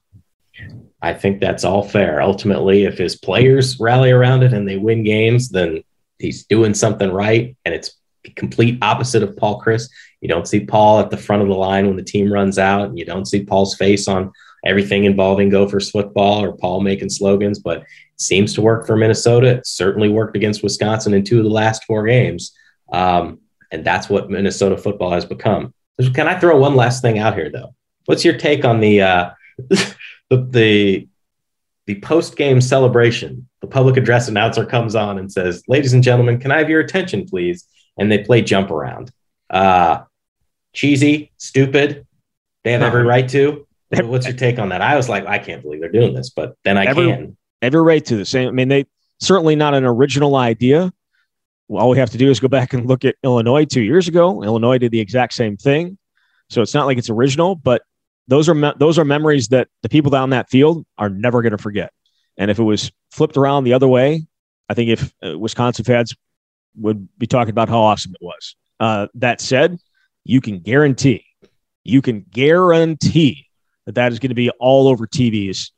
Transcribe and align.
I 1.02 1.14
think 1.14 1.40
that's 1.40 1.64
all 1.64 1.84
fair. 1.84 2.22
Ultimately, 2.22 2.84
if 2.84 2.98
his 2.98 3.16
players 3.16 3.80
rally 3.80 4.12
around 4.12 4.44
it 4.44 4.54
and 4.54 4.68
they 4.68 4.78
win 4.78 5.04
games, 5.04 5.50
then 5.50 5.84
he's 6.20 6.46
doing 6.46 6.74
something 6.74 7.12
right. 7.12 7.56
And 7.66 7.74
it's 7.74 7.98
complete 8.36 8.78
opposite 8.82 9.24
of 9.24 9.36
Paul 9.36 9.62
Chryst. 9.62 9.90
You 10.22 10.28
don't 10.28 10.48
see 10.48 10.66
Paul 10.66 11.00
at 11.00 11.10
the 11.10 11.18
front 11.18 11.42
of 11.42 11.48
the 11.48 11.56
line 11.56 11.88
when 11.88 11.98
the 11.98 12.04
team 12.04 12.32
runs 12.32 12.58
out, 12.58 12.90
and 12.90 12.98
you 12.98 13.06
don't 13.06 13.26
see 13.26 13.44
Paul's 13.44 13.76
face 13.76 14.08
on 14.08 14.32
everything 14.66 15.06
involving 15.06 15.50
Gophers 15.50 15.90
football 15.90 16.44
or 16.44 16.56
Paul 16.56 16.82
making 16.82 17.10
slogans, 17.10 17.60
but 17.60 17.80
it 17.80 17.86
seems 18.18 18.54
to 18.54 18.62
work 18.62 18.86
for 18.86 18.96
Minnesota. 18.96 19.48
It 19.58 19.68
certainly 19.68 20.10
worked 20.10 20.36
against 20.36 20.64
Wisconsin 20.64 21.14
in 21.14 21.24
two 21.24 21.40
of 21.40 21.44
the 21.44 21.50
last 21.50 21.84
four 21.86 22.06
games. 22.06 22.54
Um, 22.92 23.40
and 23.72 23.84
that's 23.84 24.10
what 24.10 24.30
Minnesota 24.30 24.78
football 24.78 25.12
has 25.12 25.26
become. 25.26 25.74
Can 26.14 26.28
I 26.28 26.38
throw 26.38 26.58
one 26.58 26.76
last 26.76 27.02
thing 27.02 27.20
out 27.20 27.36
here, 27.36 27.50
though? 27.50 27.74
What's 28.06 28.26
your 28.26 28.38
take 28.38 28.66
on 28.66 28.80
the 28.80 29.02
uh, 29.02 29.30
the 29.70 29.96
the, 30.30 31.08
the 31.86 32.00
post 32.02 32.36
game 32.36 32.62
celebration, 32.62 33.48
the 33.62 33.68
public 33.68 33.98
address 33.98 34.28
announcer 34.28 34.66
comes 34.66 34.96
on 34.96 35.20
and 35.20 35.32
says, 35.32 35.64
"Ladies 35.68 35.94
and 35.94 36.04
gentlemen, 36.04 36.40
can 36.40 36.52
I 36.52 36.58
have 36.58 36.70
your 36.70 36.80
attention, 36.80 37.28
please?" 37.28 37.66
And 37.98 38.12
they 38.12 38.20
play 38.20 38.42
jump 38.42 38.72
around. 38.72 39.12
Uh, 39.50 40.04
cheesy, 40.74 41.32
stupid. 41.38 42.06
They 42.64 42.72
have 42.74 42.82
every 42.82 43.04
right 43.04 43.28
to. 43.30 43.68
What's 43.90 44.26
your 44.26 44.36
take 44.36 44.60
on 44.60 44.70
that? 44.70 44.82
I 44.82 44.96
was 44.96 45.10
like, 45.10 45.26
I 45.26 45.40
can't 45.40 45.62
believe 45.62 45.82
they're 45.82 45.92
doing 45.92 46.14
this, 46.14 46.30
but 46.30 46.56
then 46.64 46.78
I 46.78 46.86
every, 46.86 47.08
can. 47.08 47.38
Every 47.62 47.82
right 47.82 48.04
to 48.06 48.16
the 48.16 48.26
same. 48.26 48.48
I 48.48 48.52
mean, 48.52 48.70
they 48.70 48.86
certainly 49.20 49.56
not 49.56 49.74
an 49.74 49.84
original 49.84 50.36
idea. 50.36 50.94
All 51.70 51.90
we 51.90 51.98
have 51.98 52.10
to 52.12 52.18
do 52.18 52.30
is 52.30 52.40
go 52.40 52.48
back 52.48 52.74
and 52.74 52.86
look 52.86 53.06
at 53.06 53.16
Illinois 53.24 53.66
two 53.66 53.82
years 53.82 54.08
ago. 54.08 54.44
Illinois 54.44 54.78
did 54.78 54.92
the 54.92 55.00
exact 55.00 55.34
same 55.34 55.58
thing. 55.58 55.98
So 56.50 56.62
it's 56.62 56.74
not 56.74 56.86
like 56.86 56.98
it's 56.98 57.10
original, 57.10 57.56
but 57.56 57.82
those 58.28 58.50
are 58.50 58.56
me- 58.56 58.74
those 58.78 59.00
are 59.00 59.06
memories 59.06 59.50
that 59.50 59.68
the 59.82 59.90
people 59.90 60.12
down 60.12 60.30
that 60.32 60.50
field 60.50 60.86
are 60.98 61.10
never 61.10 61.42
going 61.42 61.52
to 61.52 61.58
forget. 61.58 61.92
And 62.38 62.52
if 62.52 62.60
it 62.60 62.64
was 62.64 62.92
flipped 63.12 63.38
around 63.38 63.64
the 63.64 63.74
other 63.74 63.88
way, 63.88 64.26
I 64.70 64.74
think 64.74 64.90
if 64.90 65.14
uh, 65.26 65.38
Wisconsin 65.38 65.86
fans 65.86 66.16
would 66.76 67.08
be 67.18 67.28
talking 67.28 67.52
about 67.52 67.70
how 67.70 67.80
awesome 67.80 68.14
it 68.14 68.24
was. 68.24 68.56
Uh, 68.80 69.08
that 69.16 69.42
said, 69.42 69.78
you 70.24 70.42
can 70.42 70.60
guarantee, 70.60 71.26
you 71.84 72.02
can 72.02 72.26
guarantee 72.30 73.48
that 73.86 73.96
that 73.96 74.12
is 74.12 74.20
going 74.20 74.30
to 74.30 74.36
be 74.36 74.50
all 74.52 74.88
over 74.88 75.08
TVs 75.08 75.72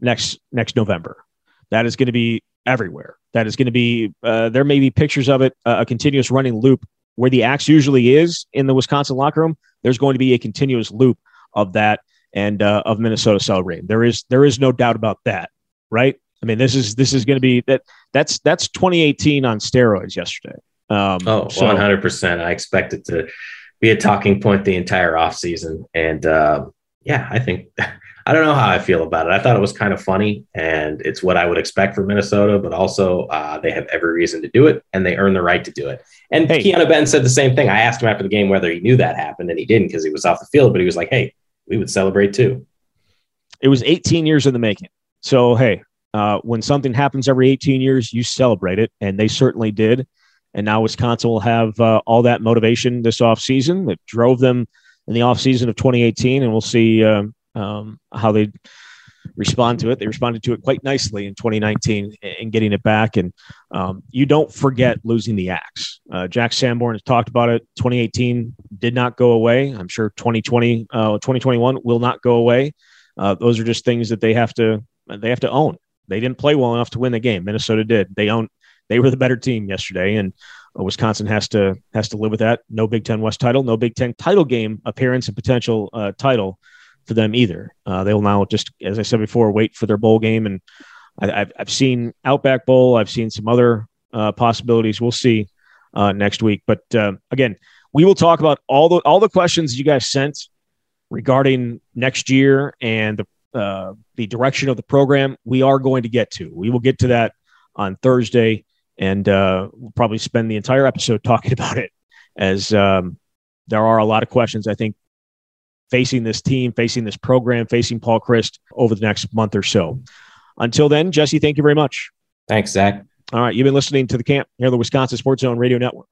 next 0.00 0.38
next 0.52 0.76
November. 0.76 1.24
That 1.70 1.86
is 1.86 1.96
going 1.96 2.06
to 2.06 2.12
be 2.12 2.42
everywhere. 2.64 3.16
That 3.32 3.46
is 3.46 3.56
going 3.56 3.66
to 3.66 3.72
be 3.72 4.12
uh, 4.22 4.48
there 4.50 4.64
may 4.64 4.80
be 4.80 4.90
pictures 4.90 5.28
of 5.28 5.42
it, 5.42 5.54
uh, 5.64 5.76
a 5.80 5.86
continuous 5.86 6.30
running 6.30 6.60
loop 6.60 6.86
where 7.16 7.30
the 7.30 7.44
axe 7.44 7.68
usually 7.68 8.14
is 8.14 8.46
in 8.52 8.66
the 8.66 8.74
Wisconsin 8.74 9.16
locker 9.16 9.40
room. 9.40 9.56
There's 9.82 9.98
going 9.98 10.14
to 10.14 10.18
be 10.18 10.34
a 10.34 10.38
continuous 10.38 10.90
loop 10.90 11.18
of 11.54 11.72
that 11.72 12.00
and 12.32 12.62
uh, 12.62 12.82
of 12.84 12.98
Minnesota 12.98 13.40
celebrating. 13.40 13.86
There 13.86 14.04
is 14.04 14.24
there 14.28 14.44
is 14.44 14.60
no 14.60 14.72
doubt 14.72 14.96
about 14.96 15.18
that, 15.24 15.50
right? 15.90 16.16
I 16.42 16.46
mean, 16.46 16.58
this 16.58 16.74
is 16.74 16.94
this 16.94 17.12
is 17.12 17.24
going 17.24 17.36
to 17.36 17.40
be 17.40 17.62
that 17.66 17.82
that's 18.12 18.38
that's 18.40 18.68
2018 18.68 19.44
on 19.44 19.58
steroids 19.58 20.14
yesterday. 20.14 20.58
Um, 20.88 21.18
oh, 21.26 21.48
so, 21.48 21.66
100 21.66 22.00
percent. 22.00 22.40
I 22.40 22.50
expect 22.50 22.92
it 22.92 23.04
to 23.06 23.26
be 23.80 23.90
a 23.90 23.96
talking 23.96 24.40
point 24.40 24.64
the 24.64 24.76
entire 24.76 25.12
offseason. 25.12 25.84
and 25.94 26.24
uh, 26.26 26.66
yeah, 27.02 27.28
I 27.30 27.38
think. 27.38 27.68
I 28.28 28.32
don't 28.32 28.44
know 28.44 28.56
how 28.56 28.68
I 28.68 28.80
feel 28.80 29.04
about 29.04 29.28
it. 29.28 29.32
I 29.32 29.38
thought 29.38 29.54
it 29.54 29.60
was 29.60 29.72
kind 29.72 29.92
of 29.92 30.02
funny, 30.02 30.44
and 30.52 31.00
it's 31.02 31.22
what 31.22 31.36
I 31.36 31.46
would 31.46 31.58
expect 31.58 31.94
from 31.94 32.08
Minnesota. 32.08 32.58
But 32.58 32.72
also, 32.72 33.26
uh, 33.26 33.60
they 33.60 33.70
have 33.70 33.86
every 33.92 34.14
reason 34.14 34.42
to 34.42 34.48
do 34.48 34.66
it, 34.66 34.82
and 34.92 35.06
they 35.06 35.16
earn 35.16 35.32
the 35.32 35.42
right 35.42 35.64
to 35.64 35.70
do 35.70 35.88
it. 35.88 36.02
And 36.32 36.48
hey. 36.48 36.60
Keanu 36.60 36.88
Benton 36.88 37.06
said 37.06 37.24
the 37.24 37.30
same 37.30 37.54
thing. 37.54 37.68
I 37.68 37.78
asked 37.78 38.02
him 38.02 38.08
after 38.08 38.24
the 38.24 38.28
game 38.28 38.48
whether 38.48 38.68
he 38.68 38.80
knew 38.80 38.96
that 38.96 39.14
happened, 39.14 39.50
and 39.50 39.60
he 39.60 39.64
didn't 39.64 39.86
because 39.86 40.04
he 40.04 40.10
was 40.10 40.24
off 40.24 40.40
the 40.40 40.46
field. 40.46 40.72
But 40.72 40.80
he 40.80 40.86
was 40.86 40.96
like, 40.96 41.08
"Hey, 41.08 41.34
we 41.68 41.76
would 41.76 41.90
celebrate 41.90 42.32
too. 42.32 42.66
It 43.60 43.68
was 43.68 43.82
18 43.82 44.26
years 44.26 44.46
in 44.46 44.52
the 44.52 44.58
making. 44.58 44.88
So, 45.22 45.54
hey, 45.54 45.82
uh, 46.14 46.38
when 46.42 46.62
something 46.62 46.94
happens 46.94 47.28
every 47.28 47.50
18 47.50 47.80
years, 47.80 48.12
you 48.12 48.22
celebrate 48.22 48.78
it. 48.78 48.90
And 49.00 49.18
they 49.18 49.28
certainly 49.28 49.70
did. 49.70 50.06
And 50.56 50.64
now 50.64 50.80
Wisconsin 50.80 51.28
will 51.28 51.40
have 51.40 51.78
uh, 51.78 52.00
all 52.06 52.22
that 52.22 52.40
motivation 52.40 53.02
this 53.02 53.20
offseason 53.20 53.86
that 53.88 54.00
drove 54.06 54.40
them 54.40 54.66
in 55.06 55.12
the 55.12 55.20
offseason 55.20 55.68
of 55.68 55.76
2018, 55.76 56.42
and 56.42 56.50
we'll 56.50 56.62
see 56.62 57.04
um, 57.04 57.34
um, 57.54 58.00
how 58.12 58.32
they 58.32 58.50
respond 59.36 59.80
to 59.80 59.90
it. 59.90 59.98
They 59.98 60.06
responded 60.06 60.42
to 60.44 60.54
it 60.54 60.62
quite 60.62 60.82
nicely 60.82 61.26
in 61.26 61.34
2019 61.34 62.14
in 62.22 62.50
getting 62.50 62.72
it 62.72 62.82
back. 62.82 63.18
And 63.18 63.34
um, 63.70 64.02
you 64.10 64.24
don't 64.24 64.52
forget 64.52 64.98
losing 65.04 65.36
the 65.36 65.50
axe. 65.50 66.00
Uh, 66.10 66.26
Jack 66.26 66.54
Sanborn 66.54 66.94
has 66.94 67.02
talked 67.02 67.28
about 67.28 67.50
it. 67.50 67.62
2018 67.76 68.54
did 68.78 68.94
not 68.94 69.18
go 69.18 69.32
away. 69.32 69.70
I'm 69.72 69.88
sure 69.88 70.10
2020, 70.16 70.86
uh, 70.90 71.12
2021 71.18 71.80
will 71.84 71.98
not 71.98 72.22
go 72.22 72.36
away. 72.36 72.72
Uh, 73.18 73.34
those 73.34 73.60
are 73.60 73.64
just 73.64 73.84
things 73.84 74.08
that 74.08 74.22
they 74.22 74.32
have 74.32 74.54
to 74.54 74.82
they 75.08 75.30
have 75.30 75.40
to 75.40 75.50
own. 75.50 75.76
They 76.08 76.20
didn't 76.20 76.38
play 76.38 76.54
well 76.54 76.74
enough 76.74 76.90
to 76.90 76.98
win 76.98 77.12
the 77.12 77.20
game. 77.20 77.44
Minnesota 77.44 77.84
did. 77.84 78.14
They 78.14 78.28
own. 78.28 78.48
They 78.88 78.98
were 78.98 79.10
the 79.10 79.16
better 79.16 79.36
team 79.36 79.68
yesterday, 79.68 80.16
and 80.16 80.32
uh, 80.78 80.82
Wisconsin 80.82 81.26
has 81.26 81.48
to 81.48 81.76
has 81.92 82.08
to 82.10 82.16
live 82.16 82.30
with 82.30 82.40
that. 82.40 82.60
No 82.70 82.86
Big 82.86 83.04
Ten 83.04 83.20
West 83.20 83.40
title, 83.40 83.62
no 83.62 83.76
Big 83.76 83.94
Ten 83.94 84.14
title 84.14 84.44
game 84.44 84.80
appearance 84.84 85.26
and 85.28 85.36
potential 85.36 85.90
uh, 85.92 86.12
title 86.12 86.58
for 87.06 87.14
them 87.14 87.34
either. 87.34 87.72
Uh, 87.84 88.04
they 88.04 88.12
will 88.12 88.22
now 88.22 88.44
just, 88.44 88.70
as 88.82 88.98
I 88.98 89.02
said 89.02 89.20
before, 89.20 89.50
wait 89.52 89.74
for 89.74 89.86
their 89.86 89.96
bowl 89.96 90.18
game. 90.18 90.46
And 90.46 90.60
I, 91.18 91.26
have 91.26 91.52
I've 91.58 91.70
seen 91.70 92.12
Outback 92.24 92.66
Bowl. 92.66 92.96
I've 92.96 93.10
seen 93.10 93.30
some 93.30 93.48
other 93.48 93.86
uh, 94.12 94.32
possibilities. 94.32 95.00
We'll 95.00 95.12
see 95.12 95.48
uh, 95.94 96.12
next 96.12 96.42
week. 96.42 96.62
But 96.66 96.82
uh, 96.94 97.12
again, 97.30 97.56
we 97.92 98.04
will 98.04 98.14
talk 98.14 98.40
about 98.40 98.58
all 98.68 98.88
the 98.88 98.96
all 98.98 99.20
the 99.20 99.28
questions 99.28 99.78
you 99.78 99.84
guys 99.84 100.06
sent 100.06 100.38
regarding 101.10 101.80
next 101.94 102.28
year 102.28 102.74
and 102.80 103.18
the 103.18 103.58
uh, 103.58 103.94
the 104.16 104.26
direction 104.26 104.68
of 104.68 104.76
the 104.76 104.82
program. 104.82 105.36
We 105.44 105.62
are 105.62 105.78
going 105.78 106.02
to 106.02 106.10
get 106.10 106.30
to. 106.32 106.50
We 106.54 106.68
will 106.68 106.80
get 106.80 106.98
to 106.98 107.08
that 107.08 107.32
on 107.74 107.96
Thursday, 107.96 108.65
and 108.98 109.28
uh, 109.28 109.68
we'll 109.72 109.92
probably 109.92 110.18
spend 110.18 110.50
the 110.50 110.56
entire 110.56 110.86
episode 110.86 111.22
talking 111.24 111.52
about 111.52 111.78
it 111.78 111.92
as. 112.36 112.72
Um, 112.72 113.18
there 113.68 113.84
are 113.84 113.98
a 113.98 114.04
lot 114.04 114.22
of 114.22 114.28
questions 114.28 114.66
I 114.66 114.74
think 114.74 114.94
facing 115.90 116.22
this 116.22 116.42
team, 116.42 116.72
facing 116.72 117.04
this 117.04 117.16
program, 117.16 117.66
facing 117.66 118.00
Paul 118.00 118.20
Chryst 118.20 118.58
over 118.72 118.94
the 118.94 119.00
next 119.00 119.32
month 119.34 119.54
or 119.54 119.62
so. 119.62 120.00
Until 120.58 120.88
then, 120.88 121.12
Jesse, 121.12 121.38
thank 121.38 121.56
you 121.56 121.62
very 121.62 121.74
much. 121.74 122.10
Thanks, 122.48 122.72
Zach. 122.72 123.04
All 123.32 123.40
right. 123.40 123.54
You've 123.54 123.64
been 123.64 123.74
listening 123.74 124.06
to 124.08 124.16
the 124.16 124.24
camp 124.24 124.48
here 124.56 124.66
on 124.66 124.70
the 124.70 124.78
Wisconsin 124.78 125.18
Sports 125.18 125.42
Zone 125.42 125.58
Radio 125.58 125.78
Network. 125.78 126.06